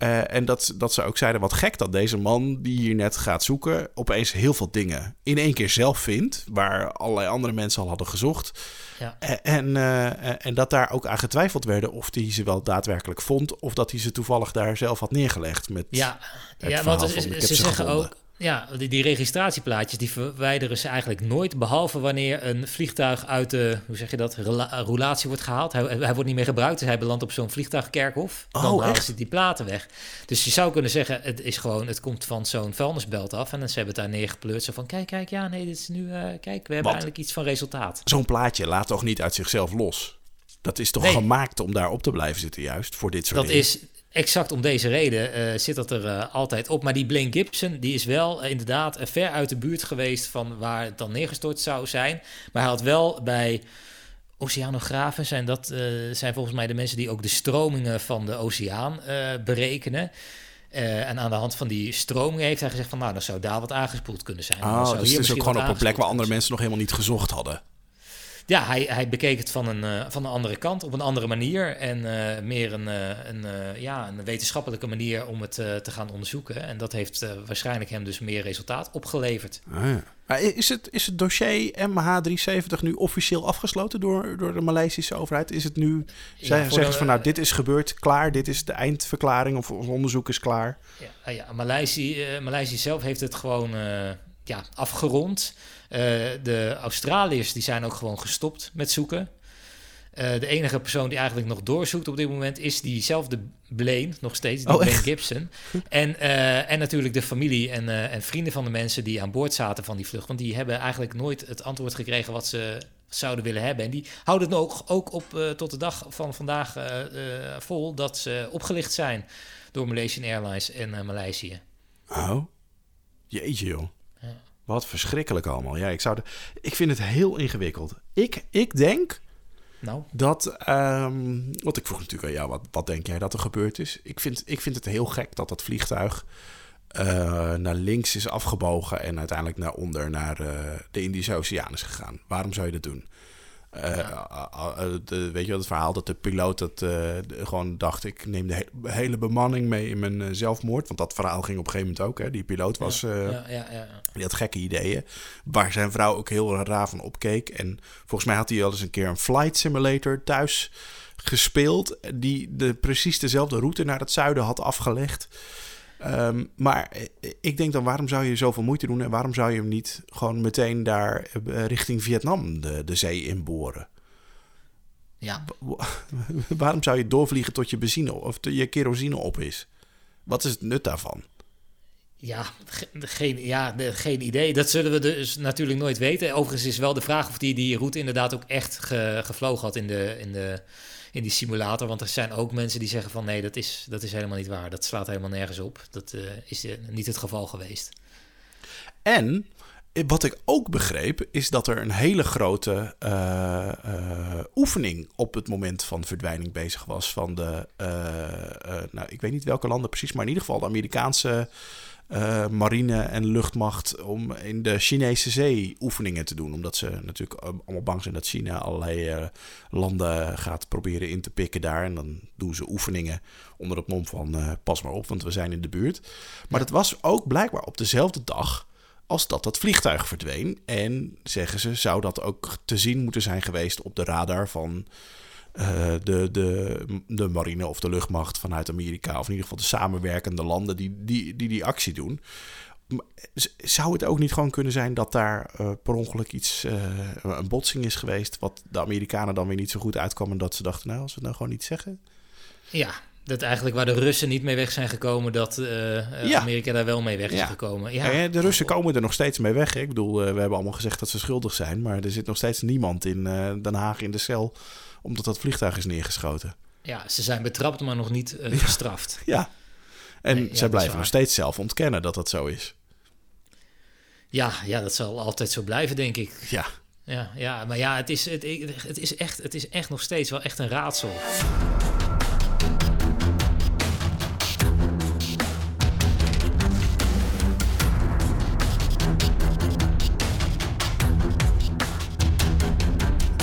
Eh, 0.00 0.34
en 0.34 0.44
dat, 0.44 0.72
dat 0.76 0.92
ze 0.92 1.02
ook 1.02 1.18
zeiden, 1.18 1.40
wat 1.40 1.52
gek 1.52 1.78
dat 1.78 1.92
deze 1.92 2.16
man 2.16 2.62
die 2.62 2.78
hier 2.78 2.94
net 2.94 3.16
gaat 3.16 3.44
zoeken... 3.44 3.88
opeens 3.94 4.32
heel 4.32 4.54
veel 4.54 4.70
dingen 4.70 5.16
in 5.22 5.38
één 5.38 5.54
keer 5.54 5.68
zelf 5.68 5.98
vindt... 5.98 6.44
waar 6.50 6.92
allerlei 6.92 7.28
andere 7.28 7.52
mensen 7.52 7.82
al 7.82 7.88
hadden 7.88 8.06
gezocht. 8.06 8.60
Ja. 8.98 9.16
Eh, 9.18 9.54
En, 9.56 9.76
eh, 9.76 10.46
en 10.46 10.54
dat 10.54 10.70
daar 10.70 10.90
ook 10.90 11.06
aan 11.06 11.18
getwijfeld 11.18 11.64
werden 11.64 11.92
of 11.92 12.08
hij 12.10 12.32
ze 12.32 12.42
wel 12.42 12.62
daadwerkelijk 12.62 13.22
vond... 13.22 13.60
of 13.60 13.74
dat 13.74 13.90
hij 13.90 14.00
ze 14.00 14.12
toevallig 14.12 14.52
daar 14.52 14.76
zelf 14.76 15.00
had 15.00 15.10
neergelegd. 15.10 15.68
Met 15.68 15.86
Ja, 15.90 16.18
ja 16.58 16.82
want 16.82 17.10
ze, 17.10 17.54
zeggen 17.54 17.88
ook... 17.88 18.16
Ja, 18.42 18.68
die, 18.78 18.88
die 18.88 19.02
registratieplaatjes 19.02 19.98
die 19.98 20.10
verwijderen 20.10 20.78
ze 20.78 20.88
eigenlijk 20.88 21.20
nooit... 21.20 21.58
behalve 21.58 22.00
wanneer 22.00 22.46
een 22.46 22.68
vliegtuig 22.68 23.26
uit 23.26 23.50
de, 23.50 23.78
hoe 23.86 23.96
zeg 23.96 24.10
je 24.10 24.16
dat, 24.16 24.34
roulatie 24.70 25.28
wordt 25.28 25.42
gehaald. 25.44 25.72
Hij, 25.72 25.82
hij 25.82 25.98
wordt 26.14 26.24
niet 26.24 26.34
meer 26.34 26.44
gebruikt, 26.44 26.78
dus 26.78 26.88
hij 26.88 26.98
belandt 26.98 27.22
op 27.22 27.32
zo'n 27.32 27.50
vliegtuigkerkhof. 27.50 28.46
Dan 28.50 28.64
Oh, 28.64 28.80
halen 28.80 28.94
echt? 28.94 29.04
ze 29.04 29.14
die 29.14 29.26
platen 29.26 29.66
weg. 29.66 29.88
Dus 30.26 30.44
je 30.44 30.50
zou 30.50 30.72
kunnen 30.72 30.90
zeggen, 30.90 31.20
het 31.22 31.40
is 31.40 31.56
gewoon, 31.56 31.86
het 31.86 32.00
komt 32.00 32.24
van 32.24 32.46
zo'n 32.46 32.74
vuilnisbelt 32.74 33.32
af... 33.34 33.52
en 33.52 33.58
dan 33.58 33.68
ze 33.68 33.74
hebben 33.78 33.94
het 33.94 34.04
daar 34.04 34.14
neergepleurd. 34.20 34.62
Zo 34.62 34.72
van, 34.72 34.86
kijk, 34.86 35.06
kijk, 35.06 35.28
ja, 35.30 35.48
nee, 35.48 35.64
dit 35.66 35.76
is 35.78 35.88
nu... 35.88 36.12
eh, 36.12 36.22
kijk, 36.40 36.66
we 36.68 36.74
hebben 36.74 36.92
eigenlijk 36.92 37.18
iets 37.18 37.32
van 37.32 37.44
resultaat. 37.44 38.00
Zo'n 38.04 38.24
plaatje 38.24 38.66
laat 38.66 38.86
toch 38.86 39.02
niet 39.02 39.22
uit 39.22 39.34
zichzelf 39.34 39.72
los? 39.72 40.18
Dat 40.60 40.78
is 40.78 40.90
toch 40.90 41.02
Nee. 41.02 41.12
gemaakt 41.12 41.60
om 41.60 41.72
daar 41.72 41.90
op 41.90 42.02
te 42.02 42.10
blijven 42.10 42.40
zitten 42.40 42.62
juist, 42.62 42.96
voor 42.96 43.10
dit 43.10 43.26
soort 43.26 43.38
Dat 43.40 43.46
dingen? 43.48 43.62
is 43.62 43.78
exact 44.12 44.52
om 44.52 44.60
deze 44.60 44.88
reden 44.88 45.32
eh, 45.32 45.58
zit 45.58 45.74
dat 45.74 45.90
er 45.90 46.06
eh, 46.06 46.34
altijd 46.34 46.68
op. 46.68 46.82
Maar 46.82 46.92
die 46.92 47.06
Blaine 47.06 47.32
Gibson, 47.32 47.76
die 47.80 47.94
is 47.94 48.04
wel 48.04 48.42
eh, 48.42 48.50
inderdaad 48.50 48.98
ver 49.02 49.30
uit 49.30 49.48
de 49.48 49.56
buurt 49.56 49.82
geweest 49.82 50.26
van 50.26 50.58
waar 50.58 50.84
het 50.84 50.98
dan 50.98 51.12
neergestort 51.12 51.60
zou 51.60 51.86
zijn. 51.86 52.20
Maar 52.52 52.62
hij 52.62 52.70
had 52.70 52.82
wel 52.82 53.20
bij 53.22 53.62
oceanografen, 54.38 55.26
zijn 55.26 55.44
dat 55.44 55.66
zijn 56.12 56.34
volgens 56.34 56.54
mij 56.54 56.66
de 56.66 56.74
mensen 56.74 56.96
die 56.96 57.10
ook 57.10 57.22
de 57.22 57.28
stromingen 57.28 58.00
van 58.00 58.26
de 58.26 58.34
oceaan 58.34 59.00
berekenen. 59.44 60.10
En 60.70 61.18
aan 61.18 61.30
de 61.30 61.36
hand 61.36 61.54
van 61.54 61.68
die 61.68 61.92
stromingen 61.92 62.46
heeft 62.46 62.60
hij 62.60 62.70
gezegd 62.70 62.88
van 62.88 62.98
nou, 62.98 63.12
dan 63.12 63.22
zou 63.22 63.40
daar 63.40 63.60
wat 63.60 63.72
aangespoeld 63.72 64.22
kunnen 64.22 64.44
zijn. 64.44 64.60
Dan 64.60 64.86
zou 64.86 64.98
dus 64.98 65.08
hier 65.08 65.18
het 65.18 65.26
is 65.26 65.32
ook 65.32 65.42
gewoon 65.42 65.62
op 65.62 65.68
een 65.68 65.76
plek 65.76 65.96
waar 65.96 66.06
andere 66.06 66.28
mensen 66.28 66.50
nog 66.50 66.58
helemaal 66.58 66.80
niet 66.80 66.92
gezocht 66.92 67.30
hadden. 67.30 67.62
Ja, 68.46 68.64
hij, 68.64 68.86
hij 68.88 69.08
bekeek 69.08 69.38
het 69.38 69.50
van 69.50 69.68
een, 69.68 69.84
eh, 69.84 70.10
van 70.10 70.24
een 70.24 70.30
andere 70.30 70.56
kant, 70.56 70.82
op 70.82 70.92
een 70.92 71.00
andere 71.00 71.26
manier. 71.26 71.76
En 71.76 72.28
eh, 72.36 72.42
meer 72.42 72.72
een, 72.72 72.88
eh, 72.88 73.24
een, 73.24 73.44
ja, 73.80 74.08
een 74.08 74.24
wetenschappelijke 74.24 74.86
manier 74.86 75.26
om 75.26 75.40
het 75.40 75.54
te 75.54 75.90
gaan 75.90 76.10
onderzoeken. 76.10 76.62
En 76.62 76.78
dat 76.78 76.92
heeft 76.92 77.26
waarschijnlijk 77.46 77.90
hem 77.90 78.04
dus 78.04 78.18
meer 78.18 78.42
resultaat 78.42 78.90
opgeleverd. 78.92 79.60
Ah, 79.72 79.84
ja. 79.84 80.04
Maar 80.26 80.40
is 80.42 80.68
het, 80.68 80.88
is 80.90 81.06
het 81.06 81.18
dossier 81.18 81.72
MH370 81.88 82.80
nu 82.80 82.92
officieel 82.92 83.46
afgesloten 83.46 84.00
door, 84.00 84.36
door 84.36 84.54
de 84.54 84.60
Maleisische 84.60 85.14
overheid? 85.14 85.50
Is 85.50 85.64
het 85.64 85.76
nu, 85.76 86.04
Ja, 86.36 86.46
zeggen 86.70 86.92
ze 86.92 86.98
van 86.98 87.06
nou, 87.06 87.22
dit 87.22 87.38
is 87.38 87.52
gebeurd, 87.52 87.94
klaar, 87.94 88.32
dit 88.32 88.48
is 88.48 88.64
de 88.64 88.72
eindverklaring 88.72 89.56
of 89.56 89.70
ons 89.70 89.86
onderzoek 89.86 90.28
is 90.28 90.38
klaar? 90.38 90.78
Ja, 90.98 91.06
ah 91.24 91.34
ja 91.34 91.52
Maleisië, 91.52 92.26
Maleisië 92.42 92.76
zelf 92.76 93.02
heeft 93.02 93.20
het 93.20 93.34
gewoon 93.34 93.70
ja, 94.44 94.64
afgerond. 94.74 95.54
Eh, 95.90 96.00
de 96.42 96.76
Australiërs 96.80 97.52
die 97.52 97.62
zijn 97.62 97.84
ook 97.84 97.94
gewoon 97.94 98.20
gestopt 98.20 98.70
met 98.74 98.90
zoeken. 98.90 99.28
Eh, 100.10 100.40
de 100.40 100.46
enige 100.46 100.80
persoon 100.80 101.08
die 101.08 101.18
eigenlijk 101.18 101.48
nog 101.48 101.62
doorzoekt 101.62 102.08
op 102.08 102.16
dit 102.16 102.28
moment 102.28 102.58
is 102.58 102.80
diezelfde 102.80 103.38
Blaine, 103.68 104.12
nog 104.20 104.36
steeds, 104.36 104.64
die 104.64 104.72
Oh, 104.72 104.78
Blaine 104.78 104.96
echt? 104.96 105.04
Gibson. 105.04 105.50
En, 105.88 106.20
eh, 106.20 106.70
en 106.70 106.78
natuurlijk 106.78 107.14
de 107.14 107.22
familie 107.22 107.70
en, 107.70 108.10
en 108.10 108.22
vrienden 108.22 108.52
van 108.52 108.64
de 108.64 108.70
mensen 108.70 109.04
die 109.04 109.22
aan 109.22 109.30
boord 109.30 109.54
zaten 109.54 109.84
van 109.84 109.96
die 109.96 110.06
vlucht. 110.06 110.26
Want 110.26 110.38
die 110.38 110.56
hebben 110.56 110.78
eigenlijk 110.78 111.14
nooit 111.14 111.46
het 111.46 111.62
antwoord 111.62 111.94
gekregen 111.94 112.32
wat 112.32 112.46
ze 112.46 112.82
zouden 113.08 113.44
willen 113.44 113.62
hebben. 113.62 113.84
En 113.84 113.90
die 113.90 114.06
houden 114.24 114.48
het 114.48 114.56
ook, 114.56 114.82
ook 114.86 115.12
op 115.12 115.54
tot 115.56 115.70
de 115.70 115.76
dag 115.76 116.06
van 116.08 116.34
vandaag 116.34 116.76
vol 117.58 117.94
dat 117.94 118.18
ze 118.18 118.48
opgelicht 118.50 118.92
zijn 118.92 119.24
door 119.70 119.88
Malaysian 119.88 120.24
Airlines 120.24 120.70
en 120.70 120.90
Maleisië. 121.06 121.60
Oh, 122.08 122.44
jeetje 123.28 123.66
joh. 123.66 123.88
Wat 124.70 124.86
verschrikkelijk 124.86 125.46
allemaal. 125.46 125.76
Ja, 125.76 125.88
ik, 125.88 126.00
zou 126.00 126.14
de, 126.14 126.22
ik 126.60 126.74
vind 126.74 126.90
het 126.90 127.02
heel 127.02 127.36
ingewikkeld. 127.36 127.94
Ik, 128.12 128.44
ik 128.50 128.76
denk 128.76 129.20
Nou, 129.78 130.02
dat, 130.12 130.46
ehm, 130.46 131.38
want 131.62 131.76
ik 131.76 131.86
vroeg 131.86 131.98
natuurlijk 131.98 132.24
aan 132.24 132.34
jou, 132.34 132.48
wat, 132.48 132.68
wat 132.70 132.86
denk 132.86 133.06
jij 133.06 133.18
dat 133.18 133.32
er 133.32 133.38
gebeurd 133.38 133.78
is? 133.78 134.00
Ik 134.02 134.20
vind, 134.20 134.42
ik 134.44 134.60
vind 134.60 134.74
het 134.74 134.84
heel 134.84 135.04
gek 135.04 135.34
dat 135.34 135.48
dat 135.48 135.62
vliegtuig 135.62 136.24
eh, 136.88 137.54
naar 137.54 137.74
links 137.74 138.16
is 138.16 138.28
afgebogen 138.28 139.02
en 139.02 139.18
uiteindelijk 139.18 139.58
naar 139.58 139.72
onder 139.72 140.10
naar 140.10 140.40
eh, 140.40 140.78
de 140.90 141.02
Indische 141.02 141.34
Oceaan 141.34 141.72
is 141.72 141.82
gegaan. 141.82 142.20
Waarom 142.28 142.52
zou 142.52 142.66
je 142.66 142.72
dat 142.72 142.82
doen? 142.82 143.08
Eh, 143.70 143.98
eh, 143.98 144.92
de, 145.04 145.30
weet 145.30 145.42
je 145.42 145.48
wel, 145.48 145.58
het 145.58 145.66
verhaal 145.66 145.92
dat 145.92 146.06
de 146.06 146.14
piloot 146.14 146.58
dat, 146.58 146.82
eh, 146.82 147.10
gewoon 147.42 147.78
dacht... 147.78 148.04
ik 148.04 148.26
neem 148.26 148.46
de 148.46 148.54
he- 148.54 148.90
hele 148.92 149.18
bemanning 149.18 149.68
mee 149.68 149.88
in 149.88 149.98
mijn 149.98 150.22
eh, 150.22 150.28
zelfmoord. 150.32 150.86
Want 150.86 150.98
dat 150.98 151.12
verhaal 151.12 151.42
ging 151.42 151.58
op 151.58 151.66
een 151.66 151.70
gegeven 151.70 151.92
moment 151.92 152.08
ook. 152.08 152.18
Hè. 152.18 152.30
Die 152.30 152.44
piloot 152.44 152.78
was... 152.78 153.02
eh, 153.02 153.30
ja, 153.30 153.44
ja, 153.48 153.66
ja. 153.70 153.86
die 154.12 154.22
had 154.22 154.32
gekke 154.34 154.58
ideeën. 154.58 155.04
Waar 155.44 155.72
zijn 155.72 155.92
vrouw 155.92 156.14
ook 156.16 156.28
heel 156.28 156.56
raar 156.56 156.88
van 156.88 157.00
opkeek. 157.00 157.48
En 157.48 157.78
volgens 157.98 158.24
mij 158.24 158.36
had 158.36 158.48
hij 158.48 158.64
al 158.64 158.70
eens 158.70 158.80
een 158.80 158.90
keer 158.90 159.06
een 159.08 159.16
flight 159.16 159.56
simulator 159.56 160.24
thuis 160.24 160.70
gespeeld. 161.16 161.96
Die 162.14 162.56
de, 162.56 162.74
precies 162.74 163.18
dezelfde 163.18 163.58
route 163.58 163.84
naar 163.84 163.98
het 164.00 164.10
zuiden 164.12 164.42
had 164.42 164.60
afgelegd. 164.60 165.28
Ehm, 166.00 166.44
maar 166.56 166.96
ik 167.40 167.56
denk 167.56 167.72
dan, 167.72 167.84
waarom 167.84 168.08
zou 168.08 168.24
je 168.24 168.36
zoveel 168.36 168.62
moeite 168.62 168.86
doen? 168.86 169.02
En 169.02 169.10
waarom 169.10 169.34
zou 169.34 169.50
je 169.50 169.56
hem 169.58 169.68
niet 169.68 170.02
gewoon 170.06 170.40
meteen 170.40 170.82
daar 170.82 171.26
eh, 171.46 171.64
richting 171.66 172.02
Vietnam 172.02 172.60
de, 172.60 172.84
de 172.84 172.94
zee 172.94 173.24
inboren? 173.24 173.88
ja. 175.18 175.44
waarom 176.48 176.82
zou 176.82 176.96
je 176.98 177.08
doorvliegen 177.08 177.52
tot 177.52 177.70
je 177.70 177.76
benzine 177.78 178.12
of 178.12 178.38
je 178.40 178.66
kerosine 178.66 179.16
op 179.16 179.38
is? 179.38 179.66
Wat 180.24 180.44
is 180.44 180.50
het 180.50 180.60
nut 180.62 180.84
daarvan? 180.84 181.22
Ja, 182.16 182.44
ge- 182.64 182.88
geen, 182.92 183.44
ja 183.44 183.74
geen 183.78 184.22
idee. 184.22 184.52
Dat 184.52 184.70
zullen 184.70 184.92
we 184.92 184.98
dus 184.98 185.36
natuurlijk 185.36 185.78
nooit 185.78 185.98
weten. 185.98 186.34
Overigens 186.34 186.68
is 186.68 186.78
wel 186.78 186.94
de 186.94 187.00
vraag 187.00 187.28
of 187.28 187.38
die 187.38 187.54
die 187.54 187.76
route 187.78 187.98
inderdaad 187.98 188.34
ook 188.34 188.44
echt 188.46 188.78
ge- 188.84 189.20
gevlogen 189.24 189.62
had 189.64 189.76
in, 189.76 189.86
de, 189.86 190.16
in, 190.20 190.32
de, 190.32 190.62
in 191.12 191.22
die 191.22 191.30
simulator. 191.30 191.88
Want 191.88 192.00
er 192.00 192.08
zijn 192.08 192.32
ook 192.32 192.52
mensen 192.52 192.78
die 192.78 192.88
zeggen 192.88 193.10
van 193.10 193.24
nee, 193.24 193.42
dat 193.42 193.56
is, 193.56 193.86
dat 193.88 194.02
is 194.02 194.12
helemaal 194.12 194.36
niet 194.36 194.46
waar. 194.46 194.70
Dat 194.70 194.84
slaat 194.84 195.06
helemaal 195.06 195.28
nergens 195.30 195.58
op. 195.58 195.86
Dat 195.90 196.12
eh, 196.12 196.20
is 196.44 196.64
eh, 196.64 196.76
niet 196.88 197.06
het 197.06 197.16
geval 197.16 197.46
geweest. 197.46 197.88
En 199.02 199.46
eh, 199.92 200.04
wat 200.06 200.24
ik 200.24 200.38
ook 200.44 200.70
begreep, 200.70 201.26
is 201.30 201.50
dat 201.50 201.66
er 201.66 201.78
een 201.78 201.90
hele 201.90 202.22
grote 202.22 202.94
oefening 204.54 205.08
op 205.16 205.34
het 205.34 205.48
moment 205.48 205.84
van 205.84 206.04
verdwijning 206.04 206.52
bezig 206.52 206.84
was 206.84 207.12
van 207.12 207.34
de, 207.34 207.68
nou 208.90 209.08
ik 209.08 209.20
weet 209.20 209.32
niet 209.32 209.44
welke 209.44 209.68
landen 209.68 209.90
precies, 209.90 210.12
maar 210.12 210.22
in 210.22 210.28
ieder 210.28 210.44
geval 210.44 210.60
de 210.60 210.66
Amerikaanse 210.66 211.48
eh, 212.10 212.48
marine 212.48 213.02
en 213.02 213.26
luchtmacht 213.26 214.02
om 214.02 214.32
in 214.32 214.62
de 214.62 214.78
Chinese 214.78 215.30
zee 215.30 215.76
oefeningen 215.80 216.24
te 216.24 216.34
doen. 216.34 216.52
Omdat 216.52 216.76
ze 216.76 217.00
natuurlijk 217.02 217.40
allemaal 217.40 217.82
bang 217.82 218.02
zijn 218.02 218.14
dat 218.14 218.26
China 218.26 218.58
allerlei 218.58 219.08
eh, 219.08 219.26
landen 219.70 220.38
gaat 220.38 220.68
proberen 220.68 221.08
in 221.08 221.20
te 221.20 221.30
pikken 221.30 221.60
daar. 221.60 221.84
En 221.84 221.94
dan 221.94 222.20
doen 222.36 222.54
ze 222.54 222.70
oefeningen 222.70 223.20
onder 223.56 223.76
het 223.76 223.86
mom 223.86 224.06
van 224.06 224.34
eh, 224.34 224.52
pas 224.64 224.82
maar 224.82 224.92
op, 224.92 225.06
want 225.06 225.22
we 225.22 225.30
zijn 225.30 225.52
in 225.52 225.60
de 225.60 225.68
buurt. 225.68 226.00
Maar 226.48 226.60
dat 226.60 226.70
was 226.70 227.02
ook 227.02 227.26
blijkbaar 227.26 227.62
op 227.62 227.76
dezelfde 227.76 228.24
dag 228.24 228.66
als 229.06 229.26
dat 229.26 229.42
dat 229.42 229.58
vliegtuig 229.58 230.08
verdween. 230.08 230.58
En 230.64 231.18
zeggen 231.22 231.60
ze, 231.60 231.74
zou 231.74 232.00
dat 232.00 232.20
ook 232.20 232.56
te 232.64 232.78
zien 232.78 233.02
moeten 233.02 233.22
zijn 233.22 233.42
geweest 233.42 233.82
op 233.82 233.96
de 233.96 234.04
radar 234.04 234.48
van 234.48 234.86
eh, 235.52 235.92
de, 236.02 236.30
de, 236.30 236.78
de 237.06 237.28
marine 237.28 237.66
of 237.66 237.80
de 237.80 237.88
luchtmacht 237.88 238.38
vanuit 238.38 238.70
Amerika. 238.70 239.18
Of 239.18 239.24
in 239.26 239.30
ieder 239.34 239.42
geval 239.42 239.58
de 239.58 239.64
samenwerkende 239.76 240.44
landen 240.44 240.76
die 240.76 240.96
die, 240.98 241.36
die, 241.36 241.48
die 241.48 241.64
actie 241.64 241.92
doen. 241.92 242.20
Zou 243.56 243.92
het 243.92 244.04
ook 244.04 244.18
niet 244.18 244.32
gewoon 244.32 244.50
kunnen 244.50 244.72
zijn 244.72 244.94
dat 244.94 245.12
daar 245.12 245.50
eh, 245.56 245.70
per 245.82 245.94
ongeluk 245.94 246.32
iets, 246.32 246.64
eh, 246.64 246.74
een 247.22 247.48
botsing 247.48 247.84
is 247.84 247.94
geweest, 247.94 248.38
wat 248.38 248.62
de 248.70 248.80
Amerikanen 248.80 249.34
dan 249.34 249.46
weer 249.46 249.56
niet 249.56 249.70
zo 249.70 249.80
goed 249.80 249.96
uitkwam 249.96 250.30
en 250.30 250.38
dat 250.38 250.54
ze 250.54 250.62
dachten, 250.62 250.88
nou, 250.88 251.00
als 251.00 251.10
we 251.10 251.14
het 251.14 251.24
nou 251.24 251.36
gewoon 251.36 251.52
niet 251.52 251.64
zeggen. 251.64 252.00
Ja, 252.70 252.90
dat 253.24 253.42
eigenlijk 253.42 253.76
waar 253.76 253.86
de 253.86 253.92
Russen 253.92 254.28
niet 254.28 254.42
mee 254.42 254.56
weg 254.56 254.72
zijn 254.72 254.88
gekomen, 254.88 255.32
dat 255.32 255.56
Ja. 256.24 256.40
Amerika 256.40 256.72
daar 256.72 256.84
wel 256.84 257.02
mee 257.02 257.16
weg 257.16 257.30
is 257.30 257.38
Ja. 257.38 257.46
gekomen. 257.46 257.92
Ja. 257.92 258.10
Eh, 258.10 258.32
de 258.32 258.40
Russen 258.40 258.66
komen 258.66 258.94
er 258.94 259.00
nog 259.00 259.12
steeds 259.12 259.38
mee 259.38 259.52
weg. 259.52 259.74
Ik 259.74 259.88
bedoel, 259.88 260.14
we 260.14 260.24
hebben 260.24 260.50
allemaal 260.52 260.72
gezegd 260.72 260.98
dat 261.00 261.08
ze 261.08 261.18
schuldig 261.18 261.52
zijn, 261.54 261.82
maar 261.82 261.98
er 261.98 262.10
zit 262.10 262.26
nog 262.26 262.36
steeds 262.36 262.62
niemand 262.62 263.04
in 263.04 263.24
Den 263.62 263.74
Haag 263.74 264.00
in 264.00 264.10
de 264.10 264.18
cel 264.18 264.52
Omdat 265.02 265.24
dat 265.24 265.38
vliegtuig 265.38 265.76
is 265.76 265.84
neergeschoten. 265.84 266.54
Ja, 266.82 267.08
ze 267.08 267.22
zijn 267.22 267.42
betrapt, 267.42 267.80
maar 267.80 267.96
nog 267.96 268.10
niet 268.10 268.36
uh, 268.40 268.58
gestraft. 268.58 269.18
Ja. 269.26 269.50
En 270.22 270.36
Nee, 270.36 270.48
zij 270.52 270.68
blijven 270.68 270.96
nog 270.96 271.06
steeds 271.06 271.34
zelf 271.34 271.58
ontkennen 271.58 272.02
dat 272.02 272.14
dat 272.14 272.28
zo 272.28 272.46
is. 272.46 272.74
Ja, 274.28 274.52
ja, 274.64 274.80
dat 274.80 274.94
zal 274.94 275.20
altijd 275.20 275.50
zo 275.50 275.62
blijven, 275.62 275.96
denk 275.96 276.16
ik. 276.16 276.32
Ja. 276.50 276.66
Ja, 277.04 277.30
ja 277.36 277.64
maar 277.64 277.78
ja, 277.78 277.96
het 277.96 278.10
is, 278.10 278.24
het, 278.24 278.42
het, 278.86 278.98
is 278.98 279.16
echt, 279.16 279.42
het 279.42 279.54
is 279.54 279.68
echt 279.68 279.88
nog 279.88 280.02
steeds 280.02 280.30
wel 280.30 280.42
echt 280.42 280.58
een 280.58 280.68
raadsel. 280.68 281.12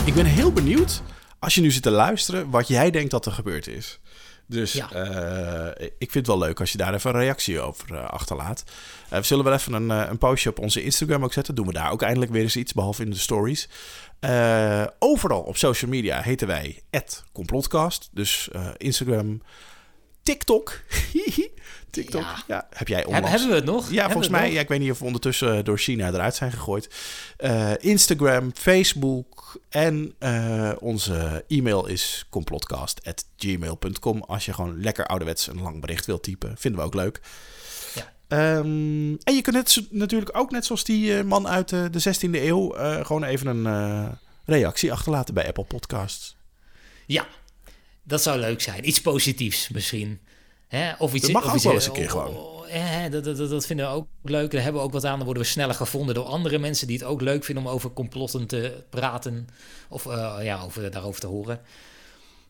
Ik 0.06 0.14
ben 0.14 0.26
heel 0.26 0.52
benieuwd, 0.52 1.02
als 1.40 1.56
je 1.56 1.62
nu 1.62 1.72
zit 1.72 1.84
te 1.84 1.90
luisteren, 1.92 2.50
wat 2.50 2.68
jij 2.68 2.92
denkt 2.92 3.12
dat 3.12 3.26
er 3.26 3.32
gebeurd 3.32 3.68
is. 3.68 4.00
Dus 4.50 4.74
Ja. 4.74 4.92
eh, 4.92 5.86
ik 5.98 6.12
vind 6.12 6.14
het 6.14 6.28
wel 6.28 6.38
leuk 6.48 6.60
als 6.60 6.72
je 6.72 6.78
daar 6.78 6.94
even 6.94 7.14
een 7.14 7.20
reactie 7.22 7.60
over 7.62 7.94
eh, 7.96 8.04
achterlaat. 8.10 8.64
Eh, 9.10 9.20
we 9.20 9.26
zullen 9.26 9.44
wel 9.44 9.54
even 9.54 9.74
een, 9.74 9.90
een 9.90 10.18
postje 10.18 10.50
op 10.50 10.60
onze 10.60 10.84
Instagram 10.84 11.24
ook 11.24 11.34
zetten. 11.34 11.56
Doen 11.56 11.66
we 11.68 11.74
daar 11.74 11.92
ook 11.92 12.02
eindelijk 12.02 12.32
weer 12.32 12.42
eens 12.42 12.56
iets, 12.56 12.74
behalve 12.74 13.04
in 13.04 13.10
de 13.10 13.18
stories. 13.18 13.70
Overal 15.00 15.42
op 15.42 15.58
social 15.58 15.92
media 15.92 16.22
heten 16.22 16.48
wij 16.48 16.82
@complotcast. 17.32 18.10
Dus 18.12 18.50
Instagram, 18.78 19.42
TikTok. 20.28 20.80
TikTok. 21.90 22.22
Ja. 22.22 22.44
Ja. 22.48 22.68
heb 22.70 22.88
jij 22.88 23.06
onlangs... 23.06 23.30
hebben 23.30 23.50
we 23.50 23.56
het 23.56 23.66
nog? 23.66 23.82
Ja, 23.84 23.88
Hebben 23.90 24.12
volgens 24.12 24.28
het 24.34 24.42
mij. 24.42 24.52
Ja, 24.52 24.60
ik 24.60 24.68
weet 24.68 24.80
niet 24.80 24.92
of 24.92 25.00
we 25.00 25.06
ondertussen 25.06 25.66
door 25.66 25.78
China 25.78 26.08
eruit 26.08 26.36
zijn 26.36 26.52
gegooid. 26.52 26.90
Eh, 27.38 27.72
Instagram, 27.80 28.52
Facebook 28.54 29.60
en 29.70 30.14
eh, 30.20 30.72
onze 30.80 31.44
e-mail 31.48 31.86
is 31.86 32.26
complotcast.gmail.com. 32.30 34.22
Als 34.24 34.46
je 34.46 34.54
gewoon 34.54 34.82
lekker 34.82 35.06
ouderwets 35.06 35.48
een 35.48 35.62
lang 35.62 35.82
bericht 35.82 36.06
wilt 36.06 36.24
typen, 36.24 36.56
vinden 36.58 36.80
we 36.82 36.86
ook 36.88 36.94
leuk. 36.96 37.22
Ja. 37.96 38.14
Ehm, 38.28 39.16
en 39.24 39.36
je 39.36 39.42
kunt 39.42 39.56
net, 39.56 39.72
zo- 39.72 39.82
natuurlijk 39.90 40.38
ook, 40.38 40.52
net 40.52 40.66
zoals 40.66 40.84
die 40.84 41.18
eh, 41.18 41.24
man 41.24 41.48
uit 41.48 41.72
eh, 41.72 41.86
de 41.92 42.00
16e 42.00 42.30
eeuw, 42.44 42.74
eh, 42.76 43.06
gewoon 43.06 43.24
even 43.24 43.48
een 43.48 43.66
eh, 43.66 44.12
reactie 44.46 44.92
achterlaten 44.92 45.34
bij 45.34 45.48
Apple 45.48 45.64
Podcasts. 45.66 46.36
Ja, 47.06 47.28
dat 48.08 48.22
zou 48.22 48.40
leuk 48.40 48.62
zijn. 48.62 48.88
Iets 48.88 49.02
positiefs 49.02 49.70
misschien. 49.70 50.20
Hè? 50.68 50.94
Of 50.98 51.14
iets, 51.14 51.24
Dat 51.24 51.32
mag 51.32 51.44
of 51.44 51.50
ook 51.50 51.56
iets, 51.56 51.64
wel 51.64 51.74
eens 51.74 51.86
een 51.86 51.92
keer 51.92 52.06
oh, 52.06 52.12
gewoon. 52.12 52.36
oh, 52.36 52.66
hè, 52.68 53.10
dat, 53.10 53.24
dat, 53.24 53.38
dat, 53.38 53.50
dat 53.50 53.66
vinden 53.66 53.86
we 53.86 53.92
ook 53.92 54.08
leuk. 54.24 54.52
Daar 54.52 54.62
hebben 54.62 54.82
we 54.82 54.88
ook 54.88 54.94
wat 54.94 55.06
aan. 55.06 55.16
Dan 55.16 55.26
worden 55.26 55.44
we 55.44 55.50
sneller 55.50 55.76
gevonden 55.76 56.16
door 56.16 56.26
andere 56.26 56.58
mensen 56.58 56.88
die 56.88 56.98
het 56.98 57.06
ook 57.06 57.22
leuk 57.22 57.44
vinden 57.44 57.66
om 57.66 57.70
over 57.70 57.94
complotten 57.94 58.48
te 58.48 58.84
praten. 58.90 59.48
Of 59.90 60.06
eh, 60.06 60.36
ja, 60.42 60.62
over, 60.62 60.92
daarover 60.92 61.22
te 61.22 61.28
horen. 61.28 61.60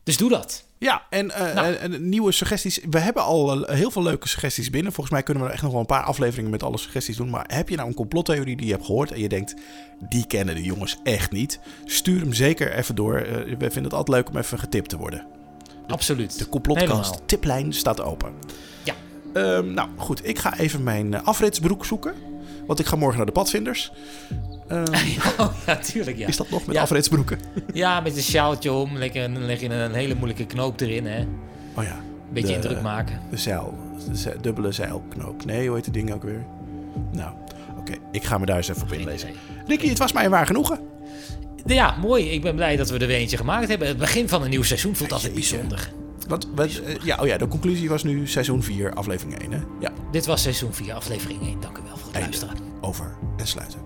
Dus 0.02 0.16
doe 0.16 0.28
dat. 0.30 0.64
Ja, 0.78 1.06
en, 1.10 1.30
eh, 1.30 1.54
Nou. 1.54 1.74
en- 1.74 2.08
nieuwe 2.08 2.32
suggesties. 2.32 2.80
We 2.90 2.98
hebben 2.98 3.22
al 3.22 3.66
eh, 3.66 3.76
heel 3.76 3.90
veel 3.90 4.02
leuke 4.02 4.28
suggesties 4.28 4.70
binnen. 4.70 4.92
Volgens 4.92 5.14
mij 5.14 5.24
kunnen 5.24 5.44
we 5.44 5.50
echt 5.50 5.62
nog 5.62 5.70
wel 5.70 5.80
een 5.80 5.86
paar 5.86 6.02
afleveringen 6.02 6.50
met 6.50 6.62
alle 6.62 6.78
suggesties 6.78 7.16
doen. 7.16 7.30
Maar 7.30 7.44
heb 7.48 7.68
je 7.68 7.76
nou 7.76 7.88
een 7.88 7.94
complottheorie 7.94 8.56
die 8.56 8.66
je 8.66 8.72
hebt 8.72 8.84
gehoord 8.84 9.12
en 9.12 9.20
je 9.20 9.28
denkt, 9.28 9.54
die 10.08 10.26
kennen 10.26 10.54
de 10.54 10.62
jongens 10.62 10.96
echt 11.02 11.30
niet? 11.32 11.60
Stuur 11.84 12.20
hem 12.20 12.32
zeker 12.32 12.72
even 12.72 12.94
door. 12.94 13.12
We 13.44 13.56
vinden 13.58 13.84
het 13.84 13.92
altijd 13.92 14.16
leuk 14.16 14.28
om 14.28 14.36
even 14.36 14.58
getipt 14.58 14.88
te 14.88 14.96
worden. 14.96 15.26
Absoluut. 15.88 16.38
De 16.38 16.48
complotcast 16.48 16.90
Helemaal. 16.92 17.20
tiplijn 17.26 17.72
staat 17.72 18.00
open. 18.02 18.32
Ja. 18.84 18.94
Ehm, 19.32 19.74
nou 19.74 19.88
goed, 19.96 20.28
ik 20.28 20.38
ga 20.38 20.58
even 20.58 20.82
mijn 20.82 21.14
eh, 21.14 21.22
afritsbroek 21.24 21.84
zoeken. 21.84 22.12
Want 22.66 22.78
ik 22.80 22.86
ga 22.86 22.96
morgen 22.96 23.16
naar 23.16 23.26
de 23.26 23.32
padvinders. 23.32 23.92
Ehm, 24.68 24.84
Oh, 25.40 25.52
ja, 25.66 25.76
tuurlijk. 25.76 26.16
Ja. 26.16 26.26
Is 26.26 26.36
dat 26.36 26.50
nog 26.50 26.66
met 26.66 26.74
Ja. 26.74 26.82
afritsbroeken? 26.82 27.38
Ja, 27.72 28.00
met 28.00 28.16
een 28.16 28.22
sjaaltje 28.22 28.72
om. 28.72 28.96
Lekker, 28.96 29.32
dan 29.32 29.44
leg 29.44 29.60
je 29.60 29.68
een 29.68 29.94
hele 29.94 30.14
moeilijke 30.14 30.46
knoop 30.46 30.80
erin. 30.80 31.06
Hè. 31.06 31.26
Oh 31.74 31.84
ja. 31.84 31.96
beetje 32.32 32.48
De- 32.48 32.54
indruk 32.54 32.82
maken. 32.82 33.20
De 33.30 33.36
zeil. 33.36 33.78
De 34.22 34.36
dubbele 34.40 34.72
zeilknoop. 34.72 35.44
Nee, 35.44 35.66
hoe 35.66 35.74
heet 35.76 35.84
die 35.84 35.92
ding 35.92 36.12
ook 36.12 36.22
weer? 36.22 36.44
Nou, 37.12 37.32
oké. 37.78 37.92
Ik 38.12 38.24
ga 38.24 38.38
me 38.38 38.46
daar 38.46 38.56
eens 38.56 38.68
even 38.68 38.82
op 38.82 38.92
inlezen. 38.92 39.28
Ricky, 39.66 39.88
het 39.88 39.98
was 39.98 40.12
mij 40.12 40.24
een 40.24 40.30
waar 40.30 40.46
genoegen. 40.46 40.78
Ja, 41.66 41.96
mooi. 42.00 42.30
Ik 42.30 42.42
ben 42.42 42.54
blij 42.54 42.76
dat 42.76 42.90
we 42.90 42.98
er 42.98 43.06
weer 43.06 43.16
eentje 43.16 43.36
gemaakt 43.36 43.68
hebben. 43.68 43.88
Het 43.88 43.98
begin 43.98 44.28
van 44.28 44.42
een 44.42 44.50
nieuw 44.50 44.62
seizoen 44.62 44.96
voelt 44.96 45.12
altijd 45.12 45.34
bijzonder. 45.34 45.90
Wat, 46.28 46.46
wat, 46.54 46.68
eh, 46.68 46.94
ja, 47.04 47.18
oh 47.20 47.26
ja, 47.26 47.36
de 47.38 47.48
conclusie 47.48 47.88
was 47.88 48.02
nu 48.04 48.26
seizoen 48.26 48.62
4, 48.62 48.92
aflevering 48.94 49.38
1. 49.40 49.52
Hè? 49.52 49.58
Ja, 49.80 49.92
Dit 50.12 50.26
was 50.26 50.42
seizoen 50.42 50.74
4, 50.74 50.92
aflevering 50.94 51.42
1. 51.42 51.60
Dank 51.60 51.78
u 51.78 51.80
wel 51.82 51.96
voor 51.96 52.06
het 52.12 52.14
einde. 52.22 52.38
luisteren. 52.38 52.56
Over 52.80 53.14
en 53.36 53.46
sluiten. 53.46 53.80